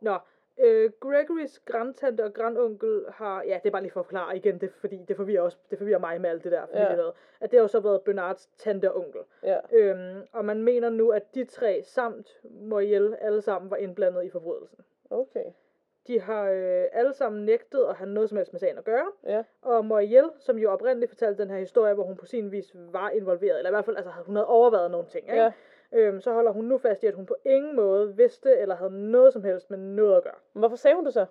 nå, 0.00 0.18
øh, 0.58 0.90
Gregorys 1.00 1.58
grandtante 1.58 2.24
og 2.24 2.34
grandonkel 2.34 3.04
har, 3.08 3.42
ja, 3.42 3.54
det 3.62 3.66
er 3.68 3.70
bare 3.72 3.82
lige 3.82 3.92
for 3.92 4.00
at 4.00 4.06
forklare 4.06 4.36
igen, 4.36 4.58
det, 4.60 4.72
fordi 4.72 4.96
det 5.08 5.16
forvirrer, 5.16 5.42
også, 5.42 5.58
det 5.70 5.78
forvirrer 5.78 5.98
mig 5.98 6.20
med 6.20 6.30
alt 6.30 6.44
det 6.44 6.52
der 6.52 6.66
familie 6.66 6.90
Ja. 6.90 6.96
noget, 6.96 7.12
at 7.40 7.50
det 7.50 7.58
har 7.58 7.64
jo 7.64 7.68
så 7.68 7.80
været 7.80 8.02
Bernards 8.02 8.46
tante 8.58 8.92
og 8.92 8.96
onkel. 9.04 9.20
Ja. 9.42 9.58
Øhm, 9.72 10.20
og 10.32 10.44
man 10.44 10.62
mener 10.62 10.90
nu, 10.90 11.10
at 11.10 11.34
de 11.34 11.44
tre 11.44 11.82
samt 11.84 12.40
Moriel 12.44 13.16
alle 13.20 13.42
sammen 13.42 13.70
var 13.70 13.76
indblandet 13.76 14.24
i 14.24 14.30
forbrydelsen. 14.30 14.78
Okay. 15.10 15.44
De 16.06 16.20
har 16.20 16.50
øh, 16.50 16.84
alle 16.92 17.12
sammen 17.12 17.44
nægtet 17.44 17.84
at 17.88 17.94
have 17.94 18.10
noget 18.10 18.28
som 18.28 18.36
helst 18.36 18.52
med 18.52 18.60
sagen 18.60 18.78
at 18.78 18.84
gøre. 18.84 19.06
Ja. 19.26 19.42
Og 19.62 19.84
Moriel, 19.84 20.30
som 20.38 20.58
jo 20.58 20.70
oprindeligt 20.72 21.10
fortalte 21.10 21.42
den 21.42 21.50
her 21.50 21.58
historie, 21.58 21.94
hvor 21.94 22.04
hun 22.04 22.16
på 22.16 22.26
sin 22.26 22.52
vis 22.52 22.72
var 22.74 23.10
involveret, 23.10 23.56
eller 23.58 23.70
i 23.70 23.72
hvert 23.72 23.84
fald 23.84 23.96
altså, 23.96 24.12
hun 24.26 24.36
havde 24.36 24.46
overvejet 24.46 24.90
nogle 24.90 25.06
ting, 25.06 25.24
ikke? 25.28 25.42
Ja. 25.42 25.52
Øhm, 25.92 26.20
så 26.20 26.32
holder 26.32 26.50
hun 26.52 26.64
nu 26.64 26.78
fast 26.78 27.02
i, 27.02 27.06
at 27.06 27.14
hun 27.14 27.26
på 27.26 27.36
ingen 27.44 27.76
måde 27.76 28.16
vidste 28.16 28.56
eller 28.56 28.74
havde 28.74 29.10
noget 29.10 29.32
som 29.32 29.44
helst 29.44 29.70
med 29.70 29.78
noget 29.78 30.16
at 30.16 30.22
gøre. 30.22 30.34
Men 30.52 30.58
hvorfor 30.60 30.76
sagde 30.76 30.94
hun 30.94 31.04
det 31.04 31.12
så? 31.14 31.26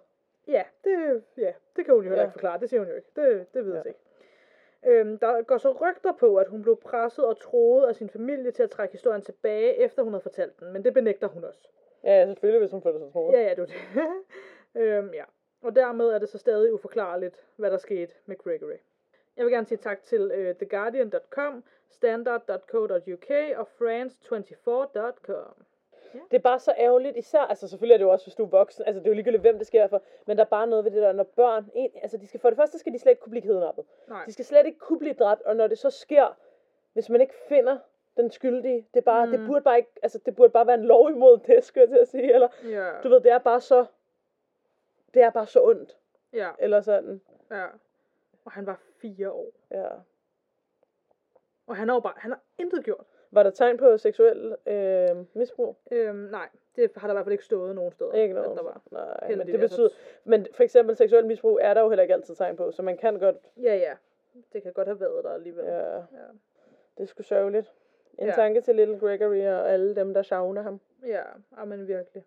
Ja, 0.47 0.63
det, 0.83 1.23
ja, 1.37 1.51
det 1.75 1.85
kan 1.85 1.93
hun 1.93 2.03
jo 2.03 2.09
heller 2.09 2.17
Ja. 2.23 2.27
ikke 2.27 2.33
forklare. 2.33 2.59
Det 2.59 2.69
siger 2.69 2.79
hun 2.79 2.89
jo 2.89 2.95
ikke. 2.95 3.07
Det, 3.15 3.53
det 3.53 3.65
ved 3.65 3.73
jeg 3.73 3.83
Ja. 3.85 3.89
ikke. 3.89 3.99
Øhm, 4.99 5.17
der 5.19 5.41
går 5.41 5.57
så 5.57 5.71
rygter 5.71 6.11
på, 6.19 6.35
at 6.35 6.47
hun 6.47 6.61
blev 6.61 6.77
presset 6.81 7.25
og 7.25 7.39
troet 7.39 7.87
af 7.87 7.95
sin 7.95 8.09
familie 8.09 8.51
til 8.51 8.63
at 8.63 8.69
trække 8.69 8.91
historien 8.91 9.21
tilbage, 9.21 9.75
efter 9.75 10.03
hun 10.03 10.13
havde 10.13 10.21
fortalt 10.23 10.59
den. 10.59 10.73
Men 10.73 10.83
det 10.83 10.93
benægter 10.93 11.27
hun 11.27 11.43
også. 11.43 11.67
Ja, 12.03 12.19
ja, 12.19 12.25
selvfølgelig, 12.25 12.59
hvis 12.59 12.71
hun 12.71 12.81
føler 12.81 12.99
sig 12.99 13.11
troet. 13.11 13.33
Ja, 13.33 13.41
ja, 13.41 13.53
var 13.57 13.65
det. 13.65 13.73
øhm, 14.79 15.13
ja. 15.13 15.23
Og 15.61 15.75
dermed 15.75 16.05
er 16.09 16.19
det 16.19 16.29
så 16.29 16.37
stadig 16.37 16.73
uforklarligt, 16.73 17.47
hvad 17.55 17.71
der 17.71 17.77
skete 17.77 18.13
med 18.25 18.37
Gregory. 18.37 18.77
Jeg 19.37 19.45
vil 19.45 19.53
gerne 19.53 19.67
sige 19.67 19.77
tak 19.77 20.03
til 20.03 20.21
uh, 20.21 20.55
TheGuardian.com, 20.55 21.63
Standard.co.uk 21.89 23.29
og 23.55 23.67
France24.com. 23.79 25.65
Det 26.13 26.37
er 26.37 26.41
bare 26.41 26.59
så 26.59 26.73
ærgerligt, 26.77 27.17
især, 27.17 27.39
altså 27.39 27.67
selvfølgelig 27.67 27.93
er 27.93 27.97
det 27.97 28.05
jo 28.05 28.09
også, 28.11 28.25
hvis 28.25 28.35
du 28.35 28.43
er 28.43 28.49
voksen, 28.49 28.83
altså 28.85 28.99
det 28.99 29.05
er 29.05 29.09
jo 29.09 29.15
ligegyldigt, 29.15 29.41
hvem 29.41 29.57
det 29.57 29.67
sker 29.67 29.87
for, 29.87 30.01
men 30.25 30.37
der 30.37 30.43
er 30.43 30.47
bare 30.47 30.67
noget 30.67 30.85
ved 30.85 30.91
det 30.91 31.01
der, 31.01 31.11
når 31.11 31.23
børn, 31.23 31.69
en, 31.73 31.91
altså 32.01 32.17
de 32.17 32.27
skal, 32.27 32.39
for 32.39 32.49
det 32.49 32.57
første 32.57 32.79
skal 32.79 32.93
de 32.93 32.99
slet 32.99 33.11
ikke 33.11 33.21
kunne 33.21 33.31
blive 33.31 33.41
kidnappet. 33.41 33.85
Nej. 34.07 34.25
De 34.25 34.33
skal 34.33 34.45
slet 34.45 34.65
ikke 34.65 34.79
kunne 34.79 34.99
blive 34.99 35.13
dræbt, 35.13 35.41
og 35.41 35.55
når 35.55 35.67
det 35.67 35.77
så 35.77 35.89
sker, 35.89 36.37
hvis 36.93 37.09
man 37.09 37.21
ikke 37.21 37.33
finder 37.49 37.77
den 38.17 38.31
skyldige, 38.31 38.87
det 38.93 38.99
er 38.99 39.03
bare, 39.03 39.25
mm. 39.25 39.31
det 39.31 39.47
burde 39.47 39.61
bare 39.61 39.77
ikke, 39.77 39.91
altså 40.03 40.19
det 40.25 40.35
burde 40.35 40.51
bare 40.51 40.67
være 40.67 40.77
en 40.77 40.85
lov 40.85 41.09
imod 41.09 41.37
det, 41.37 41.63
skulle 41.63 41.81
jeg 41.81 41.89
til 41.89 41.97
at 41.97 42.07
sige, 42.07 42.33
eller, 42.33 42.47
Ja, 42.63 42.91
du 43.03 43.09
ved, 43.09 43.19
det 43.19 43.31
er 43.31 43.37
bare 43.37 43.61
så, 43.61 43.85
det 45.13 45.21
er 45.21 45.29
bare 45.29 45.47
så 45.47 45.63
ondt, 45.63 45.97
ja, 46.33 46.49
eller 46.59 46.81
sådan, 46.81 47.21
ja. 47.51 47.65
Og 48.45 48.51
han 48.51 48.65
var 48.65 48.79
fire 49.01 49.31
år. 49.31 49.51
ja. 49.71 49.87
Og 51.67 51.75
han 51.75 51.87
har 51.89 51.95
jo 51.95 51.99
bare, 51.99 52.13
han 52.17 52.31
har 52.31 52.39
intet 52.57 52.85
gjort. 52.85 53.05
Var 53.31 53.43
der 53.43 53.49
tegn 53.49 53.77
på 53.77 53.97
seksuel 53.97 54.55
øh, 54.65 55.25
misbrug? 55.33 55.77
Øhm, 55.91 56.15
nej, 56.15 56.49
det 56.75 56.91
har 56.95 57.07
der 57.07 57.13
i 57.13 57.15
hvert 57.15 57.25
fald 57.25 57.31
ikke 57.33 57.45
stået 57.45 57.75
nogen 57.75 57.91
steder. 57.91 58.13
Ikke 58.13 58.33
noget. 58.33 58.57
Der 58.57 58.63
var. 58.63 58.81
Nej, 58.91 59.35
men 59.35 59.47
det 59.47 59.53
altså. 59.53 59.67
betyder, 59.67 59.89
men 60.23 60.47
for 60.53 60.63
eksempel 60.63 60.95
seksuel 60.95 61.25
misbrug 61.25 61.59
er 61.61 61.73
der 61.73 61.81
jo 61.81 61.89
heller 61.89 62.01
ikke 62.01 62.13
altid 62.13 62.35
tegn 62.35 62.55
på, 62.55 62.71
så 62.71 62.81
man 62.81 62.97
kan 62.97 63.19
godt, 63.19 63.35
Ja, 63.61 63.75
ja. 63.75 63.93
Det 64.53 64.63
kan 64.63 64.73
godt 64.73 64.87
have 64.87 64.99
været 64.99 65.23
der 65.23 65.29
alligevel. 65.33 65.65
ja, 65.65 65.95
ja. 65.95 66.01
det 66.97 67.03
er 67.03 67.05
sgu 67.05 67.23
sørgeligt. 67.23 67.73
En 68.17 68.27
Ja. 68.27 68.33
tanke 68.33 68.61
til 68.61 68.75
Little 68.75 68.99
Gregory 68.99 69.41
og 69.47 69.69
alle 69.69 69.95
dem, 69.95 70.13
der 70.13 70.21
savner 70.21 70.61
ham. 70.61 70.79
Ja, 71.05 71.23
ja 71.57 71.65
men 71.65 71.87
virkelig. 71.87 72.25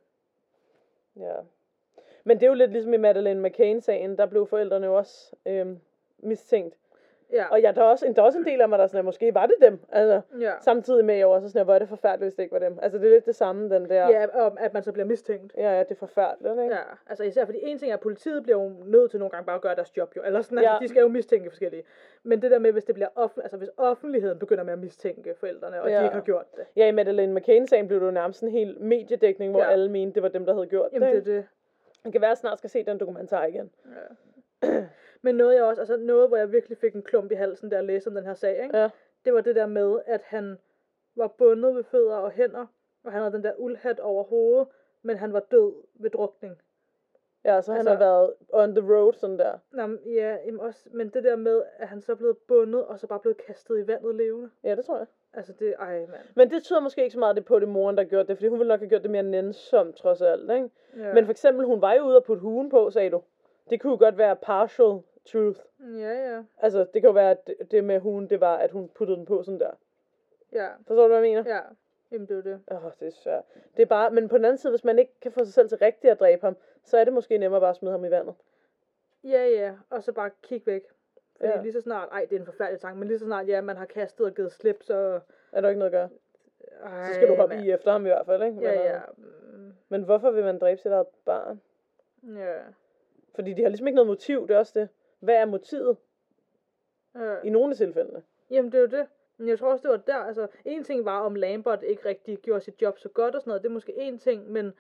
Ja. 1.16 1.35
Men 2.25 2.37
det 2.37 2.43
er 2.43 2.49
jo 2.49 2.55
lidt 2.55 2.73
ligesom 2.73 2.95
i 2.95 2.97
Madeleine 2.97 3.49
McCain-sagen, 3.49 4.18
der 4.18 4.27
blev 4.27 4.47
forældrene 4.47 4.87
jo 4.87 4.97
også 4.97 5.33
øhm, 5.47 5.79
mistænkt. 6.18 6.77
Ja. 7.33 7.45
Og 7.51 7.61
ja, 7.61 7.73
der 7.73 7.81
er, 7.81 7.87
også, 7.87 8.12
der 8.16 8.23
er 8.23 8.27
også 8.27 8.39
en 8.39 8.45
del 8.45 8.61
af 8.61 8.68
mig, 8.68 8.79
der 8.79 8.83
er 8.83 8.89
sådan, 8.89 8.99
at 8.99 9.05
måske 9.05 9.35
var 9.35 9.47
det 9.47 9.55
dem. 9.62 9.79
Altså, 9.93 10.20
ja. 10.41 10.53
samtidig 10.61 11.05
med, 11.05 11.14
at 11.14 11.18
jeg 11.18 11.27
også 11.27 11.49
sådan, 11.49 11.61
at 11.61 11.66
hvor 11.66 11.75
er 11.75 11.79
det 11.79 11.89
forfærdeligt, 11.89 12.25
hvis 12.25 12.35
det 12.35 12.43
ikke 12.43 12.53
var 12.53 12.59
dem. 12.59 12.79
Altså, 12.83 12.99
det 12.99 13.07
er 13.07 13.11
lidt 13.11 13.27
det 13.27 13.35
samme, 13.35 13.75
den 13.75 13.89
der. 13.89 14.09
Ja, 14.09 14.27
og 14.27 14.61
at 14.61 14.75
man 14.75 14.83
så 14.83 14.93
bliver 14.93 15.07
mistænkt. 15.07 15.55
Ja, 15.57 15.73
ja, 15.73 15.79
det 15.79 15.91
er 15.91 15.95
forfærdeligt, 15.95 16.53
ikke? 16.62 16.75
Ja, 16.75 16.81
altså 17.07 17.25
især 17.25 17.45
fordi 17.45 17.59
en 17.62 17.79
ting 17.79 17.91
er, 17.91 17.97
at 17.97 18.01
politiet 18.01 18.43
bliver 18.43 18.62
jo 18.62 18.70
nødt 18.85 19.11
til 19.11 19.20
nogle 19.20 19.31
gange 19.31 19.47
bare 19.47 19.57
at 19.57 19.62
gøre 19.62 19.75
deres 19.75 19.97
job 19.97 20.16
jo, 20.16 20.23
eller 20.27 20.43
sådan, 20.43 20.59
altså, 20.59 20.73
Ja. 20.73 20.79
de 20.81 20.89
skal 20.89 21.01
jo 21.01 21.09
mistænke 21.09 21.51
forskellige. 21.51 21.83
Men 22.23 22.43
det 22.43 22.51
der 22.51 22.59
med, 22.59 22.73
hvis 22.73 22.85
det 22.85 22.95
bliver 22.95 23.09
offen, 23.14 23.43
altså 23.43 23.57
hvis 23.57 23.70
offentligheden 23.77 24.39
begynder 24.39 24.64
med 24.64 24.73
at 24.73 24.79
mistænke 24.79 25.35
forældrene, 25.37 25.83
og 25.83 25.91
Ja. 25.91 25.99
de 25.99 26.05
ikke 26.05 26.14
har 26.14 26.23
gjort 26.23 26.47
det. 26.57 26.64
Ja, 26.77 26.89
i 26.89 26.91
Madeleine 26.93 27.35
McCain-sagen 27.35 27.89
blev 27.89 28.01
det 28.01 28.07
jo 28.07 28.11
nærmest 28.11 28.43
en 28.43 28.49
hel 28.49 28.77
mediedækning, 28.81 29.51
hvor 29.51 29.61
Ja. 29.62 29.70
alle 29.70 29.91
mente, 29.91 30.14
det 30.14 30.23
var 30.23 30.29
dem, 30.29 30.47
der 30.47 30.55
havde 30.55 30.66
gjort 30.66 30.89
Jamen 30.93 31.14
det. 31.14 31.27
det 31.27 31.33
er 31.33 31.37
det. 31.37 31.47
Det 32.05 32.12
kan 32.12 32.20
være, 32.20 32.28
at 32.28 32.34
jeg 32.34 32.38
snart 32.38 32.59
skal 32.59 32.70
se 32.70 32.84
den 32.84 33.00
dokumentar 33.00 33.44
igen. 33.44 33.70
Men 35.24 35.34
noget 35.34 35.55
jeg 35.55 35.64
også, 35.64 35.80
altså 35.80 35.96
noget, 35.96 36.28
hvor 36.28 36.36
jeg 36.36 36.53
virkelig 36.53 36.78
fik 36.78 36.94
en 36.94 37.03
klump 37.03 37.32
i 37.32 37.34
halsen, 37.34 37.70
da 37.70 37.76
jeg 37.76 37.84
læste 37.84 38.09
om 38.09 38.14
den 38.14 38.26
her 38.26 38.34
sag, 38.34 38.62
ikke? 38.62 38.78
Ja. 38.78 38.90
det 39.24 39.34
var 39.34 39.40
det 39.40 39.57
der 39.57 39.66
med, 39.66 40.00
at 40.07 40.22
han 40.22 40.59
var 41.16 41.28
bundet 41.28 41.74
ved 41.74 41.84
fødder 41.84 42.16
og 42.16 42.30
hænder, 42.30 42.66
og 43.05 43.12
han 43.12 43.20
havde 43.20 43.32
den 43.32 43.44
der 43.44 43.55
uldhat 43.55 44.00
over 44.00 44.24
hovedet, 44.24 44.68
men 45.03 45.16
han 45.16 45.32
var 45.32 45.40
død 45.40 45.74
ved 45.94 46.11
drukning. 46.11 46.62
Ja, 47.45 47.62
så 47.62 47.72
han 47.72 47.78
Altså- 47.78 47.90
har 47.90 47.99
været 47.99 48.32
on 48.53 48.74
the 48.74 48.95
road 48.95 49.12
sådan 49.12 49.38
der. 49.38 49.59
Nå, 49.72 49.82
ja, 50.07 50.36
jamen 50.47 50.61
også, 50.61 50.88
men 50.93 51.09
det 51.09 51.24
der 51.24 51.36
med, 51.36 51.62
at 51.78 51.88
han 51.88 52.01
så 52.01 52.12
er 52.12 52.16
blevet 52.16 52.38
bundet, 52.38 52.84
og 52.84 52.99
så 52.99 53.07
bare 53.07 53.18
blevet 53.18 53.36
kastet 53.47 53.78
i 53.78 53.86
vandet 53.86 54.14
levende. 54.14 54.51
Ja, 54.64 54.74
det 54.74 54.84
tror 54.84 54.97
jeg. 54.99 55.07
Altså 55.34 55.53
det, 55.53 55.74
ej 55.78 55.99
mand. 56.01 56.20
Men 56.34 56.51
det 56.51 56.62
tyder 56.62 56.80
måske 56.80 57.03
ikke 57.03 57.12
så 57.12 57.18
meget 57.18 57.36
det 57.36 57.45
på, 57.45 57.59
det 57.59 57.68
moren, 57.68 57.97
der 57.97 58.05
gjorde 58.05 58.28
det, 58.28 58.36
fordi 58.36 58.49
hun 58.49 58.59
ville 58.59 58.68
nok 58.68 58.80
have 58.80 58.88
gjort 58.88 59.03
det 59.03 59.11
mere 59.11 59.22
nænsomt, 59.22 59.97
trods 59.97 60.22
alt, 60.22 60.51
ikke? 60.51 60.70
Ja. 60.97 61.14
Men 61.14 61.24
for 61.24 61.30
eksempel, 61.30 61.66
hun 61.66 61.80
var 61.80 61.93
jo 61.93 62.03
ude 62.03 62.16
og 62.16 62.24
putte 62.24 62.40
hugen 62.40 62.70
på, 62.70 62.90
sagde 62.90 63.11
du. 63.11 63.22
Det 63.70 63.80
kunne 63.80 63.90
jo 63.93 63.99
godt 63.99 64.18
være 64.18 64.36
partial 64.36 64.99
truth. 65.32 65.61
Ja, 65.99 66.30
ja. 66.34 66.43
Altså, 66.59 66.78
det 66.78 67.03
kan 67.03 67.09
jo 67.09 67.12
være, 67.12 67.30
at 67.30 67.51
det- 67.70 67.84
med 67.84 68.01
hugen, 68.01 68.30
det 68.30 68.40
var, 68.40 68.57
at 68.57 68.70
hun 68.70 68.88
puttede 68.88 69.16
den 69.16 69.26
på 69.26 69.43
sådan 69.43 69.61
der. 69.61 69.70
Ja, 70.53 70.68
Forstår 70.86 71.03
du, 71.03 71.09
hvad 71.09 71.16
jeg 71.16 71.22
mener? 71.45 71.55
ja. 71.55 71.61
Jamen 72.12 72.26
det 72.28 72.38
er 72.38 72.43
det. 72.43 72.61
Åh, 72.70 72.84
oh, 72.84 72.90
det 73.01 73.07
er 73.07 73.11
svært. 73.11 73.43
Det 73.76 73.82
er 73.82 73.86
bare, 73.86 74.11
men 74.11 74.28
på 74.28 74.36
den 74.36 74.45
anden 74.45 74.59
side, 74.59 74.70
hvis 74.70 74.84
man 74.84 74.99
ikke 74.99 75.12
kan 75.20 75.32
få 75.32 75.45
sig 75.45 75.55
selv 75.55 75.68
til 75.68 75.78
rigtigt 75.78 76.11
at 76.11 76.20
dræbe 76.20 76.43
ham, 76.47 76.57
så 76.85 76.99
er 76.99 77.05
det 77.05 77.12
måske 77.12 77.39
nemmere 77.39 77.61
bare 77.61 77.70
at 77.70 77.76
smide 77.76 77.93
ham 77.93 78.05
i 78.05 78.11
vandet. 78.11 78.35
Ja, 79.24 79.47
ja. 79.49 79.74
Og 79.91 80.03
så 80.03 80.12
bare 80.12 80.30
kigge 80.43 80.66
væk. 80.66 80.83
Fordi 81.37 81.49
Ja. 81.51 81.57
ja. 81.57 81.62
lige 81.62 81.72
så 81.72 81.80
snart, 81.80 82.09
ej, 82.12 82.26
det 82.30 82.37
er 82.37 82.41
en 82.41 82.47
forfærdelig 82.47 82.80
tanke, 82.80 82.99
men 82.99 83.09
lige 83.09 83.18
så 83.18 83.24
snart, 83.24 83.49
ja, 83.49 83.61
man 83.61 83.76
har 83.76 83.85
kastet 83.87 84.26
og 84.26 84.35
givet 84.35 84.53
slip, 84.53 84.83
så... 84.83 85.20
Er 85.53 85.61
der 85.61 85.68
ikke 85.68 85.78
noget 85.78 85.95
at 85.95 85.99
gøre? 85.99 86.09
Ej, 86.83 87.07
Så 87.09 87.14
skal 87.14 87.28
du 87.28 87.35
hoppe 87.35 87.55
mand. 87.55 87.66
i 87.66 87.70
efter 87.70 87.93
ham 87.93 88.07
i 88.07 88.09
hvert 88.09 88.26
fald, 88.26 88.43
ikke? 88.43 88.61
Ja, 88.61 88.70
men, 88.70 88.78
øh, 88.80 88.85
ja. 88.85 89.01
Mm, 89.16 89.72
Men 89.89 90.03
hvorfor 90.03 90.30
vil 90.30 90.45
man 90.45 90.59
dræbe 90.59 90.80
sit 90.80 90.93
eget 90.93 91.07
barn? 91.24 91.61
Ja. 92.37 92.59
Fordi 93.35 93.53
de 93.53 93.62
har 93.62 93.68
ligesom 93.68 93.87
ikke 93.87 93.95
noget 93.95 94.07
motiv, 94.07 94.49
det 94.49 94.55
er 94.55 94.59
også 94.59 94.80
det. 94.80 94.89
Hvad 95.20 95.35
er 95.35 95.45
motivet 95.45 95.97
ja. 97.14 97.37
i 97.45 97.51
nogle 97.51 97.70
af 97.70 97.76
tilfældene? 97.76 98.22
Jamen, 98.51 98.72
det 98.72 98.78
er 98.78 98.83
jo 98.83 98.87
det. 99.03 99.07
Men 99.37 99.49
jeg 99.49 99.59
tror 99.59 99.70
også, 99.72 99.83
det 99.83 99.91
var 99.91 99.97
der, 99.97 100.16
altså, 100.16 100.47
en 100.64 100.85
ting 100.85 101.05
var, 101.05 101.20
om 101.20 101.35
Lambert 101.35 101.83
ikke 101.83 102.09
rigtig 102.09 102.39
gjorde 102.39 102.61
sit 102.61 102.83
job 102.83 102.99
så 102.99 103.09
godt 103.09 103.35
og 103.35 103.41
sådan 103.41 103.51
noget, 103.51 103.62
det 103.62 103.68
er 103.68 103.72
måske 103.72 103.95
en 103.97 104.18
ting, 104.18 104.51
men 104.51 104.72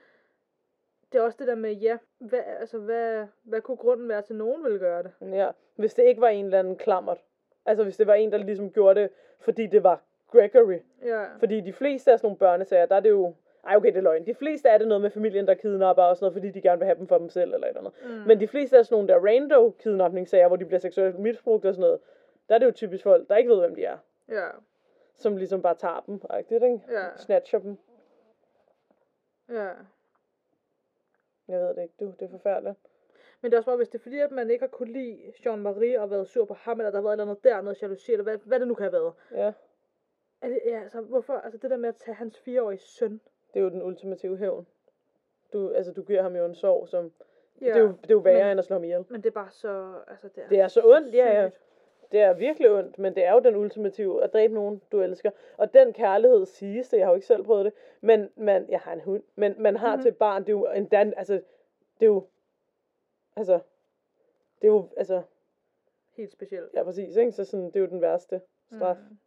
det 1.12 1.18
er 1.18 1.22
også 1.22 1.36
det 1.38 1.46
der 1.46 1.54
med, 1.54 1.72
ja, 1.72 1.98
hvad, 2.18 2.40
altså, 2.60 2.78
hvad, 2.78 3.26
hvad 3.42 3.60
kunne 3.60 3.76
grunden 3.76 4.08
være 4.08 4.22
til, 4.22 4.32
at 4.32 4.38
nogen 4.38 4.64
ville 4.64 4.78
gøre 4.78 5.02
det? 5.02 5.12
Ja, 5.32 5.50
hvis 5.76 5.94
det 5.94 6.02
ikke 6.02 6.20
var 6.20 6.28
en 6.28 6.44
eller 6.44 6.58
anden 6.58 6.76
klammert. 6.76 7.18
Altså 7.66 7.84
hvis 7.84 7.96
det 7.96 8.06
var 8.06 8.14
en, 8.14 8.32
der 8.32 8.38
ligesom 8.38 8.70
gjorde 8.70 9.00
det, 9.00 9.10
fordi 9.40 9.66
det 9.66 9.82
var 9.82 10.00
Gregory. 10.30 10.78
Ja, 11.04 11.24
Fordi 11.38 11.60
de 11.60 11.72
fleste 11.72 12.12
af 12.12 12.18
sådan 12.18 12.26
nogle 12.26 12.38
børnesager, 12.38 12.86
der 12.86 12.96
er 12.96 13.00
det 13.00 13.10
jo... 13.10 13.34
Ej, 13.66 13.76
okay, 13.76 13.88
det 13.88 13.96
er 13.96 14.00
løgn. 14.02 14.26
De 14.26 14.34
fleste 14.34 14.68
er 14.68 14.78
det 14.78 14.88
noget 14.88 15.02
med 15.02 15.10
familien, 15.10 15.46
der 15.46 15.54
kidnapper 15.54 16.02
og 16.02 16.16
sådan 16.16 16.24
noget, 16.24 16.34
fordi 16.34 16.50
de 16.50 16.60
gerne 16.60 16.78
vil 16.78 16.86
have 16.86 16.98
dem 16.98 17.06
for 17.06 17.18
dem 17.18 17.28
selv 17.28 17.54
eller 17.54 17.66
et 17.66 17.76
eller 17.76 17.80
andet. 17.80 18.20
Mm. 18.20 18.26
Men 18.26 18.40
de 18.40 18.48
fleste 18.48 18.78
af 18.78 18.84
sådan 18.86 18.94
nogle 18.94 19.08
der 19.08 19.26
rando 19.26 19.70
kidnapningssager, 19.78 20.48
hvor 20.48 20.56
de 20.56 20.64
bliver 20.64 20.80
seksuelt 20.80 21.18
misbrugt 21.18 21.64
og 21.64 21.74
sådan 21.74 21.80
noget, 21.80 22.00
der 22.48 22.54
er 22.54 22.58
det 22.58 22.66
jo 22.66 22.70
typisk 22.70 23.02
folk, 23.04 23.28
der 23.28 23.36
ikke 23.36 23.50
ved, 23.50 23.58
hvem 23.58 23.74
de 23.74 23.84
er. 23.84 23.98
ja, 24.28 24.46
Som 25.14 25.36
ligesom 25.36 25.62
bare 25.62 25.74
tager 25.74 26.02
dem, 26.06 26.18
rigtigt, 26.30 26.62
ikke? 26.62 26.80
Ja. 26.90 27.16
Snatcher 27.16 27.58
dem. 27.58 27.78
ja. 29.48 29.68
Jeg 31.48 31.60
ved 31.60 31.68
det 31.74 31.82
ikke, 31.82 31.94
du. 32.00 32.06
Det 32.20 32.22
er 32.26 32.30
forfærdeligt. 32.30 32.76
Men 33.40 33.50
det 33.50 33.56
er 33.56 33.58
også 33.60 33.66
bare, 33.70 33.76
hvis 33.76 33.88
det 33.88 33.98
er 33.98 34.02
fordi, 34.02 34.18
at 34.18 34.30
man 34.30 34.50
ikke 34.50 34.62
har 34.62 34.68
kunne 34.68 34.92
lide 34.92 35.18
Jean-Marie 35.28 36.00
og 36.00 36.10
været 36.10 36.28
sur 36.28 36.44
på 36.44 36.54
ham, 36.54 36.80
eller 36.80 36.90
der 36.90 36.98
har 36.98 37.02
været 37.02 37.12
et 37.14 37.20
eller 37.20 37.30
andet 37.32 37.44
der, 37.44 37.60
noget 37.60 37.82
jalousi, 37.82 38.12
eller 38.12 38.22
hvad, 38.22 38.38
hvad 38.44 38.60
det 38.60 38.68
nu 38.68 38.74
kan 38.74 38.82
have 38.84 38.92
været. 38.92 39.12
Ja, 39.34 39.52
Er 40.42 40.48
det, 40.48 40.60
ja, 40.66 40.80
altså, 40.82 41.00
hvorfor, 41.00 41.32
altså 41.34 41.58
det 41.58 41.70
der 41.70 41.76
med 41.76 41.88
at 41.88 41.96
tage 41.96 42.14
hans 42.14 42.38
fireårige 42.38 42.78
søn. 42.78 43.20
det 43.54 43.60
er 43.60 43.64
jo 43.64 43.68
den 43.70 43.82
ultimative 43.82 44.36
hævn. 44.36 44.66
Du, 45.52 45.70
altså, 45.70 45.92
du 45.92 46.02
giver 46.02 46.22
ham 46.22 46.36
jo 46.36 46.44
en 46.44 46.54
sorg, 46.54 46.88
som... 46.88 47.12
Ja, 47.60 47.66
Det, 47.66 47.76
er 47.76 47.80
jo, 47.80 47.86
det 47.88 48.10
er 48.10 48.14
jo 48.14 48.18
værre 48.18 48.42
men- 48.44 48.50
end 48.50 48.58
at 48.58 48.64
slå 48.64 48.74
ham 48.74 48.84
ihjel. 48.84 49.04
Men 49.08 49.20
det 49.20 49.26
er 49.26 49.34
bare 49.34 49.50
så, 49.50 49.94
altså 50.08 50.28
det 50.28 50.44
er, 50.44 50.48
Det 50.48 50.60
er 50.60 50.68
så 50.68 50.80
ondt, 50.84 51.14
ja, 51.14 51.42
ja. 51.42 51.48
sygt. 51.50 51.62
Det 52.12 52.20
er 52.20 52.32
virkelig 52.32 52.70
ondt, 52.70 52.98
men 52.98 53.14
det 53.14 53.24
er 53.24 53.32
jo 53.32 53.40
den 53.40 53.56
ultimative, 53.56 54.24
at 54.24 54.32
dræbe 54.32 54.54
nogen, 54.54 54.82
du 54.92 55.00
elsker. 55.00 55.30
Og 55.56 55.74
den 55.74 55.92
kærlighed 55.92 56.46
siges 56.46 56.88
det, 56.88 56.98
jeg 56.98 57.06
har 57.06 57.10
jo 57.12 57.14
ikke 57.14 57.26
selv 57.26 57.44
prøvet 57.44 57.64
det, 57.64 57.72
men 58.00 58.30
man, 58.36 58.66
jeg 58.68 58.80
har 58.80 58.92
en 58.92 59.00
hund, 59.00 59.22
men 59.34 59.54
man 59.58 59.76
har 59.76 59.86
Mhm. 59.86 59.92
mm-hmm. 59.92 60.02
til 60.02 60.08
et 60.08 60.16
barn, 60.16 60.42
det 60.42 60.48
er 60.48 60.52
jo 60.52 60.66
en 60.66 60.86
dan, 60.86 61.14
altså, 61.16 61.32
det 62.00 62.02
er 62.02 62.06
jo, 62.06 62.26
altså, 63.36 63.52
det 64.62 64.68
er 64.68 64.72
jo, 64.72 64.88
altså, 64.96 65.22
Helt 66.16 66.32
specielt. 66.32 66.70
ja 66.74 66.82
præcis, 66.82 67.16
ikke? 67.16 67.32
Så 67.32 67.44
sådan, 67.44 67.66
det 67.66 67.76
er 67.76 67.80
jo 67.80 67.86
den 67.86 68.00
værste 68.00 68.40
straf. 68.76 68.96
Mm. 68.96 69.18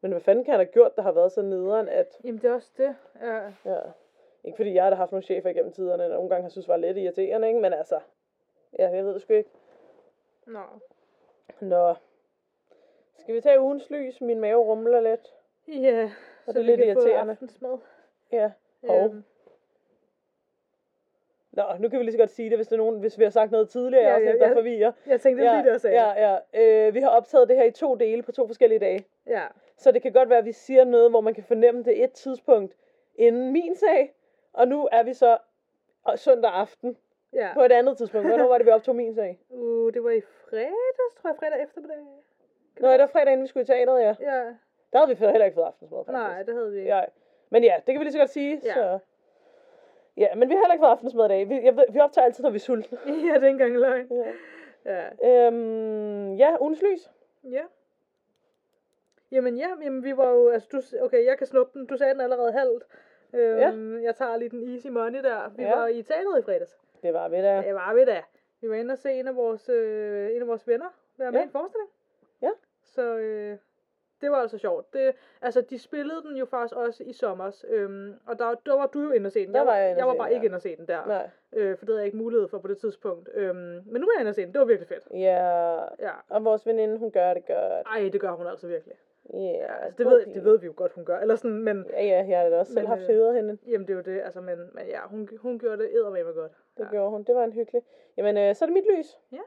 Men 0.00 0.10
hvad 0.12 0.20
fanden 0.20 0.44
kan 0.44 0.52
han 0.52 0.60
have 0.60 0.72
gjort, 0.72 0.96
der 0.96 1.02
har 1.02 1.12
været 1.12 1.32
så 1.32 1.42
nederen, 1.42 1.88
at, 1.88 2.20
Jamen 2.24 2.40
det 2.42 2.50
er 2.50 2.54
også 2.54 2.70
det. 2.76 2.96
Ja. 3.20 3.52
ja, 3.64 3.80
ikke 4.44 4.56
fordi 4.56 4.74
jeg 4.74 4.84
har 4.84 4.94
haft 4.94 5.12
nogle 5.12 5.22
chefer 5.24 5.50
igennem 5.50 5.72
tiderne, 5.72 6.02
der 6.04 6.14
nogle 6.14 6.28
gange 6.28 6.42
har 6.42 6.48
synes 6.50 6.68
var 6.68 6.76
lidt 6.76 6.96
irriterende, 6.96 7.48
ikke? 7.48 7.60
Men 7.60 7.72
altså, 7.72 8.00
ja, 8.78 8.88
jeg 8.90 9.04
ved 9.04 9.14
det 9.14 9.22
sgu 9.22 9.32
ikke. 9.32 9.50
Nå. 10.46 10.60
Nå, 11.60 11.94
skal 13.18 13.34
vi 13.34 13.40
tage 13.40 13.60
ugens 13.60 13.90
lys? 13.90 14.20
Min 14.20 14.40
mave 14.40 14.58
rumler 14.64 15.00
lidt. 15.00 15.32
Ja, 15.68 16.10
Og 16.46 16.52
så 16.54 16.58
det 16.58 16.68
er 16.68 16.76
vi 16.76 16.82
lidt 16.82 16.88
irriterende. 16.88 17.32
aftensmad. 17.32 17.78
Ja, 18.32 18.50
hov. 18.86 19.04
Øhm, 19.04 19.24
Nå, 21.52 21.62
nu 21.78 21.88
kan 21.88 21.98
vi 21.98 22.04
lige 22.04 22.12
så 22.12 22.18
godt 22.18 22.30
sige 22.30 22.50
det, 22.50 22.58
hvis, 22.58 22.68
der 22.68 22.76
er 22.76 22.78
nogen, 22.78 23.00
hvis 23.00 23.18
vi 23.18 23.24
har 23.24 23.30
sagt 23.30 23.50
noget 23.50 23.68
tidligere, 23.68 24.04
Ja, 24.04 24.18
ja, 24.18 24.32
der 24.38 24.48
ja. 24.48 24.54
forvirrer. 24.56 24.92
jeg 25.06 25.20
tænkte, 25.20 25.42
det 25.44 25.48
ja, 25.50 25.54
lige 25.54 25.64
det, 25.64 25.70
jeg 25.72 25.80
sagde. 25.80 26.00
ja, 26.02 26.38
ja. 26.54 26.86
Øh, 26.88 26.94
vi 26.94 27.00
har 27.00 27.08
optaget 27.08 27.48
det 27.48 27.56
her 27.56 27.64
i 27.64 27.70
to 27.70 27.94
dele 27.94 28.22
på 28.22 28.32
to 28.32 28.46
forskellige 28.46 28.78
dage. 28.78 29.04
ja. 29.26 29.42
Så 29.76 29.92
det 29.92 30.02
kan 30.02 30.12
godt 30.12 30.28
være, 30.28 30.38
at 30.38 30.44
vi 30.44 30.52
siger 30.52 30.84
noget, 30.84 31.10
hvor 31.10 31.20
man 31.20 31.34
kan 31.34 31.44
fornemme 31.44 31.82
det 31.82 32.04
et 32.04 32.12
tidspunkt 32.12 32.74
inden 33.14 33.52
min 33.52 33.74
sag. 33.76 34.14
Og 34.52 34.68
nu 34.68 34.88
er 34.92 35.02
vi 35.02 35.12
så 35.14 35.38
øh, 36.10 36.18
søndag 36.18 36.50
aften 36.50 36.96
ja. 37.32 37.50
på 37.54 37.62
et 37.64 37.72
andet 37.72 37.96
tidspunkt. 37.96 38.26
Hvornår 38.28 38.48
var 38.48 38.58
det, 38.58 38.66
vi 38.66 38.70
optog 38.70 38.96
min 38.96 39.14
sag? 39.14 39.38
Uh, 39.50 39.92
det 39.92 40.04
var 40.04 40.10
i 40.10 40.20
fredags, 40.20 41.14
tror 41.16 41.30
jeg, 41.30 41.36
fredag 41.38 41.62
eftermiddag. 41.62 41.96
Nå, 42.80 42.92
det 42.92 43.00
var 43.00 43.06
fredag, 43.06 43.32
inden 43.32 43.42
vi 43.42 43.48
skulle 43.48 43.62
i 43.62 43.66
teateret, 43.66 44.00
ja. 44.02 44.14
Ja. 44.20 44.44
Der 44.92 44.98
havde 44.98 45.08
vi 45.08 45.14
heller 45.26 45.44
ikke 45.44 45.54
fået 45.54 45.64
aftensmad, 45.66 45.98
faktisk. 46.04 46.12
Nej, 46.12 46.42
det 46.42 46.54
havde 46.54 46.72
vi 46.72 46.78
ikke. 46.78 46.94
Ja. 46.96 47.04
Men 47.50 47.64
ja, 47.64 47.74
det 47.76 47.92
kan 47.92 47.98
vi 48.00 48.04
lige 48.04 48.12
så 48.12 48.18
godt 48.18 48.30
sige. 48.30 48.60
Ja. 48.64 48.74
Så. 48.74 48.98
Ja, 50.16 50.34
men 50.34 50.48
vi 50.48 50.54
har 50.54 50.60
heller 50.60 50.72
ikke 50.72 50.82
fået 50.82 50.90
aftensmad 50.90 51.24
i 51.24 51.28
dag. 51.28 51.48
Vi, 51.48 51.54
jeg 51.64 51.76
vi 51.88 52.00
optager 52.00 52.24
altid, 52.24 52.42
når 52.42 52.50
vi 52.50 52.56
er 52.56 52.60
sultne. 52.60 52.98
ja, 53.06 53.12
det 53.12 53.26
er 53.28 53.34
ikke 53.34 53.46
engang 53.48 53.72
løgn. 53.78 54.08
Ja. 54.10 54.32
Ja. 55.24 55.46
Øhm, 55.46 56.34
ja, 56.34 56.56
ugens 56.60 56.82
lys. 56.82 57.10
Ja. 57.44 57.62
Jamen 59.32 59.56
ja, 59.56 59.68
jamen, 59.82 60.04
vi 60.04 60.16
var 60.16 60.30
jo, 60.30 60.48
altså 60.48 60.68
du, 60.72 61.04
okay, 61.04 61.24
jeg 61.26 61.38
kan 61.38 61.46
snuppe 61.46 61.78
den, 61.78 61.86
du 61.86 61.96
sagde 61.96 62.12
den 62.12 62.20
allerede 62.20 62.52
halvt. 62.52 62.84
Øhm, 63.32 64.02
Jeg 64.02 64.14
tager 64.16 64.36
lige 64.36 64.48
den 64.48 64.72
easy 64.74 64.86
money 64.86 65.22
der. 65.22 65.50
Vi 65.56 65.62
Ja. 65.62 65.76
var 65.76 65.86
i 65.86 66.02
teateret 66.02 66.38
i 66.38 66.42
fredags. 66.42 66.78
Det 67.02 67.14
var 67.14 67.28
vi 67.28 67.36
da. 67.36 67.62
Det 67.66 67.74
var 67.74 67.94
vi 67.94 68.04
da. 68.04 68.22
Vi 68.60 68.68
var 68.68 68.74
inde 68.74 68.92
og 68.92 68.98
se 68.98 69.12
en 69.12 69.28
af 69.28 69.36
vores, 69.36 69.68
øh, 69.68 70.36
en 70.36 70.42
af 70.42 70.48
vores 70.48 70.68
venner 70.68 70.86
være 71.16 71.32
med 71.32 71.38
Ja. 71.40 71.44
i 71.44 71.46
en 71.46 71.50
forestilling. 71.52 71.90
Ja. 72.44 72.50
Så 72.82 73.16
øh, 73.16 73.58
det 74.20 74.30
var 74.30 74.36
altså 74.36 74.58
sjovt. 74.58 74.92
Det, 74.92 75.12
altså, 75.42 75.60
de 75.60 75.78
spillede 75.78 76.22
den 76.22 76.36
jo 76.36 76.44
faktisk 76.44 76.76
også 76.76 77.02
i 77.04 77.12
sommer. 77.12 77.64
Øhm, 77.68 78.14
og 78.26 78.38
der, 78.38 78.54
der 78.66 78.74
var 78.76 78.86
du 78.86 79.00
jo 79.02 79.10
inde 79.10 79.26
og 79.28 79.32
se 79.32 79.46
den. 79.46 79.54
Der 79.54 79.60
jeg, 79.60 79.66
var 79.66 79.76
jeg 79.76 79.96
jeg 79.98 80.06
var 80.06 80.14
bare 80.14 80.28
den, 80.28 80.34
ikke 80.34 80.44
ja. 80.44 80.48
inde 80.48 80.56
og 80.56 80.62
se 80.62 80.76
den 80.76 80.88
der. 80.88 81.06
Nej. 81.06 81.30
Øh, 81.52 81.78
for 81.78 81.84
det 81.84 81.92
havde 81.92 81.98
jeg 82.00 82.06
ikke 82.06 82.18
mulighed 82.18 82.48
for 82.48 82.58
på 82.58 82.68
det 82.68 82.78
tidspunkt. 82.78 83.28
Øhm, 83.34 83.56
men 83.86 84.00
nu 84.00 84.06
er 84.06 84.10
jeg 84.16 84.20
inde 84.20 84.28
og 84.28 84.34
se 84.34 84.42
den. 84.42 84.52
Det 84.52 84.58
var 84.58 84.64
virkelig 84.64 84.88
fedt. 84.88 85.04
Ja, 85.20 85.74
Ja. 85.98 86.12
og 86.28 86.44
vores 86.44 86.66
veninde, 86.66 86.98
hun 86.98 87.10
gør 87.10 87.34
det 87.34 87.46
godt. 87.46 87.86
Ej, 87.86 88.08
det 88.12 88.20
gør 88.20 88.30
hun 88.32 88.46
altså 88.46 88.66
virkelig. 88.66 88.94
Ja, 89.32 89.38
Ja, 89.38 89.84
altså, 89.84 89.98
det, 89.98 90.06
ved, 90.06 90.26
det 90.34 90.44
ved 90.44 90.58
vi 90.58 90.66
jo 90.66 90.72
godt, 90.76 90.92
hun 90.92 91.04
gør. 91.04 91.18
Eller 91.18 91.36
sådan, 91.36 91.58
men 91.62 91.86
Ja, 91.90 92.04
ja, 92.04 92.26
jeg 92.28 92.38
har 92.40 92.48
da 92.48 92.58
også 92.58 92.72
selv 92.72 92.82
Men, 92.82 92.88
haft 92.88 93.02
øh, 93.02 93.16
høret 93.16 93.34
hende. 93.34 93.58
jamen, 93.66 93.86
det 93.88 93.92
er 93.92 93.96
jo 93.96 94.02
det. 94.02 94.22
Altså, 94.22 94.40
men, 94.40 94.58
men 94.74 94.86
ja, 94.86 95.00
hun, 95.06 95.28
hun 95.38 95.58
gjorde 95.58 95.78
det 95.82 95.94
eddermame 95.94 96.32
godt. 96.32 96.52
Det 96.76 96.84
ja. 96.84 96.90
gjorde 96.90 97.10
hun. 97.10 97.22
Det 97.22 97.34
var 97.34 97.44
en 97.44 97.52
hyggelig. 97.52 97.82
Jamen, 98.16 98.36
øh, 98.36 98.54
så 98.54 98.64
er 98.64 98.66
det 98.66 98.72
mit 98.74 98.84
lys. 98.96 99.18
Ja. 99.32 99.38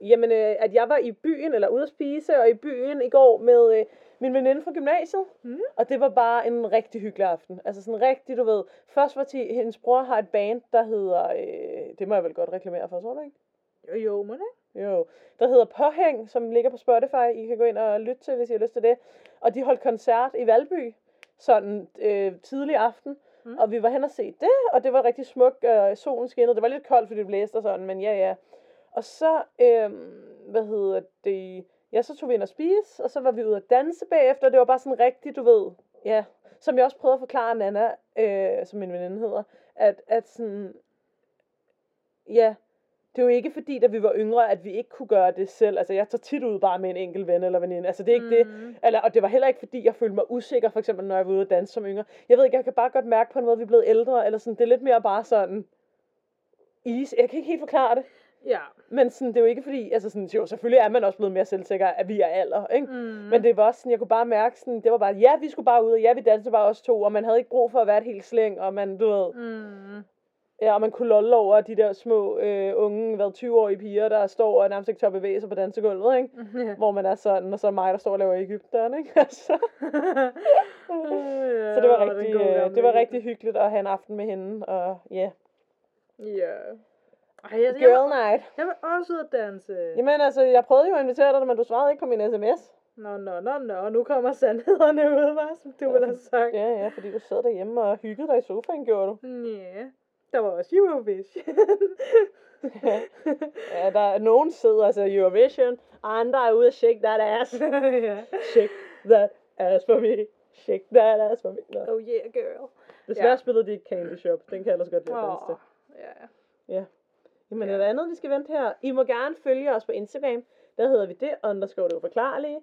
Jamen, 0.00 0.32
øh, 0.32 0.56
at 0.58 0.74
jeg 0.74 0.88
var 0.88 0.96
i 0.96 1.12
byen, 1.12 1.54
eller 1.54 1.68
ude 1.68 1.82
at 1.82 1.88
spise, 1.88 2.40
og 2.40 2.48
i 2.48 2.54
byen 2.54 3.02
i 3.02 3.08
går 3.08 3.38
med 3.38 3.78
øh, 3.78 3.84
min 4.18 4.34
veninde 4.34 4.62
fra 4.62 4.72
gymnasiet. 4.72 5.24
Mm. 5.42 5.60
Og 5.76 5.88
det 5.88 6.00
var 6.00 6.08
bare 6.08 6.46
en 6.46 6.72
rigtig 6.72 7.00
hyggelig 7.00 7.26
aften. 7.26 7.60
Altså 7.64 7.82
sådan 7.82 8.00
rigtig, 8.00 8.36
du 8.36 8.44
ved. 8.44 8.64
Først 8.86 9.16
var 9.16 9.24
til, 9.24 9.54
hendes 9.54 9.78
bror 9.78 10.02
har 10.02 10.18
et 10.18 10.28
band, 10.28 10.62
der 10.72 10.82
hedder, 10.82 11.28
øh, 11.28 11.98
det 11.98 12.08
må 12.08 12.14
jeg 12.14 12.24
vel 12.24 12.34
godt 12.34 12.52
reklamere 12.52 12.88
for, 12.88 13.00
tror 13.00 13.14
du 13.14 13.20
ikke? 13.20 13.36
Jo, 13.92 13.98
jo, 13.98 14.22
men 14.22 14.34
ikke? 14.34 14.88
Jo, 14.88 15.06
der 15.38 15.48
hedder 15.48 15.64
Påhæng, 15.64 16.30
som 16.30 16.50
ligger 16.50 16.70
på 16.70 16.76
Spotify. 16.76 17.34
I 17.34 17.46
kan 17.46 17.58
gå 17.58 17.64
ind 17.64 17.78
og 17.78 18.00
lytte 18.00 18.22
til, 18.22 18.36
hvis 18.36 18.50
I 18.50 18.52
har 18.52 18.60
lyst 18.60 18.72
til 18.72 18.82
det. 18.82 18.98
Og 19.40 19.54
de 19.54 19.62
holdt 19.62 19.80
koncert 19.80 20.30
i 20.38 20.46
Valby, 20.46 20.94
sådan 21.38 21.88
øh, 21.98 22.32
tidlig 22.42 22.76
aften. 22.76 23.16
Mm. 23.44 23.58
Og 23.58 23.70
vi 23.70 23.82
var 23.82 23.88
hen 23.88 24.04
og 24.04 24.10
se 24.10 24.34
det, 24.40 24.50
og 24.72 24.84
det 24.84 24.92
var 24.92 25.04
rigtig 25.04 25.26
smukt, 25.26 25.64
og 25.64 25.98
solen 25.98 26.28
skinnede. 26.28 26.54
Det 26.54 26.62
var 26.62 26.68
lidt 26.68 26.86
koldt, 26.86 27.08
fordi 27.08 27.18
det 27.18 27.26
blæste 27.26 27.56
og 27.56 27.62
sådan, 27.62 27.86
men 27.86 28.00
ja, 28.00 28.12
ja. 28.12 28.34
Og 28.96 29.04
så, 29.04 29.42
øhm, 29.60 30.22
hvad 30.48 30.66
hedder 30.66 31.00
det, 31.24 31.64
ja, 31.92 32.02
så 32.02 32.16
tog 32.16 32.28
vi 32.28 32.34
ind 32.34 32.42
og 32.42 32.48
spise, 32.48 33.04
og 33.04 33.10
så 33.10 33.20
var 33.20 33.30
vi 33.30 33.44
ude 33.44 33.56
at 33.56 33.70
danse 33.70 34.06
bagefter, 34.10 34.46
og 34.46 34.52
det 34.52 34.58
var 34.58 34.64
bare 34.64 34.78
sådan 34.78 35.00
rigtig, 35.00 35.36
du 35.36 35.42
ved, 35.42 35.70
ja, 36.04 36.24
som 36.60 36.76
jeg 36.76 36.84
også 36.84 36.96
prøvede 36.96 37.14
at 37.14 37.20
forklare 37.20 37.54
Nana, 37.54 37.90
øh, 38.18 38.66
som 38.66 38.78
min 38.78 38.92
veninde 38.92 39.18
hedder, 39.18 39.42
at, 39.74 40.02
at 40.06 40.28
sådan, 40.28 40.74
ja, 42.28 42.54
det 43.16 43.22
er 43.22 43.26
jo 43.26 43.28
ikke 43.28 43.50
fordi, 43.50 43.78
da 43.78 43.86
vi 43.86 44.02
var 44.02 44.12
yngre, 44.16 44.50
at 44.50 44.64
vi 44.64 44.72
ikke 44.72 44.90
kunne 44.90 45.06
gøre 45.06 45.32
det 45.32 45.48
selv. 45.48 45.78
Altså, 45.78 45.92
jeg 45.92 46.08
tager 46.08 46.20
tit 46.20 46.44
ud 46.44 46.60
bare 46.60 46.78
med 46.78 46.90
en 46.90 46.96
enkelt 46.96 47.26
ven 47.26 47.44
eller 47.44 47.58
veninde. 47.58 47.86
Altså, 47.86 48.02
det 48.02 48.10
er 48.10 48.14
ikke 48.14 48.44
mm. 48.44 48.60
det. 48.60 48.76
Eller, 48.84 49.00
og 49.00 49.14
det 49.14 49.22
var 49.22 49.28
heller 49.28 49.48
ikke 49.48 49.58
fordi, 49.58 49.84
jeg 49.84 49.94
følte 49.94 50.14
mig 50.14 50.30
usikker, 50.30 50.68
for 50.68 50.78
eksempel, 50.78 51.06
når 51.06 51.16
jeg 51.16 51.26
var 51.26 51.32
ude 51.32 51.40
at 51.40 51.50
danse 51.50 51.72
som 51.72 51.86
yngre. 51.86 52.04
Jeg 52.28 52.38
ved 52.38 52.44
ikke, 52.44 52.56
jeg 52.56 52.64
kan 52.64 52.72
bare 52.72 52.90
godt 52.90 53.06
mærke 53.06 53.32
på 53.32 53.38
en 53.38 53.44
måde, 53.44 53.52
at 53.52 53.58
vi 53.58 53.62
er 53.62 53.66
blevet 53.66 53.84
ældre, 53.86 54.26
eller 54.26 54.38
sådan, 54.38 54.54
det 54.54 54.60
er 54.60 54.68
lidt 54.68 54.82
mere 54.82 55.02
bare 55.02 55.24
sådan, 55.24 55.66
is. 56.84 57.14
Jeg 57.18 57.30
kan 57.30 57.36
ikke 57.36 57.50
helt 57.50 57.60
forklare 57.60 57.94
det. 57.94 58.04
Ja. 58.46 58.58
Men 58.88 59.10
sådan, 59.10 59.28
det 59.28 59.36
er 59.36 59.40
jo 59.40 59.46
ikke 59.46 59.62
fordi, 59.62 59.92
altså 59.92 60.10
sådan, 60.10 60.26
jo, 60.26 60.46
selvfølgelig 60.46 60.78
er 60.78 60.88
man 60.88 61.04
også 61.04 61.16
blevet 61.16 61.32
mere 61.32 61.44
selvsikker, 61.44 61.86
at 61.86 62.08
vi 62.08 62.20
er 62.20 62.26
alder, 62.26 62.66
ikke? 62.66 62.86
Mm. 62.86 62.92
Men 63.30 63.42
det 63.42 63.56
var 63.56 63.66
også 63.66 63.80
sådan, 63.80 63.90
jeg 63.90 63.98
kunne 63.98 64.08
bare 64.08 64.26
mærke 64.26 64.58
sådan, 64.60 64.80
det 64.80 64.92
var 64.92 64.98
bare, 64.98 65.14
ja, 65.14 65.36
vi 65.40 65.48
skulle 65.48 65.66
bare 65.66 65.84
ud, 65.84 65.92
og 65.92 66.00
ja, 66.00 66.12
vi 66.14 66.20
dansede 66.20 66.52
bare 66.52 66.66
os 66.68 66.82
to, 66.82 67.02
og 67.02 67.12
man 67.12 67.24
havde 67.24 67.38
ikke 67.38 67.50
brug 67.50 67.70
for 67.70 67.78
at 67.80 67.86
være 67.86 67.98
et 67.98 68.04
helt 68.04 68.24
slæng, 68.24 68.60
og 68.60 68.74
man, 68.74 68.98
du 68.98 69.06
ved, 69.10 69.32
Mm. 69.34 70.02
ja, 70.62 70.74
og 70.74 70.80
man 70.80 70.90
kunne 70.90 71.08
lolle 71.08 71.36
over 71.36 71.60
de 71.60 71.76
der 71.76 71.92
små 71.92 72.38
øh, 72.38 72.72
unge, 72.76 73.16
hvad, 73.16 73.26
20-årige 73.36 73.78
piger, 73.78 74.08
der 74.08 74.26
står 74.26 74.62
og 74.62 74.68
nærmest 74.68 74.88
ikke 74.88 74.98
tør 74.98 75.10
bevæge 75.10 75.40
sig 75.40 75.48
på 75.48 75.54
dansegulvet, 75.54 76.16
ikke? 76.16 76.28
Ja. 76.68 76.74
Hvor 76.74 76.90
man 76.90 77.06
er 77.06 77.14
sådan, 77.14 77.52
og 77.52 77.58
så 77.58 77.66
er 77.66 77.70
mig, 77.70 77.92
der 77.92 77.98
står 77.98 78.12
og 78.12 78.18
laver 78.18 78.34
Ægypteren, 78.34 78.98
ikke? 78.98 79.10
Altså, 79.20 79.52
ja, 79.52 80.30
så 81.74 81.80
det 81.80 81.88
var, 81.90 82.00
rigtig, 82.10 82.34
gode 82.34 82.44
øh, 82.44 82.74
det 82.74 82.82
var 82.82 82.94
rigtig 82.94 83.22
hyggeligt 83.22 83.56
at 83.56 83.70
have 83.70 83.80
en 83.80 83.86
aften 83.86 84.16
med 84.16 84.24
hende, 84.24 84.66
og 84.66 84.98
ja, 85.10 85.30
Ja. 86.18 86.52
Ej, 87.52 87.62
jeg, 87.62 87.72
jeg, 87.72 87.74
girl 87.80 88.08
night. 88.08 88.42
jeg 88.56 88.66
vil 88.66 88.74
også 88.82 89.12
ud 89.12 89.18
at 89.18 89.32
danse. 89.32 89.72
Jamen 89.96 90.20
altså, 90.20 90.42
jeg 90.42 90.64
prøvede 90.64 90.88
jo 90.88 90.94
at 90.94 91.00
invitere 91.02 91.32
dig, 91.32 91.46
men 91.46 91.56
du 91.56 91.64
svarede 91.64 91.90
ikke 91.92 92.00
på 92.00 92.06
min 92.06 92.20
sms. 92.30 92.72
Nå, 92.96 93.16
nå, 93.16 93.40
nå, 93.40 93.58
nå, 93.58 93.88
nu 93.88 94.04
kommer 94.04 94.32
sandhederne 94.32 95.02
ud, 95.18 95.38
hva', 95.38 95.62
som 95.62 95.72
du 95.80 95.90
ville 95.92 96.06
have 96.06 96.16
sagt. 96.18 96.54
Ja, 96.54 96.68
ja, 96.70 96.88
fordi 96.88 97.12
du 97.12 97.18
sad 97.18 97.42
derhjemme 97.42 97.82
og 97.82 97.96
hyggede 97.96 98.28
dig 98.28 98.38
i 98.38 98.42
sofaen, 98.42 98.84
gjorde 98.84 99.06
du. 99.06 99.18
Ja. 99.48 99.84
Der 100.32 100.38
var 100.38 100.50
også 100.50 100.76
Eurovision. 100.76 101.44
Ja, 103.72 103.90
der 103.92 104.00
er 104.00 104.18
nogen 104.18 104.50
sidder 104.50 104.84
altså 104.86 105.06
Eurovision, 105.08 105.78
og 106.02 106.20
andre 106.20 106.48
er 106.48 106.52
ude 106.52 106.66
at 106.66 106.74
shake 106.74 107.00
that 107.02 107.20
ass. 107.20 107.60
ja. 108.08 108.24
Shake 108.52 108.72
that 109.04 109.30
ass 109.58 109.84
for 109.86 110.00
me. 110.00 110.26
Shake 110.52 110.84
that 110.94 111.20
ass 111.20 111.42
for 111.42 111.50
me. 111.50 111.58
Nå. 111.68 111.80
Oh 111.88 112.00
yeah, 112.02 112.32
girl. 112.32 112.68
Desværre 113.08 113.28
Ja. 113.30 113.36
spillede 113.36 113.66
de 113.66 113.72
ikke 113.72 113.84
Candy 113.88 114.16
Shop. 114.16 114.50
Den 114.50 114.58
kan 114.58 114.66
jeg 114.66 114.72
ellers 114.72 114.90
godt 114.90 115.06
lide 115.06 115.18
at 115.18 115.22
danse 115.24 115.44
til. 115.46 115.54
Åh, 115.54 116.74
ja. 116.74 116.84
Jamen, 117.50 117.68
Ja. 117.68 117.74
er 117.74 117.78
der 117.78 117.84
andet, 117.86 118.10
vi 118.10 118.14
skal 118.14 118.30
vente 118.30 118.52
her? 118.52 118.72
I 118.82 118.90
må 118.90 119.04
gerne 119.04 119.34
følge 119.44 119.74
os 119.74 119.84
på 119.84 119.92
Instagram. 119.92 120.42
Der 120.78 120.88
hedder 120.88 121.06
vi 121.06 121.12
det, 121.12 121.30
underscore 121.44 121.88
det 121.88 121.96
uforklarlige. 121.96 122.58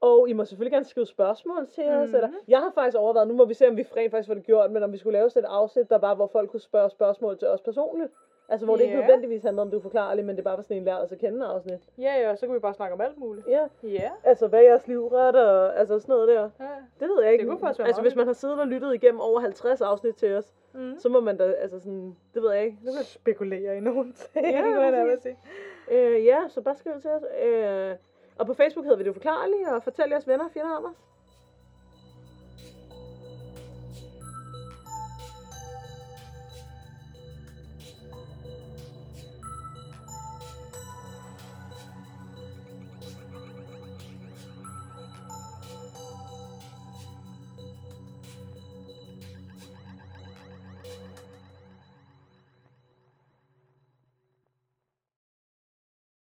Og 0.00 0.28
I 0.28 0.32
må 0.32 0.44
selvfølgelig 0.44 0.72
gerne 0.72 0.84
skrive 0.84 1.06
spørgsmål 1.06 1.66
til 1.66 1.88
os. 1.88 2.08
Mhm. 2.08 2.14
Eller, 2.14 2.28
jeg 2.48 2.58
har 2.58 2.70
faktisk 2.74 2.96
overvejet, 2.98 3.28
nu 3.28 3.34
må 3.34 3.44
vi 3.44 3.54
se, 3.54 3.68
om 3.68 3.76
vi 3.76 3.82
rent 3.96 4.10
faktisk 4.10 4.26
får 4.28 4.34
det 4.34 4.44
gjort, 4.44 4.70
men 4.70 4.82
om 4.82 4.92
vi 4.92 4.98
skulle 4.98 5.18
lave 5.18 5.30
sådan 5.30 5.44
et 5.48 5.52
afsnit, 5.52 5.90
der 5.90 5.98
var, 5.98 6.14
hvor 6.14 6.26
folk 6.26 6.50
kunne 6.50 6.60
spørge 6.60 6.90
spørgsmål 6.90 7.38
til 7.38 7.48
os 7.48 7.60
personligt. 7.60 8.12
Altså, 8.48 8.66
hvor 8.66 8.76
det 8.76 8.82
ikke 8.84 8.94
Ja. 8.94 9.00
nødvendigvis 9.00 9.42
handler 9.42 9.62
om 9.62 9.70
det 9.70 9.76
uforklarlige, 9.76 10.24
men 10.26 10.36
det 10.36 10.44
bare 10.44 10.56
var 10.56 10.62
sådan 10.62 10.76
en 10.76 10.84
lær 10.84 10.94
os 10.94 11.12
at 11.12 11.18
kende 11.18 11.46
afsnit. 11.46 11.80
Ja, 11.98 12.14
ja, 12.28 12.36
så 12.36 12.46
kan 12.46 12.54
vi 12.54 12.58
bare 12.60 12.74
snakke 12.74 12.94
om 12.94 13.00
alt 13.00 13.18
muligt. 13.18 13.46
Ja, 13.48 13.66
Ja. 13.82 14.10
altså, 14.24 14.46
hvad 14.48 14.58
er 14.60 14.62
jeres 14.64 14.86
livret, 14.88 15.36
og 15.36 15.78
altså 15.78 15.98
sådan 15.98 16.12
noget 16.12 16.28
der. 16.28 16.50
ja. 16.60 16.66
Det 17.00 17.08
ved 17.08 17.22
jeg 17.22 17.32
ikke. 17.32 17.42
Det 17.42 17.50
kunne 17.50 17.60
faktisk 17.60 17.78
være 17.78 17.86
altså, 17.88 18.02
meget 18.02 18.10
hvis 18.12 18.16
man 18.16 18.26
har 18.26 18.32
siddet 18.34 18.60
og 18.60 18.66
lyttet 18.66 18.94
igennem 18.94 19.20
over 19.20 19.40
50 19.40 19.80
afsnit 19.80 20.14
til 20.16 20.34
os, 20.36 20.54
Mm. 20.74 20.94
så 20.98 21.08
må 21.08 21.20
man 21.20 21.36
da, 21.36 21.44
altså 21.52 21.78
sådan, 21.80 22.16
det 22.34 22.42
ved 22.42 22.52
jeg 22.52 22.64
ikke. 22.64 22.78
Det 22.84 22.86
ved 22.86 23.04
Spekulere 23.04 23.76
i 23.76 23.80
nogle 23.80 24.12
ting, 24.32 24.46
Ja, 24.46 24.60
nærmest 24.90 25.22
præcis. 25.22 25.38
sige. 25.88 25.98
Øh, 25.98 26.24
ja, 26.24 26.38
så 26.48 26.60
bare 26.60 26.74
skriv 26.74 26.92
til 27.00 27.10
os. 27.10 27.22
Øh, 27.44 27.94
og 28.38 28.46
på 28.46 28.54
Facebook 28.54 28.84
hedder 28.84 28.96
vi 28.98 29.04
det 29.04 29.10
uforklarlige, 29.10 29.68
og 29.74 29.82
fortæl 29.82 30.08
jeres 30.10 30.28
venner 30.28 30.44
og 30.44 30.50
fjender 30.50 30.76
om 30.76 30.84
os. 30.84 30.96